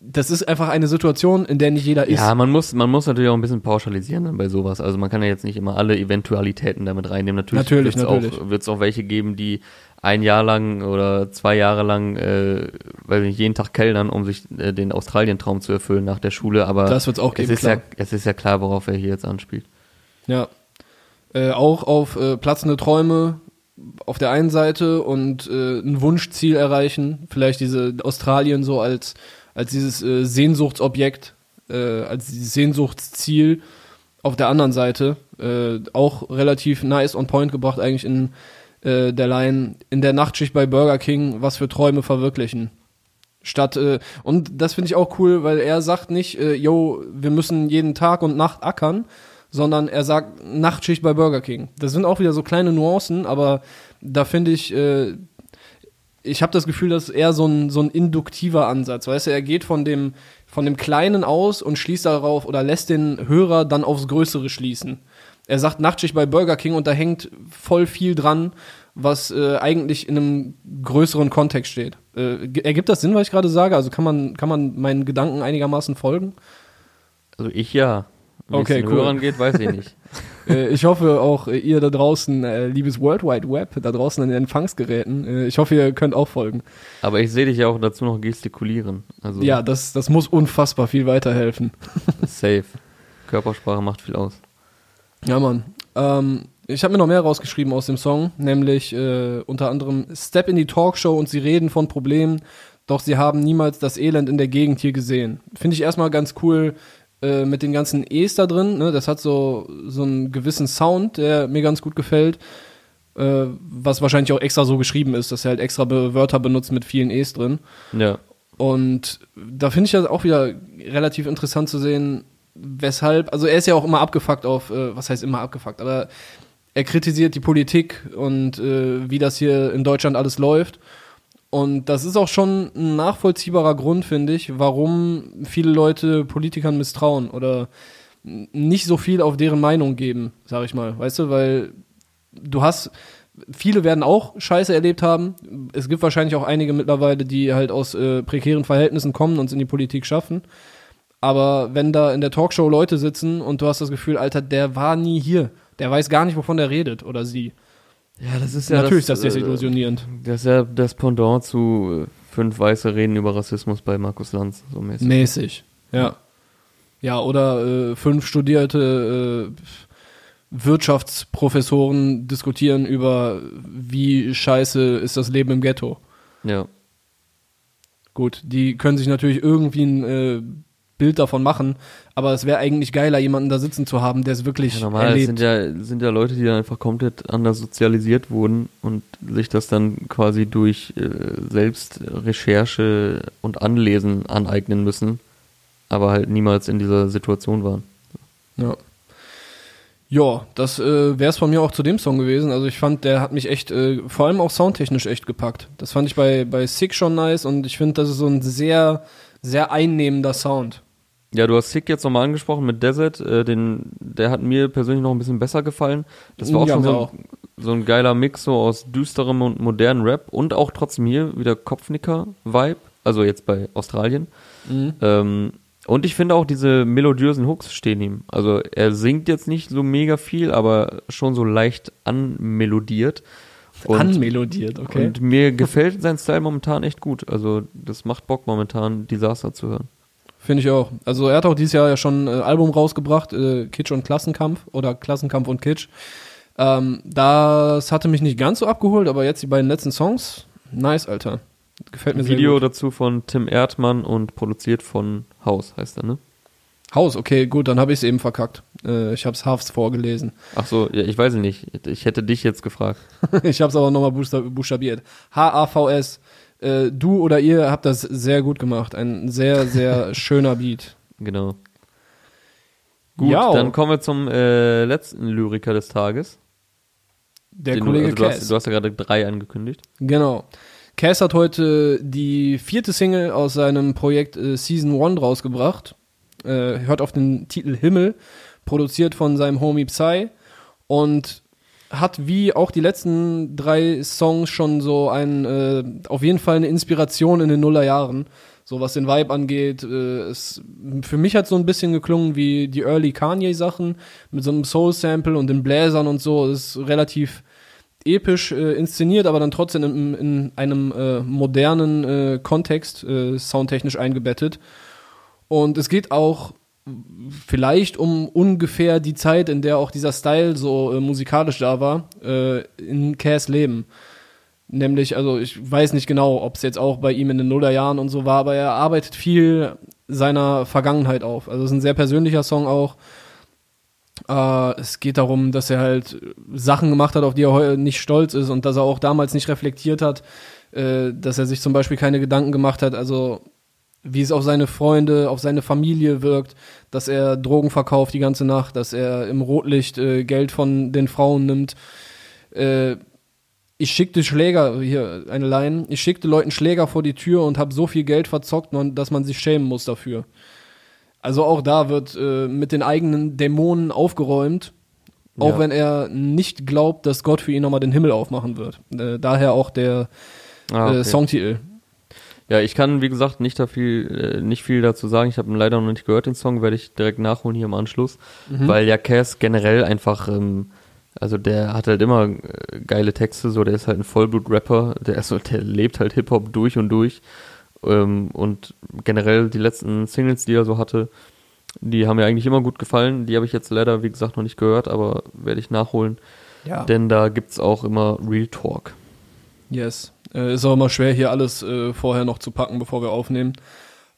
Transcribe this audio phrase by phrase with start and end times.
[0.00, 2.20] das ist einfach eine Situation, in der nicht jeder ist.
[2.20, 4.80] Ja, man muss, man muss natürlich auch ein bisschen pauschalisieren dann bei sowas.
[4.80, 7.36] Also man kann ja jetzt nicht immer alle Eventualitäten damit reinnehmen.
[7.36, 8.68] Natürlich, Natürlich, wird's natürlich.
[8.68, 9.60] auch, auch welche geben, die
[10.00, 12.68] ein Jahr lang oder zwei Jahre lang, äh,
[13.04, 16.66] weil nicht jeden Tag kellnern, um sich äh, den Australien-Traum zu erfüllen nach der Schule.
[16.68, 17.74] Aber Das wird's auch es geben, ist klar.
[17.76, 19.64] ja, es ist ja klar, worauf er hier jetzt anspielt.
[20.28, 20.48] Ja.
[21.34, 23.40] Äh, auch auf äh, platzende Träume
[24.06, 27.26] auf der einen Seite und äh, ein Wunschziel erreichen.
[27.30, 29.14] Vielleicht diese Australien so als,
[29.58, 31.34] als dieses äh, Sehnsuchtsobjekt,
[31.68, 33.60] äh, als dieses Sehnsuchtsziel
[34.22, 35.16] auf der anderen Seite.
[35.40, 38.30] Äh, auch relativ nice on point gebracht eigentlich in
[38.82, 42.70] äh, der Line in der Nachtschicht bei Burger King, was für Träume verwirklichen.
[43.42, 47.30] Statt, äh, und das finde ich auch cool, weil er sagt nicht, äh, yo, wir
[47.30, 49.06] müssen jeden Tag und Nacht ackern,
[49.50, 51.68] sondern er sagt Nachtschicht bei Burger King.
[51.80, 53.62] Das sind auch wieder so kleine Nuancen, aber
[54.00, 55.14] da finde ich, äh,
[56.28, 59.06] ich habe das Gefühl, das ist eher so ein, so ein induktiver Ansatz.
[59.06, 60.14] Weißt du, er geht von dem,
[60.46, 65.00] von dem Kleinen aus und schließt darauf oder lässt den Hörer dann aufs Größere schließen.
[65.46, 68.52] Er sagt Nachtschicht bei Burger King und da hängt voll viel dran,
[68.94, 71.96] was äh, eigentlich in einem größeren Kontext steht.
[72.14, 73.74] Äh, ergibt das Sinn, was ich gerade sage?
[73.74, 76.34] Also kann man, kann man meinen Gedanken einigermaßen folgen?
[77.38, 78.06] Also ich ja.
[78.48, 78.94] Wie Okay, es den cool.
[78.96, 79.94] Hörern geht, weiß ich nicht.
[80.48, 84.22] Äh, ich hoffe auch, äh, ihr da draußen, äh, liebes World Wide Web, da draußen
[84.22, 86.62] an den Empfangsgeräten, ich hoffe, ihr könnt auch folgen.
[87.02, 89.04] Aber ich sehe dich ja auch dazu noch gestikulieren.
[89.20, 91.72] Also Ja, das, das muss unfassbar viel weiterhelfen.
[92.26, 92.64] safe.
[93.26, 94.40] Körpersprache macht viel aus.
[95.26, 95.64] Ja, Mann.
[95.94, 100.48] Ähm, ich habe mir noch mehr rausgeschrieben aus dem Song, nämlich äh, unter anderem Step
[100.48, 102.40] in die Talkshow und sie reden von Problemen,
[102.86, 105.40] doch sie haben niemals das Elend in der Gegend hier gesehen.
[105.54, 106.74] Finde ich erstmal ganz cool
[107.22, 108.78] äh, mit den ganzen E's da drin.
[108.78, 108.92] Ne?
[108.92, 112.38] Das hat so, so einen gewissen Sound, der mir ganz gut gefällt.
[113.16, 116.70] Äh, was wahrscheinlich auch extra so geschrieben ist, dass er halt extra Be Wörter benutzt
[116.70, 117.58] mit vielen E's drin.
[117.92, 118.18] Ja.
[118.56, 123.66] Und da finde ich das auch wieder relativ interessant zu sehen, weshalb, also er ist
[123.66, 126.08] ja auch immer abgefuckt auf, äh, was heißt immer abgefuckt, aber
[126.74, 130.78] er kritisiert die Politik und äh, wie das hier in Deutschland alles läuft.
[131.50, 137.30] Und das ist auch schon ein nachvollziehbarer Grund, finde ich, warum viele Leute Politikern misstrauen
[137.30, 137.68] oder
[138.24, 140.98] nicht so viel auf deren Meinung geben, sag ich mal.
[140.98, 141.72] Weißt du, weil
[142.32, 142.90] du hast,
[143.50, 145.36] viele werden auch Scheiße erlebt haben.
[145.72, 149.52] Es gibt wahrscheinlich auch einige mittlerweile, die halt aus äh, prekären Verhältnissen kommen und es
[149.52, 150.42] in die Politik schaffen.
[151.20, 154.76] Aber wenn da in der Talkshow Leute sitzen und du hast das Gefühl, Alter, der
[154.76, 157.52] war nie hier, der weiß gar nicht, wovon der redet oder sie.
[158.20, 160.06] Ja, das ist Natürlich ist das äh, desillusionierend.
[160.24, 164.64] Das ist ja das Pendant zu äh, fünf Weiße reden über Rassismus bei Markus Lanz,
[164.72, 165.08] so mäßig.
[165.08, 166.16] Mäßig, ja.
[167.00, 169.62] Ja, oder äh, fünf studierte äh,
[170.50, 175.98] Wirtschaftsprofessoren diskutieren über, wie scheiße ist das Leben im Ghetto.
[176.42, 176.66] Ja.
[178.14, 180.42] Gut, die können sich natürlich irgendwie ein äh,
[180.98, 181.76] Bild davon machen,
[182.14, 185.06] aber es wäre eigentlich geiler, jemanden da sitzen zu haben, der es wirklich ja normal,
[185.06, 185.26] erlebt.
[185.26, 189.68] sind ja, sind ja Leute, die dann einfach komplett anders sozialisiert wurden und sich das
[189.68, 191.08] dann quasi durch äh,
[191.50, 195.20] Selbstrecherche und Anlesen aneignen müssen,
[195.88, 197.84] aber halt niemals in dieser Situation waren.
[198.56, 198.76] Ja.
[200.10, 202.50] Ja, das äh, wäre es von mir auch zu dem Song gewesen.
[202.50, 205.68] Also ich fand, der hat mich echt, äh, vor allem auch soundtechnisch echt gepackt.
[205.76, 208.40] Das fand ich bei, bei Sick schon nice und ich finde, das ist so ein
[208.40, 209.04] sehr,
[209.42, 210.80] sehr einnehmender Sound.
[211.34, 215.02] Ja, du hast Sick jetzt nochmal angesprochen mit Desert, äh, den, der hat mir persönlich
[215.02, 216.04] noch ein bisschen besser gefallen.
[216.38, 217.12] Das war auch Ja, schon so auch.
[217.12, 217.24] ein,
[217.58, 221.54] so ein geiler Mix so aus düsterem und modernen Rap und auch trotzdem hier wieder
[221.54, 224.28] Kopfnicker-Vibe, also jetzt bei Australien.
[224.70, 224.94] Mhm.
[225.02, 225.52] Ähm,
[225.86, 228.20] und ich finde auch diese melodiösen Hooks stehen ihm.
[228.28, 233.22] Also er singt jetzt nicht so mega viel, aber schon so leicht anmelodiert.
[233.84, 235.06] Und, Anmelodiert, okay.
[235.06, 237.30] und mir gefällt sein Style momentan echt gut.
[237.30, 239.88] Also das macht Bock momentan, Disaster zu hören.
[240.48, 240.90] Finde ich auch.
[241.04, 244.02] Also er hat auch dieses Jahr ja schon ein äh, Album rausgebracht, äh, Kitsch und
[244.02, 245.88] Klassenkampf oder Klassenkampf und Kitsch.
[246.56, 251.06] Ähm, das hatte mich nicht ganz so abgeholt, aber jetzt die beiden letzten Songs, nice,
[251.06, 251.40] Alter.
[251.92, 252.62] Gefällt mir Video sehr gut.
[252.62, 256.18] dazu von Tim Erdmann und produziert von Haus, heißt er, ne?
[256.94, 258.62] Haus, okay, gut, dann habe ich es eben verkackt.
[258.86, 260.32] Äh, ich habe es Hafs vorgelesen.
[260.56, 261.86] Ach so, ja, ich weiß es nicht.
[261.86, 263.00] Ich hätte dich jetzt gefragt.
[263.42, 265.02] ich habe es aber nochmal buchstab buchstabiert.
[265.32, 266.20] H-A-V-S.
[266.60, 268.94] Äh, du oder ihr habt das sehr gut gemacht.
[268.94, 270.96] Ein sehr, sehr schöner Beat.
[271.18, 271.54] Genau.
[273.16, 273.52] Gut, Ja.
[273.52, 276.38] dann kommen wir zum äh, letzten Lyriker des Tages.
[277.50, 278.40] Der Den Kollege du, also du, Cass.
[278.40, 279.82] hast, du hast ja gerade drei angekündigt.
[279.98, 280.44] Genau.
[280.96, 285.96] Cass hat heute die vierte Single aus seinem Projekt äh, Season 1 rausgebracht.
[286.44, 288.14] Äh, hört auf den Titel Himmel,
[288.64, 290.28] produziert von seinem Homie Psy
[290.86, 291.42] und
[291.90, 296.68] hat wie auch die letzten drei Songs schon so ein, äh, auf jeden Fall eine
[296.68, 298.26] Inspiration in den Nullerjahren.
[298.64, 299.82] So was den Vibe angeht.
[299.82, 300.60] Äh, es,
[301.02, 303.96] für mich hat so ein bisschen geklungen wie die Early Kanye-Sachen
[304.30, 306.50] mit so einem Soul-Sample und den Bläsern und so.
[306.50, 307.42] Ist relativ
[308.04, 313.98] episch äh, inszeniert, aber dann trotzdem in, in einem äh, modernen äh, Kontext äh, soundtechnisch
[313.98, 314.58] eingebettet.
[315.48, 316.52] Und es geht auch
[317.46, 322.08] vielleicht um ungefähr die Zeit, in der auch dieser Style so äh, musikalisch da war,
[322.22, 323.86] äh, in Cass Leben.
[324.68, 327.98] Nämlich, also ich weiß nicht genau, ob es jetzt auch bei ihm in den Nullerjahren
[327.98, 329.76] und so war, aber er arbeitet viel
[330.08, 331.48] seiner Vergangenheit auf.
[331.48, 332.96] Also es ist ein sehr persönlicher Song auch.
[334.28, 336.20] Äh, es geht darum, dass er halt
[336.52, 339.32] Sachen gemacht hat, auf die er heute nicht stolz ist und dass er auch damals
[339.32, 340.22] nicht reflektiert hat,
[340.72, 343.40] äh, dass er sich zum Beispiel keine Gedanken gemacht hat, also
[344.02, 346.54] wie es auf seine Freunde, auf seine Familie wirkt,
[346.90, 351.08] dass er Drogen verkauft die ganze Nacht, dass er im Rotlicht äh, Geld von den
[351.08, 351.74] Frauen nimmt.
[352.52, 352.96] Äh,
[353.80, 357.72] ich schickte Schläger, hier eine Line, ich schickte Leuten Schläger vor die Tür und habe
[357.74, 360.24] so viel Geld verzockt, man- dass man sich schämen muss dafür.
[361.20, 364.72] Also auch da wird äh, mit den eigenen Dämonen aufgeräumt,
[365.38, 365.58] auch Ja.
[365.58, 368.80] wenn er nicht glaubt, dass Gott für ihn nochmal den Himmel aufmachen wird.
[368.96, 370.08] Äh, daher auch der
[370.72, 371.60] Ah, äh, Songtitel.
[372.48, 375.28] Ja, ich kann, wie gesagt, nicht, da viel, äh, nicht viel dazu sagen.
[375.28, 377.74] Ich habe ihn leider noch nicht gehört, den Song, werde ich direkt nachholen hier im
[377.74, 378.18] Anschluss.
[378.48, 380.70] Weil ja Cass generell einfach, ähm,
[381.20, 385.16] also der hat halt immer äh, geile Texte, so der ist halt ein Vollblut-Rapper, der,
[385.16, 387.20] ist so, der lebt halt Hip-Hop durch und durch.
[387.84, 388.74] Ähm, und
[389.04, 391.10] generell die letzten Singles, die er so hatte,
[391.80, 393.26] die haben mir eigentlich immer gut gefallen.
[393.26, 396.18] Die habe ich jetzt leider, wie gesagt, noch nicht gehört, aber werde ich nachholen.
[396.64, 396.84] Ja.
[396.84, 398.94] Denn da gibt's auch immer Real Talk.
[399.70, 400.12] Yes.
[400.34, 403.54] Äh, ist auch immer schwer, hier alles äh, vorher noch zu packen, bevor wir aufnehmen.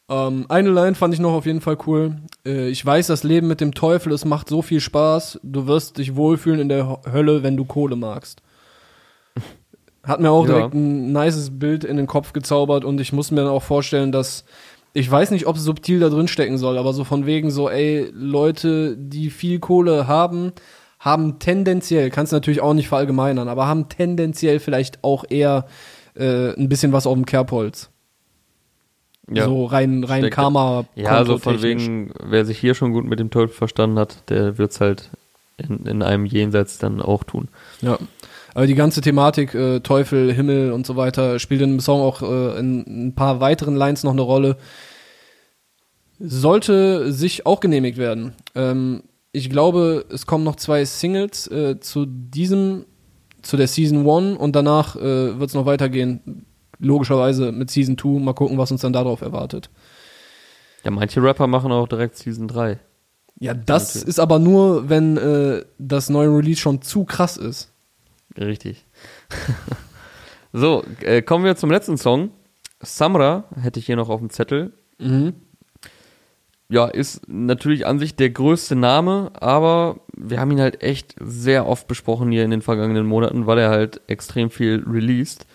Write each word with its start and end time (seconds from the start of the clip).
Ähm, 0.09 0.47
eine 0.49 0.71
Line 0.71 0.95
fand 0.97 1.15
ich 1.15 1.21
noch 1.21 1.33
auf 1.33 1.47
jeden 1.47 1.61
Fall 1.61 1.79
cool. 1.87 2.17
Äh, 2.45 2.69
ich 2.69 2.85
weiß, 2.85 3.07
das 3.07 3.23
Leben 3.23 3.47
mit 3.47 3.61
dem 3.61 3.75
Teufel, 3.75 4.13
es 4.13 4.25
macht 4.25 4.49
so 4.49 4.61
viel 4.63 4.81
Spaß. 4.81 5.41
Du 5.43 5.67
wirst 5.69 5.99
dich 5.99 6.17
wohlfühlen 6.17 6.61
in 6.61 6.69
der 6.69 7.01
Hölle, 7.13 7.43
wenn 7.43 7.57
du 7.57 7.65
Kohle 7.65 7.97
magst. 7.97 8.43
Hat 10.03 10.21
mir 10.21 10.31
auch 10.31 10.47
Ja. 10.47 10.55
direkt 10.55 10.75
ein 10.75 11.13
nices 11.13 11.59
Bild 11.59 11.85
in 11.85 11.97
den 11.97 12.07
Kopf 12.07 12.33
gezaubert 12.33 12.85
und 12.85 13.01
ich 13.01 13.13
muss 13.13 13.31
mir 13.31 13.43
dann 13.43 13.51
auch 13.51 13.63
vorstellen, 13.63 14.13
dass 14.13 14.45
ich 14.93 15.09
weiß 15.09 15.31
nicht, 15.31 15.47
ob 15.47 15.55
es 15.57 15.63
subtil 15.63 16.01
da 16.01 16.09
drin 16.09 16.27
stecken 16.27 16.59
soll, 16.59 16.77
aber 16.77 16.93
so 16.93 17.05
von 17.05 17.25
wegen 17.25 17.53
so, 17.53 17.71
ey, 17.71 18.11
Leute, 18.13 18.97
die 18.97 19.31
viel 19.31 19.61
Kohle 19.61 20.09
haben, 20.09 20.51
haben 20.99 21.39
tendenziell, 21.39 22.11
kannst 22.11 22.33
natürlich 22.33 22.61
auch 22.61 22.75
nicht 22.75 22.89
verallgemeinern, 22.89 23.49
aber 23.49 23.69
haben 23.69 23.89
tendenziell 23.89 24.59
vielleicht 24.59 25.05
auch 25.05 25.25
eher 25.29 25.67
äh, 26.15 26.53
ein 26.55 26.69
bisschen 26.69 26.93
was 26.93 27.07
auf 27.07 27.15
dem 27.15 27.27
Kerbholz. 27.27 27.91
So 29.33 29.67
rein, 29.67 30.03
rein 30.03 30.23
Steckt- 30.23 30.35
Karma. 30.35 30.87
Ja, 30.97 31.25
so 31.25 31.39
von 31.39 31.63
wegen, 31.63 32.13
wer 32.21 32.45
sich 32.45 32.59
hier 32.59 32.75
schon 32.75 32.93
gut 32.93 33.05
mit 33.05 33.21
dem 33.21 33.31
Teufel 33.31 33.55
verstanden 33.55 33.99
hat, 33.99 34.29
der 34.29 34.59
wird's 34.59 34.81
halt 34.81 35.11
in, 35.57 35.87
in 35.87 36.03
einem 36.03 36.27
Jenseits 36.27 36.79
dann 36.79 37.01
auch 37.01 37.23
tun. 37.23 37.49
Ja. 37.81 37.99
Aber 38.55 38.67
die 38.67 38.75
ganze 38.75 39.01
Thematik, 39.01 39.55
äh, 39.55 39.79
Teufel, 39.81 40.33
Himmel 40.33 40.73
und 40.73 40.85
so 40.85 40.97
weiter, 40.97 41.39
spielt 41.39 41.61
in 41.61 41.71
dem 41.71 41.81
Song 41.81 42.01
auch 42.01 42.23
äh, 42.23 42.59
in 42.59 43.09
ein 43.09 43.15
paar 43.15 43.39
weiteren 43.41 43.77
Lines 43.77 44.03
noch 44.03 44.11
eine 44.11 44.23
Rolle. 44.23 44.57
Sollte 46.19 47.13
sich 47.13 47.47
auch 47.47 47.61
genehmigt 47.61 47.99
werden. 47.99 48.33
Ähm, 48.57 49.05
ich 49.33 49.49
glaube, 49.49 50.05
es 50.11 50.27
kommen 50.27 50.43
noch 50.43 50.57
zwei 50.57 50.85
Singles 50.85 51.47
äh, 51.47 51.79
zu 51.79 52.05
diesem, 52.05 52.85
zu 53.43 53.57
der 53.57 53.67
Season 53.69 54.09
1 54.09 54.39
und 54.39 54.55
danach 54.57 54.97
äh, 54.97 55.39
wird 55.39 55.49
es 55.51 55.55
noch 55.55 55.67
weitergehen. 55.67 56.47
Logischerweise 56.79 57.53
mit 57.53 57.71
Season 57.71 57.99
2. 57.99 58.21
Mal 58.21 58.33
gucken, 58.35 58.57
was 58.59 58.71
uns 58.73 58.81
dann 58.81 58.93
darauf 58.93 59.21
erwartet. 59.21 59.71
Ja, 60.85 60.91
manche 60.91 61.23
Rapper 61.23 61.47
machen 61.47 61.73
auch 61.73 61.89
direkt 61.89 62.17
Season 62.17 62.49
3. 62.49 62.79
Ja, 63.39 63.55
das 63.55 63.97
Okay. 63.97 64.09
ist 64.09 64.19
aber 64.21 64.39
nur, 64.39 64.89
wenn 64.89 65.17
äh, 65.17 65.65
das 65.79 66.09
neue 66.11 66.29
Release 66.29 66.61
schon 66.61 66.81
zu 66.83 67.05
krass 67.05 67.37
ist. 67.37 67.73
Richtig. 68.39 68.87
so, 70.53 70.85
äh, 71.03 71.23
kommen 71.23 71.45
wir 71.45 71.57
zum 71.57 71.71
letzten 71.71 71.97
Song. 71.97 72.31
Samra 72.83 73.45
hätte 73.61 73.79
ich 73.79 73.87
hier 73.87 73.97
noch 73.97 74.09
auf 74.09 74.21
dem 74.21 74.31
Zettel. 74.31 74.73
Mhm. 74.99 75.35
Ja, 76.71 76.87
ist 76.87 77.29
natürlich 77.29 77.85
an 77.85 77.99
sich 77.99 78.15
der 78.15 78.31
größte 78.31 78.77
Name, 78.77 79.33
aber 79.35 79.97
wir 80.17 80.39
haben 80.39 80.53
ihn 80.53 80.61
halt 80.61 80.83
echt 80.85 81.17
sehr 81.21 81.67
oft 81.67 81.89
besprochen 81.89 82.31
hier 82.31 82.45
in 82.45 82.53
den 82.53 82.63
vergangenen 82.63 83.07
Monaten, 83.07 83.47
weil 83.47 83.59
er 83.59 83.71
halt 83.71 84.01
extrem 84.07 84.51
viel 84.51 84.85
released. 84.89 85.47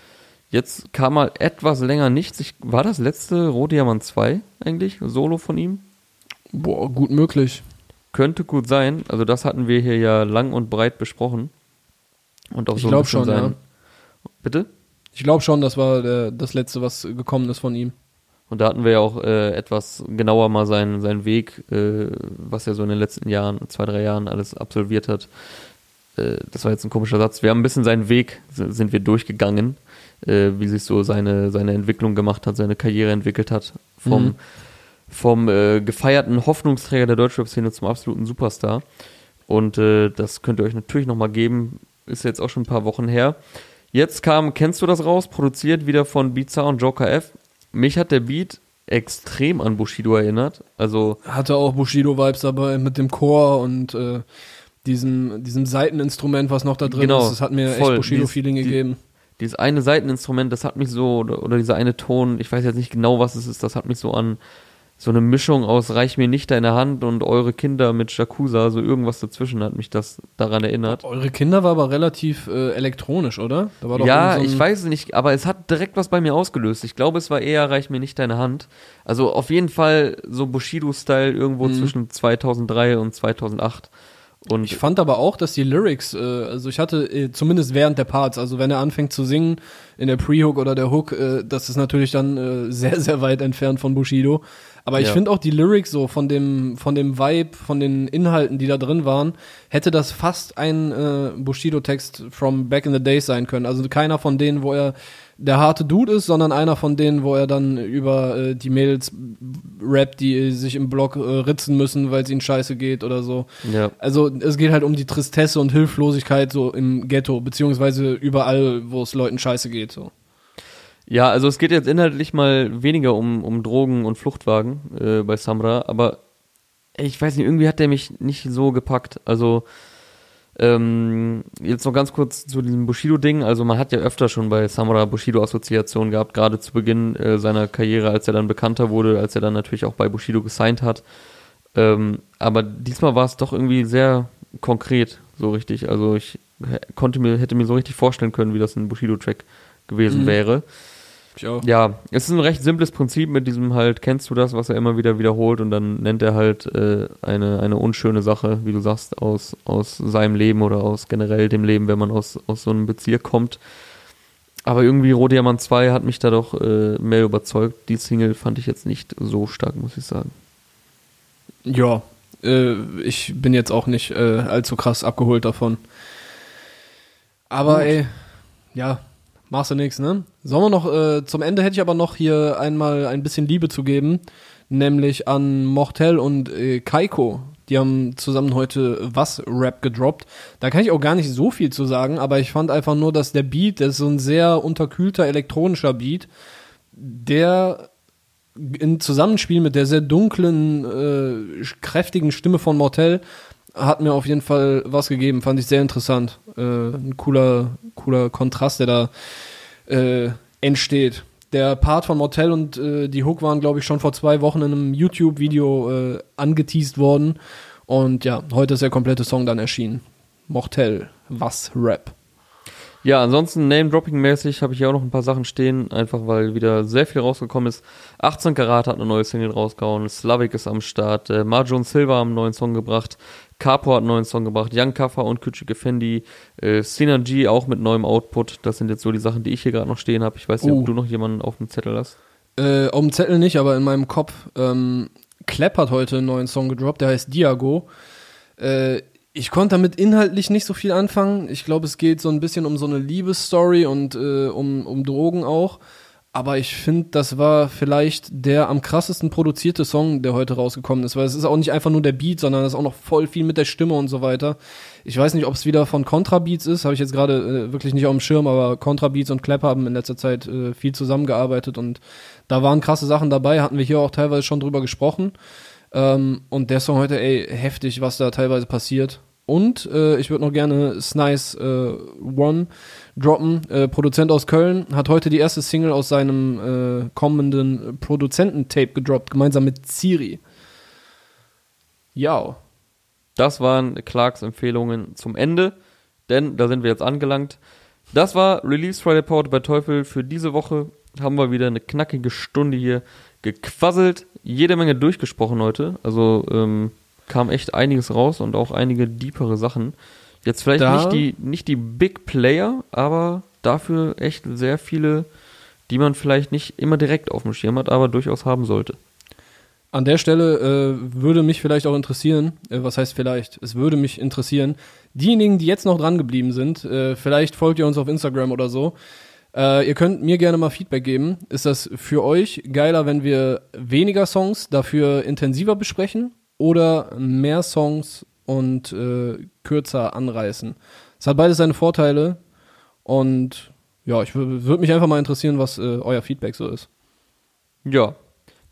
Jetzt 0.49 0.91
kam 0.91 1.13
mal 1.13 1.31
etwas 1.39 1.79
länger 1.79 2.09
nichts. 2.09 2.41
Ich, 2.41 2.55
war 2.59 2.83
das 2.83 2.97
letzte 2.97 3.47
Rohdiamant 3.47 4.03
2 4.03 4.41
eigentlich? 4.59 4.97
Solo 4.99 5.37
von 5.37 5.57
ihm? 5.57 5.79
Boah, 6.51 6.91
gut 6.91 7.11
möglich. 7.11 7.63
Könnte 8.11 8.43
gut 8.43 8.67
sein. 8.67 9.03
Also 9.07 9.23
das 9.23 9.45
hatten 9.45 9.69
wir 9.69 9.79
hier 9.79 9.97
ja 9.97 10.23
lang 10.23 10.51
und 10.51 10.69
breit 10.69 10.97
besprochen. 10.97 11.49
Und 12.51 12.69
auch 12.69 12.75
Ich 12.75 12.81
so 12.81 12.89
ein 12.89 12.91
glaub 12.91 13.03
bisschen 13.03 13.23
schon, 13.23 13.33
ja. 13.33 13.41
sein. 13.41 13.55
Bitte? 14.43 14.65
Ich 15.13 15.23
glaube 15.23 15.41
schon, 15.41 15.61
das 15.61 15.77
war 15.77 16.01
der, 16.01 16.31
das 16.31 16.53
letzte, 16.53 16.81
was 16.81 17.03
gekommen 17.03 17.49
ist 17.49 17.59
von 17.59 17.73
ihm. 17.73 17.93
Und 18.49 18.61
da 18.61 18.67
hatten 18.67 18.83
wir 18.83 18.91
ja 18.93 18.99
auch 18.99 19.23
äh, 19.23 19.51
etwas 19.53 20.03
genauer 20.07 20.49
mal 20.49 20.65
seinen, 20.67 21.01
seinen 21.01 21.25
Weg, 21.25 21.63
äh, 21.71 22.07
was 22.19 22.67
er 22.67 22.75
so 22.75 22.83
in 22.83 22.89
den 22.89 22.99
letzten 22.99 23.27
Jahren, 23.27 23.59
zwei, 23.69 23.85
drei 23.85 24.01
Jahren 24.03 24.27
alles 24.27 24.53
absolviert 24.53 25.07
hat. 25.07 25.27
Äh, 26.17 26.37
das 26.51 26.63
war 26.63 26.71
jetzt 26.71 26.83
ein 26.83 26.91
komischer 26.91 27.17
Satz. 27.17 27.41
Wir 27.41 27.49
haben 27.49 27.59
ein 27.59 27.63
bisschen 27.63 27.83
seinen 27.83 28.07
Weg, 28.07 28.41
sind 28.51 28.91
wir 28.93 28.99
durchgegangen, 28.99 29.77
äh, 30.27 30.51
wie 30.59 30.67
sich 30.67 30.83
so 30.83 31.01
seine, 31.01 31.49
seine 31.49 31.73
Entwicklung 31.73 32.13
gemacht 32.13 32.45
hat, 32.45 32.55
seine 32.55 32.75
Karriere 32.75 33.11
entwickelt 33.11 33.49
hat. 33.49 33.73
Vom, 33.97 34.25
Mhm. 34.25 34.35
vom 35.09 35.49
äh, 35.49 35.81
gefeierten 35.81 36.45
Hoffnungsträger 36.45 37.07
der 37.07 37.15
Deutschrap-Szene 37.15 37.71
zum 37.71 37.87
absoluten 37.87 38.25
Superstar. 38.27 38.83
Und 39.47 39.77
äh, 39.79 40.09
das 40.09 40.43
könnt 40.43 40.59
ihr 40.59 40.65
euch 40.65 40.73
natürlich 40.75 41.07
nochmal 41.07 41.29
geben. 41.29 41.79
Ist 42.05 42.23
jetzt 42.23 42.39
auch 42.39 42.49
schon 42.49 42.63
ein 42.63 42.67
paar 42.67 42.85
Wochen 42.85 43.07
her. 43.07 43.35
Jetzt 43.91 44.21
kam, 44.23 44.53
kennst 44.53 44.81
du 44.81 44.85
das 44.85 45.03
raus, 45.03 45.29
produziert 45.29 45.87
wieder 45.87 46.05
von 46.05 46.33
Beatza 46.35 46.61
und 46.61 46.77
Joker 46.81 47.09
F. 47.11 47.31
Mich 47.75 47.97
hat 47.97 48.11
der 48.11 48.21
Beat 48.21 48.59
extrem 48.87 49.61
an 49.61 49.77
Bushido 49.77 50.15
erinnert. 50.15 50.63
Also, 50.77 51.17
Hatte 51.25 51.55
auch 51.55 51.73
Bushido-Vibes 51.73 52.41
dabei 52.41 52.77
mit 52.77 52.97
dem 52.97 53.09
Chor 53.09 53.59
und 53.61 53.93
äh, 53.93 54.21
diesem, 54.85 55.43
diesem 55.43 55.65
Seiteninstrument, 55.65 56.49
was 56.51 56.63
noch 56.63 56.77
da 56.77 56.87
drin 56.87 57.01
Genau, 57.01 57.23
ist. 57.23 57.31
Das 57.31 57.41
hat 57.41 57.51
mir 57.51 57.71
voll. 57.71 57.93
echt 57.93 57.97
Bushido-Feeling 58.01 58.55
gegeben. 58.55 58.97
dieses 59.39 59.55
eine 59.55 59.81
Seiteninstrument, 59.81 60.53
das 60.53 60.63
hat 60.63 60.77
mich 60.77 60.89
so, 60.89 61.17
oder, 61.17 61.43
oder 61.43 61.57
dieser 61.57 61.75
eine 61.75 61.97
Ton, 61.97 62.39
ich 62.39 62.51
weiß 62.51 62.63
jetzt 62.63 62.75
nicht 62.77 62.91
genau, 62.91 63.19
was 63.19 63.35
es 63.35 63.47
ist, 63.47 63.63
das 63.63 63.75
hat 63.75 63.85
mich 63.87 63.97
so 63.99 64.11
an 64.11 64.37
so 64.97 65.11
eine 65.11 65.19
Mischung 65.19 65.65
aus 65.65 65.91
Reich 65.93 66.17
mir 66.17 66.29
nicht 66.29 66.51
deine 66.51 66.73
Hand 66.73 67.03
und 67.03 67.21
eure 67.21 67.51
Kinder 67.51 67.91
mit 67.91 68.15
Jakuza, 68.15 68.69
so 68.69 68.79
irgendwas 68.79 69.19
dazwischen 69.19 69.61
hat 69.61 69.75
mich 69.75 69.89
das 69.89 70.21
daran 70.37 70.63
erinnert. 70.63 71.03
Eure 71.03 71.29
Kinder 71.31 71.63
war 71.63 71.71
aber 71.71 71.89
relativ 71.91 72.47
äh, 72.47 72.71
elektronisch, 72.71 73.37
oder? 73.39 73.71
Ja, 74.05 74.37
so 74.37 74.43
ich 74.45 74.57
weiß 74.57 74.79
es 74.79 74.85
nicht, 74.85 75.13
aber 75.13 75.33
es 75.33 75.45
hat 75.45 75.69
direkt 75.69 75.97
was 75.97 76.07
bei 76.07 76.21
mir 76.21 76.33
ausgelöst. 76.33 76.85
Ich 76.85 76.95
glaube, 76.95 77.17
es 77.17 77.29
war 77.29 77.41
eher 77.41 77.69
Reich 77.69 77.89
mir 77.89 77.99
nicht 77.99 78.17
deine 78.19 78.37
Hand. 78.37 78.69
Also 79.03 79.33
auf 79.33 79.49
jeden 79.49 79.69
Fall 79.69 80.15
so 80.29 80.47
Bushido-Style 80.47 81.31
irgendwo 81.33 81.67
Mhm. 81.67 81.73
zwischen 81.73 82.09
2003 82.09 82.97
und 82.97 83.13
2008. 83.13 83.89
Und 84.49 84.63
Ich 84.65 84.75
fand 84.75 84.99
aber 84.99 85.17
auch, 85.17 85.37
dass 85.37 85.53
die 85.53 85.63
Lyrics, 85.63 86.13
äh, 86.13 86.17
also 86.19 86.69
ich 86.69 86.77
hatte 86.79 87.03
äh, 87.11 87.31
zumindest 87.31 87.73
während 87.73 87.97
der 87.97 88.03
Parts, 88.03 88.37
also 88.37 88.59
wenn 88.59 88.69
er 88.69 88.77
anfängt 88.77 89.11
zu 89.11 89.25
singen 89.25 89.55
in 89.97 90.07
der 90.07 90.17
Pre-Hook 90.17 90.57
oder 90.57 90.75
der 90.75 90.91
Hook, 90.91 91.13
äh, 91.13 91.43
das 91.43 91.69
ist 91.69 91.77
natürlich 91.77 92.11
dann 92.11 92.37
äh, 92.37 92.71
sehr, 92.71 92.99
sehr 92.99 93.21
weit 93.21 93.41
entfernt 93.41 93.79
von 93.79 93.95
Bushido. 93.95 94.43
Aber 94.87 95.01
ich 95.01 95.07
Ja. 95.07 95.13
finde 95.13 95.31
auch 95.31 95.39
die 95.39 95.49
Lyrics 95.49 95.89
so 95.89 96.07
von 96.07 96.29
dem, 96.29 96.77
von 96.77 96.93
dem 96.93 97.17
Vibe, 97.17 97.57
von 97.57 97.79
den 97.79 98.07
Inhalten, 98.07 98.59
die 98.59 98.67
da 98.67 98.77
drin 98.77 99.03
waren, 99.03 99.33
hätte 99.69 99.89
das 99.89 100.11
fast 100.11 100.59
ein 100.59 100.91
äh, 100.91 101.31
Bushido-Text 101.37 102.25
from 102.29 102.69
back 102.69 102.85
in 102.85 102.93
the 102.93 103.01
days 103.01 103.25
sein 103.25 103.47
können. 103.47 103.65
Also 103.65 103.87
keiner 103.89 104.19
von 104.19 104.37
denen, 104.37 104.61
wo 104.61 104.73
er 104.73 104.93
der 105.37 105.57
harte 105.57 105.83
Dude 105.83 106.13
ist, 106.13 106.27
sondern 106.27 106.51
einer 106.51 106.75
von 106.75 106.95
denen, 106.95 107.23
wo 107.23 107.35
er 107.35 107.47
dann 107.47 107.77
über 107.77 108.37
äh, 108.37 108.55
die 108.55 108.69
Mädels 108.69 109.11
rappt, 109.81 110.19
die 110.21 110.51
sich 110.51 110.75
im 110.75 110.89
Block 110.89 111.15
äh, 111.15 111.19
ritzen 111.19 111.75
müssen, 111.75 112.11
weil 112.11 112.23
es 112.23 112.29
ihnen 112.29 112.41
scheiße 112.41 112.75
geht 112.75 113.03
oder 113.03 113.21
so. 113.21 113.45
ja, 113.71 113.91
Also 113.99 114.29
es 114.29 114.57
geht 114.57 114.71
halt 114.71 114.83
um 114.83 114.95
die 114.95 115.05
Tristesse 115.05 115.59
und 115.59 115.71
Hilflosigkeit 115.71 116.51
so 116.51 116.71
im 116.73 117.07
Ghetto, 117.07 117.41
beziehungsweise 117.41 118.13
überall, 118.13 118.83
wo 118.85 119.01
es 119.01 119.13
Leuten 119.13 119.37
scheiße 119.37 119.69
geht. 119.69 119.91
So. 119.91 120.11
Ja, 121.07 121.29
also 121.29 121.47
es 121.47 121.59
geht 121.59 121.71
jetzt 121.71 121.87
inhaltlich 121.87 122.33
mal 122.33 122.81
weniger 122.81 123.13
um, 123.13 123.43
um 123.43 123.61
Drogen 123.61 124.05
und 124.05 124.17
Fluchtwagen 124.17 124.79
äh, 124.99 125.23
bei 125.23 125.35
Samra, 125.35 125.85
aber 125.87 126.19
ich 126.97 127.21
weiß 127.21 127.35
nicht, 127.35 127.45
irgendwie 127.45 127.67
hat 127.67 127.79
der 127.79 127.89
mich 127.89 128.19
nicht 128.19 128.43
so 128.49 128.71
gepackt. 128.71 129.19
Also 129.25 129.65
ähm, 130.57 131.43
jetzt 131.61 131.85
noch 131.85 131.93
ganz 131.93 132.13
kurz 132.13 132.45
zu 132.47 132.61
diesem 132.61 132.85
Bushido-Ding. 132.85 133.43
Also 133.43 133.65
man 133.65 133.77
hat 133.77 133.91
ja 133.91 133.99
öfter 133.99 134.29
schon 134.29 134.49
bei 134.49 134.67
Samra 134.67 135.05
Bushido-Assoziationen 135.05 136.11
gehabt, 136.11 136.33
gerade 136.33 136.59
zu 136.59 136.71
Beginn 136.73 137.15
äh, 137.15 137.37
seiner 137.37 137.67
Karriere, 137.67 138.09
als 138.09 138.27
er 138.27 138.33
dann 138.33 138.47
bekannter 138.47 138.89
wurde, 138.89 139.19
als 139.19 139.35
er 139.35 139.41
dann 139.41 139.53
natürlich 139.53 139.85
auch 139.85 139.93
bei 139.93 140.07
Bushido 140.07 140.41
gesigned 140.41 140.81
hat. 140.81 141.03
Ähm, 141.75 142.19
aber 142.39 142.63
diesmal 142.63 143.15
war 143.15 143.25
es 143.25 143.35
doch 143.35 143.51
irgendwie 143.51 143.83
sehr 143.83 144.29
konkret, 144.61 145.19
so 145.37 145.51
richtig. 145.51 145.89
Also 145.89 146.15
ich 146.15 146.39
konnte 146.95 147.19
mir, 147.19 147.37
hätte 147.37 147.55
mir 147.55 147.65
so 147.65 147.75
richtig 147.75 147.95
vorstellen 147.95 148.31
können, 148.31 148.53
wie 148.53 148.59
das 148.59 148.77
ein 148.77 148.87
Bushido-Track 148.87 149.43
gewesen 149.87 150.21
Mhm. 150.21 150.27
wäre. 150.27 150.63
Ich 151.37 151.47
auch. 151.47 151.63
Ja, 151.65 151.95
es 152.11 152.25
ist 152.25 152.31
ein 152.31 152.39
recht 152.39 152.63
simples 152.63 152.91
Prinzip 152.91 153.29
mit 153.29 153.45
diesem 153.45 153.73
halt, 153.73 154.01
kennst 154.01 154.29
du 154.29 154.35
das, 154.35 154.53
was 154.53 154.69
er 154.69 154.75
immer 154.75 154.95
wieder 154.97 155.19
wiederholt 155.19 155.59
und 155.59 155.69
dann 155.69 155.97
nennt 155.97 156.21
er 156.21 156.33
halt 156.33 156.65
äh, 156.73 157.07
eine, 157.21 157.59
eine 157.59 157.75
unschöne 157.77 158.21
Sache, 158.21 158.59
wie 158.63 158.71
du 158.71 158.79
sagst, 158.79 159.21
aus, 159.21 159.57
aus 159.65 159.97
seinem 159.97 160.35
Leben 160.35 160.61
oder 160.61 160.77
aus 160.77 161.07
generell 161.07 161.49
dem 161.49 161.63
Leben, 161.63 161.87
wenn 161.87 161.99
man 161.99 162.11
aus, 162.11 162.39
aus 162.47 162.63
so 162.63 162.71
einem 162.71 162.85
Bezirk 162.85 163.23
kommt. 163.23 163.59
Aber 164.63 164.81
irgendwie 164.83 165.11
Rohdiamant 165.11 165.61
2 165.61 165.91
hat 165.91 166.03
mich 166.03 166.19
da 166.19 166.29
doch 166.31 166.59
äh, 166.59 166.97
mehr 166.99 167.23
überzeugt. 167.23 167.87
Die 167.89 167.97
Single 167.97 168.33
fand 168.33 168.57
ich 168.57 168.65
jetzt 168.65 168.85
nicht 168.85 169.15
so 169.19 169.45
stark, 169.45 169.75
muss 169.75 169.97
ich 169.97 170.05
sagen. 170.05 170.31
Ja, 171.63 172.01
äh, 172.43 172.73
ich 173.01 173.33
bin 173.35 173.53
jetzt 173.53 173.71
auch 173.71 173.87
nicht 173.87 174.11
äh, 174.11 174.39
allzu 174.39 174.75
krass 174.75 175.03
abgeholt 175.03 175.45
davon. 175.45 175.77
Aber 177.49 177.75
Gut. 177.75 177.83
ey, 177.83 178.05
ja, 178.73 178.99
machst 179.55 179.71
du 179.71 179.75
nix, 179.75 179.99
ne? 179.99 180.23
Sollen 180.43 180.63
wir 180.63 180.69
noch, 180.69 180.91
äh, 180.91 181.25
zum 181.25 181.41
Ende 181.41 181.63
hätte 181.63 181.75
ich 181.75 181.81
aber 181.81 181.93
noch 181.93 182.15
hier 182.15 182.59
einmal 182.59 183.07
ein 183.07 183.23
bisschen 183.23 183.47
Liebe 183.47 183.69
zu 183.69 183.83
geben, 183.83 184.19
nämlich 184.67 185.27
an 185.27 185.63
Mortel 185.63 186.19
und 186.19 186.49
äh, 186.49 186.81
Kaiko. 186.81 187.39
Die 187.69 187.77
haben 187.77 188.17
zusammen 188.17 188.53
heute 188.53 188.99
was 189.01 189.41
Rap 189.47 189.81
gedroppt. 189.81 190.25
Da 190.59 190.69
kann 190.69 190.81
ich 190.81 190.91
auch 190.91 190.99
gar 190.99 191.15
nicht 191.15 191.31
so 191.31 191.51
viel 191.51 191.71
zu 191.71 191.85
sagen, 191.85 192.19
aber 192.19 192.39
ich 192.39 192.51
fand 192.51 192.69
einfach 192.69 192.95
nur, 192.95 193.13
dass 193.13 193.31
der 193.31 193.43
Beat, 193.43 193.79
das 193.79 193.91
ist 193.91 193.97
so 193.97 194.07
ein 194.07 194.19
sehr 194.19 194.63
unterkühlter 194.63 195.25
elektronischer 195.25 195.93
Beat, 195.93 196.27
der 196.91 197.89
in 198.55 198.99
Zusammenspiel 198.99 199.61
mit 199.61 199.75
der 199.75 199.85
sehr 199.85 200.01
dunklen, 200.01 200.85
äh, 200.85 201.65
kräftigen 201.81 202.31
Stimme 202.31 202.59
von 202.59 202.77
Mortel 202.77 203.21
hat 203.75 204.01
mir 204.01 204.13
auf 204.13 204.25
jeden 204.25 204.41
Fall 204.41 204.83
was 204.85 205.09
gegeben. 205.09 205.41
Fand 205.41 205.59
ich 205.59 205.67
sehr 205.67 205.81
interessant. 205.81 206.39
Äh, 206.57 206.61
ein 206.61 207.17
cooler, 207.17 207.77
cooler 207.95 208.29
Kontrast, 208.29 208.79
der 208.79 208.87
da 208.87 209.09
äh, 209.87 210.29
entsteht. 210.61 211.23
Der 211.53 211.75
Part 211.75 212.05
von 212.05 212.17
Mortel 212.17 212.51
und 212.51 212.77
äh, 212.77 213.07
die 213.07 213.23
Hook 213.23 213.41
waren, 213.41 213.59
glaube 213.59 213.79
ich, 213.79 213.85
schon 213.85 213.99
vor 213.99 214.13
zwei 214.13 214.41
Wochen 214.41 214.61
in 214.61 214.71
einem 214.71 214.93
YouTube-Video 214.93 215.91
äh, 215.91 216.19
angeteased 216.37 216.97
worden. 216.97 217.39
Und 217.85 218.25
ja, 218.25 218.43
heute 218.53 218.73
ist 218.73 218.81
der 218.81 218.89
komplette 218.89 219.23
Song 219.23 219.45
dann 219.45 219.59
erschienen. 219.59 220.01
Mortel, 220.47 221.09
was 221.29 221.71
Rap. 221.75 222.13
Ja, 223.05 223.21
ansonsten 223.21 223.67
Name-Dropping-mäßig 223.67 224.63
habe 224.63 224.73
ich 224.73 224.79
hier 224.79 224.89
auch 224.89 224.93
noch 224.93 225.03
ein 225.03 225.11
paar 225.11 225.21
Sachen 225.21 225.45
stehen, 225.45 225.91
einfach 225.91 226.25
weil 226.25 226.55
wieder 226.55 226.83
sehr 226.85 227.05
viel 227.05 227.21
rausgekommen 227.21 227.69
ist. 227.69 227.85
18 228.17 228.55
Karat 228.55 228.87
hat 228.87 228.95
eine 228.95 229.05
neue 229.05 229.23
Single 229.23 229.51
rausgehauen, 229.51 230.09
Slavic 230.09 230.55
ist 230.55 230.65
am 230.65 230.81
Start, 230.81 231.29
äh, 231.29 231.43
Marjon 231.43 231.83
Silva 231.83 232.15
haben 232.15 232.29
einen 232.29 232.35
neuen 232.35 232.53
Song 232.53 232.73
gebracht, 232.73 233.19
Capo 233.59 233.91
hat 233.93 233.99
einen 233.99 234.07
neuen 234.07 234.25
Song 234.25 234.43
gebracht, 234.45 234.71
Young 234.75 234.93
Kaffa 234.93 235.21
und 235.21 235.39
Küçük 235.41 235.73
Fendi, 235.75 236.23
äh, 236.61 236.81
Synergy 236.83 237.47
auch 237.47 237.67
mit 237.67 237.79
neuem 237.79 238.03
Output. 238.05 238.59
Das 238.63 238.77
sind 238.77 238.89
jetzt 238.89 239.01
so 239.01 239.11
die 239.11 239.19
Sachen, 239.19 239.43
die 239.43 239.51
ich 239.51 239.63
hier 239.63 239.71
gerade 239.71 239.87
noch 239.87 239.97
stehen 239.97 240.23
habe. 240.23 240.37
Ich 240.37 240.47
weiß 240.49 240.63
nicht, 240.63 240.73
Oh. 240.73 240.79
ob 240.79 240.85
du 240.85 240.93
noch 240.93 241.05
jemanden 241.05 241.41
auf 241.41 241.57
dem 241.57 241.69
Zettel 241.69 241.97
hast. 241.97 242.17
Äh, 242.57 242.87
auf 242.89 242.99
dem 243.01 243.11
Zettel 243.11 243.39
nicht, 243.39 243.57
aber 243.57 243.75
in 243.77 243.83
meinem 243.83 244.07
Kopf. 244.07 244.33
Ähm, 244.57 245.09
Klepp 245.45 245.77
hat 245.77 245.91
heute 245.91 246.17
einen 246.17 246.27
neuen 246.27 246.47
Song 246.47 246.69
gedroppt, 246.69 247.01
der 247.01 247.09
heißt 247.09 247.33
Diago. 247.33 247.87
Äh, 248.59 249.01
ich 249.33 249.51
konnte 249.51 249.75
damit 249.75 249.95
inhaltlich 249.97 250.49
nicht 250.49 250.65
so 250.65 250.73
viel 250.73 250.91
anfangen. 250.93 251.49
Ich 251.49 251.65
glaube, 251.65 251.85
es 251.85 251.97
geht 251.97 252.21
so 252.21 252.29
ein 252.29 252.39
bisschen 252.39 252.65
um 252.65 252.77
so 252.77 252.85
eine 252.85 252.97
Liebesstory 252.99 253.85
und 253.85 254.15
äh, 254.15 254.47
um, 254.47 254.87
um 254.87 255.03
Drogen 255.03 255.43
auch. 255.43 255.79
Aber 256.35 256.57
ich 256.57 256.75
finde, 256.75 257.07
das 257.11 257.37
war 257.37 257.69
vielleicht 257.69 258.27
der 258.29 258.67
am 258.67 258.81
krassesten 258.81 259.29
produzierte 259.29 259.85
Song, 259.85 260.21
der 260.21 260.33
heute 260.33 260.55
rausgekommen 260.55 261.05
ist, 261.05 261.15
weil 261.15 261.23
es 261.23 261.33
ist 261.33 261.45
auch 261.45 261.55
nicht 261.55 261.71
einfach 261.71 261.89
nur 261.89 262.01
der 262.01 262.11
Beat, 262.11 262.41
sondern 262.41 262.65
es 262.65 262.73
ist 262.73 262.75
auch 262.77 262.81
noch 262.81 262.93
voll 262.93 263.25
viel 263.25 263.45
mit 263.45 263.55
der 263.55 263.63
Stimme 263.63 263.93
und 263.93 264.09
so 264.09 264.21
weiter. 264.21 264.57
Ich 265.05 265.17
weiß 265.17 265.33
nicht, 265.33 265.45
ob 265.45 265.53
es 265.53 265.65
wieder 265.65 265.85
von 265.85 266.03
Contrabeats 266.03 266.67
ist, 266.67 266.83
habe 266.83 266.93
ich 266.93 266.99
jetzt 266.99 267.13
gerade 267.13 267.67
äh, 267.67 267.71
wirklich 267.71 267.93
nicht 267.93 268.05
auf 268.05 268.11
dem 268.11 268.19
Schirm, 268.19 268.47
aber 268.47 268.75
Contrabeats 268.75 269.31
und 269.31 269.43
Clap 269.43 269.63
haben 269.63 269.87
in 269.87 269.93
letzter 269.93 270.17
Zeit 270.17 270.45
äh, 270.45 270.73
viel 270.73 270.93
zusammengearbeitet 270.93 271.77
und 271.77 272.01
da 272.49 272.61
waren 272.61 272.81
krasse 272.81 273.05
Sachen 273.05 273.29
dabei, 273.29 273.61
hatten 273.61 273.77
wir 273.77 273.85
hier 273.85 274.01
auch 274.01 274.11
teilweise 274.11 274.43
schon 274.43 274.59
drüber 274.59 274.81
gesprochen. 274.81 275.31
Ähm, 275.93 276.41
und 276.49 276.69
der 276.69 276.81
Song 276.81 276.97
heute, 276.97 277.17
ey, 277.17 277.47
heftig, 277.49 278.01
was 278.01 278.17
da 278.17 278.29
teilweise 278.29 278.65
passiert. 278.65 279.21
Und 279.45 279.87
äh, 279.93 280.17
ich 280.17 280.31
würde 280.31 280.43
noch 280.43 280.51
gerne 280.51 280.99
Snice 281.01 281.55
äh, 281.55 281.93
One 282.21 282.67
droppen. 283.15 283.61
Äh, 283.69 283.87
Produzent 283.87 284.31
aus 284.31 284.47
Köln 284.47 284.87
hat 284.93 285.09
heute 285.09 285.29
die 285.29 285.39
erste 285.39 285.61
Single 285.61 285.91
aus 285.91 286.09
seinem 286.09 287.05
äh, 287.05 287.09
kommenden 287.13 287.97
Produzententape 287.99 288.93
gedroppt, 288.93 289.31
gemeinsam 289.31 289.63
mit 289.63 289.85
Siri. 289.87 290.39
Ja. 292.13 292.57
Das 293.37 293.59
waren 293.59 293.95
Clarks 294.05 294.43
Empfehlungen 294.43 295.17
zum 295.17 295.35
Ende, 295.35 295.73
denn 296.29 296.55
da 296.55 296.69
sind 296.69 296.83
wir 296.83 296.89
jetzt 296.89 297.01
angelangt. 297.01 297.59
Das 298.13 298.33
war 298.33 298.63
Release 298.63 299.01
Friday 299.01 299.17
Report 299.17 299.51
bei 299.51 299.59
Teufel 299.59 300.05
für 300.05 300.23
diese 300.23 300.53
Woche. 300.53 300.89
Haben 301.19 301.37
wir 301.37 301.51
wieder 301.51 301.67
eine 301.67 301.81
knackige 301.81 302.29
Stunde 302.29 302.77
hier 302.77 303.01
gequasselt, 303.41 304.25
jede 304.41 304.77
Menge 304.77 304.95
durchgesprochen 304.95 305.61
heute. 305.61 305.95
Also 306.01 306.45
ähm, 306.49 306.91
kam 307.27 307.49
echt 307.49 307.73
einiges 307.73 308.13
raus 308.13 308.39
und 308.39 308.55
auch 308.55 308.71
einige 308.71 309.07
deepere 309.07 309.57
Sachen. 309.57 309.95
Jetzt 310.45 310.63
vielleicht 310.63 310.81
Da- 310.83 310.95
nicht 310.95 311.11
die 311.11 311.35
nicht 311.37 311.67
die 311.67 311.75
Big 311.75 312.25
Player, 312.25 312.83
aber 312.91 313.43
dafür 313.61 314.15
echt 314.19 314.43
sehr 314.53 314.77
viele, 314.77 315.25
die 315.91 315.97
man 315.97 316.13
vielleicht 316.15 316.51
nicht 316.51 316.75
immer 316.77 316.97
direkt 316.97 317.31
auf 317.31 317.43
dem 317.43 317.53
Schirm 317.53 317.77
hat, 317.79 317.89
aber 317.89 318.07
durchaus 318.07 318.45
haben 318.45 318.65
sollte. 318.65 318.95
An 319.91 320.03
der 320.03 320.17
Stelle 320.17 320.59
äh, 320.59 321.13
würde 321.21 321.41
mich 321.41 321.61
vielleicht 321.61 321.87
auch 321.87 321.95
interessieren, 321.95 322.53
äh, 322.69 322.79
was 322.83 322.97
heißt 322.97 323.13
vielleicht, 323.15 323.59
es 323.63 323.75
würde 323.75 323.95
mich 323.95 324.19
interessieren, 324.19 324.75
diejenigen, 325.13 325.57
die 325.57 325.65
jetzt 325.65 325.85
noch 325.85 325.97
dran 325.97 326.17
geblieben 326.17 326.51
sind, 326.51 326.83
äh, 326.83 327.15
vielleicht 327.15 327.55
folgt 327.55 327.79
ihr 327.79 327.87
uns 327.87 327.97
auf 327.97 328.07
Instagram 328.09 328.51
oder 328.51 328.67
so, 328.67 328.93
äh, 329.55 329.87
ihr 329.87 329.93
könnt 329.93 330.21
mir 330.21 330.37
gerne 330.37 330.57
mal 330.57 330.69
Feedback 330.69 331.05
geben. 331.05 331.37
Ist 331.47 331.65
das 331.65 331.89
für 331.95 332.23
euch 332.25 332.61
geiler, 332.73 333.05
wenn 333.05 333.23
wir 333.23 333.61
weniger 333.71 334.25
Songs 334.25 334.67
dafür 334.69 335.23
intensiver 335.23 335.77
besprechen 335.77 336.33
oder 336.57 337.15
mehr 337.17 337.63
Songs 337.63 338.25
und 338.45 338.91
äh, 338.93 339.37
kürzer 339.63 340.15
anreißen? 340.15 340.75
Es 341.19 341.27
hat 341.27 341.37
beides 341.37 341.57
seine 341.57 341.73
Vorteile 341.73 342.37
und 343.03 343.71
ja, 344.05 344.21
ich 344.21 344.35
würde 344.35 344.77
mich 344.81 344.91
einfach 344.93 345.07
mal 345.07 345.19
interessieren, 345.19 345.57
was 345.57 345.77
äh, 345.79 345.81
euer 345.81 346.21
Feedback 346.21 346.55
so 346.55 346.67
ist. 346.67 346.89
Ja. 347.83 348.15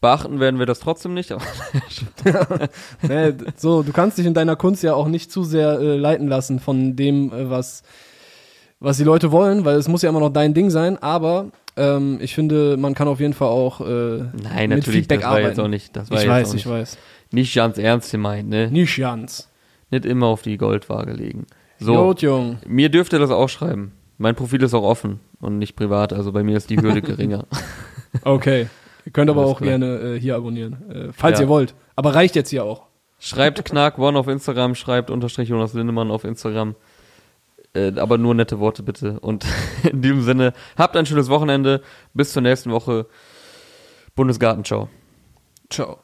Beachten 0.01 0.39
werden 0.39 0.59
wir 0.59 0.65
das 0.65 0.79
trotzdem 0.79 1.13
nicht, 1.13 1.31
aber 1.31 1.41
Ne, 3.07 3.33
d- 3.33 3.45
so, 3.55 3.83
du 3.83 3.91
kannst 3.93 4.17
dich 4.17 4.25
in 4.25 4.33
deiner 4.33 4.55
Kunst 4.55 4.83
ja 4.83 4.93
auch 4.93 5.07
nicht 5.07 5.31
zu 5.31 5.43
sehr 5.43 5.79
äh, 5.79 5.97
leiten 5.97 6.27
lassen 6.27 6.59
von 6.59 6.95
dem, 6.95 7.31
äh, 7.31 7.49
was, 7.49 7.83
was 8.79 8.97
die 8.97 9.03
Leute 9.05 9.31
wollen, 9.31 9.65
weil 9.65 9.75
es 9.77 9.87
muss 9.87 10.01
ja 10.01 10.09
immer 10.09 10.19
noch 10.19 10.29
dein 10.33 10.53
Ding 10.53 10.69
sein. 10.69 10.97
Aber 11.01 11.51
Ähm, 11.75 12.19
ich 12.21 12.35
finde, 12.35 12.77
man 12.77 12.93
kann 12.93 13.07
auf 13.07 13.19
jeden 13.19 13.33
Fall 13.33 13.47
auch 13.47 13.81
äh, 13.81 13.85
Nein, 14.43 14.69
mit 14.69 14.79
natürlich, 14.79 14.85
Feedback 15.07 15.21
das 15.21 15.23
war 15.23 15.31
arbeiten. 15.31 15.47
jetzt 15.47 15.59
auch 15.59 15.67
nicht, 15.67 15.95
das 15.95 16.11
war 16.11 16.17
ich 16.17 16.23
jetzt 16.23 16.29
weiß, 16.31 16.47
auch 16.49 16.53
ich 16.55 16.65
nicht, 16.65 16.69
weiß. 16.73 16.97
nicht 17.31 17.55
ganz 17.55 17.77
ernst 17.79 18.11
gemeint, 18.11 18.49
ne? 18.49 18.69
Nicht 18.69 18.97
ganz. 18.97 19.49
Nicht 19.93 20.05
immer 20.05 20.25
auf 20.25 20.41
die 20.41 20.57
Goldwaage 20.57 21.13
legen. 21.13 21.45
So, 21.79 21.93
Jod, 21.93 22.21
Jung. 22.23 22.57
mir 22.67 22.89
dürft 22.89 23.13
ihr 23.13 23.19
das 23.19 23.29
auch 23.29 23.47
schreiben. 23.49 23.91
Mein 24.17 24.33
Profil 24.35 24.63
ist 24.63 24.73
auch 24.73 24.83
offen 24.83 25.19
und 25.39 25.59
nicht 25.59 25.75
privat, 25.75 26.13
also 26.13 26.31
bei 26.31 26.43
mir 26.43 26.57
ist 26.57 26.69
die 26.69 26.81
Hürde 26.81 27.01
geringer. 27.09 27.45
Okay. 28.23 28.67
Ihr 29.05 29.11
könnt 29.11 29.29
aber 29.29 29.41
Alles 29.41 29.51
auch 29.53 29.57
klar. 29.57 29.69
gerne 29.71 29.99
äh, 30.15 30.19
hier 30.19 30.35
abonnieren, 30.35 30.89
äh, 30.89 31.11
falls 31.13 31.39
Ja. 31.39 31.45
ihr 31.45 31.49
wollt. 31.49 31.75
Aber 31.95 32.15
reicht 32.15 32.35
jetzt 32.35 32.49
hier 32.49 32.63
auch. 32.63 32.87
Schreibt 33.19 33.63
Knark 33.65 33.97
One 33.99 34.17
auf 34.17 34.27
Instagram, 34.27 34.75
schreibt 34.75 35.11
unterstrich 35.11 35.49
Jonas 35.49 35.73
Lindemann 35.73 36.09
auf 36.09 36.23
Instagram. 36.23 36.75
Äh, 37.75 37.91
aber 37.97 38.17
nur 38.17 38.33
nette 38.33 38.59
Worte 38.59 38.81
bitte. 38.83 39.19
Und 39.19 39.45
in 39.83 40.01
diesem 40.01 40.21
Sinne, 40.23 40.53
habt 40.77 40.95
ein 40.95 41.05
schönes 41.05 41.29
Wochenende. 41.29 41.81
Bis 42.13 42.31
zur 42.33 42.41
nächsten 42.41 42.71
Woche. 42.71 43.07
Bundesgarten, 44.15 44.63
ciao. 44.63 44.89
Ciao. 45.69 45.99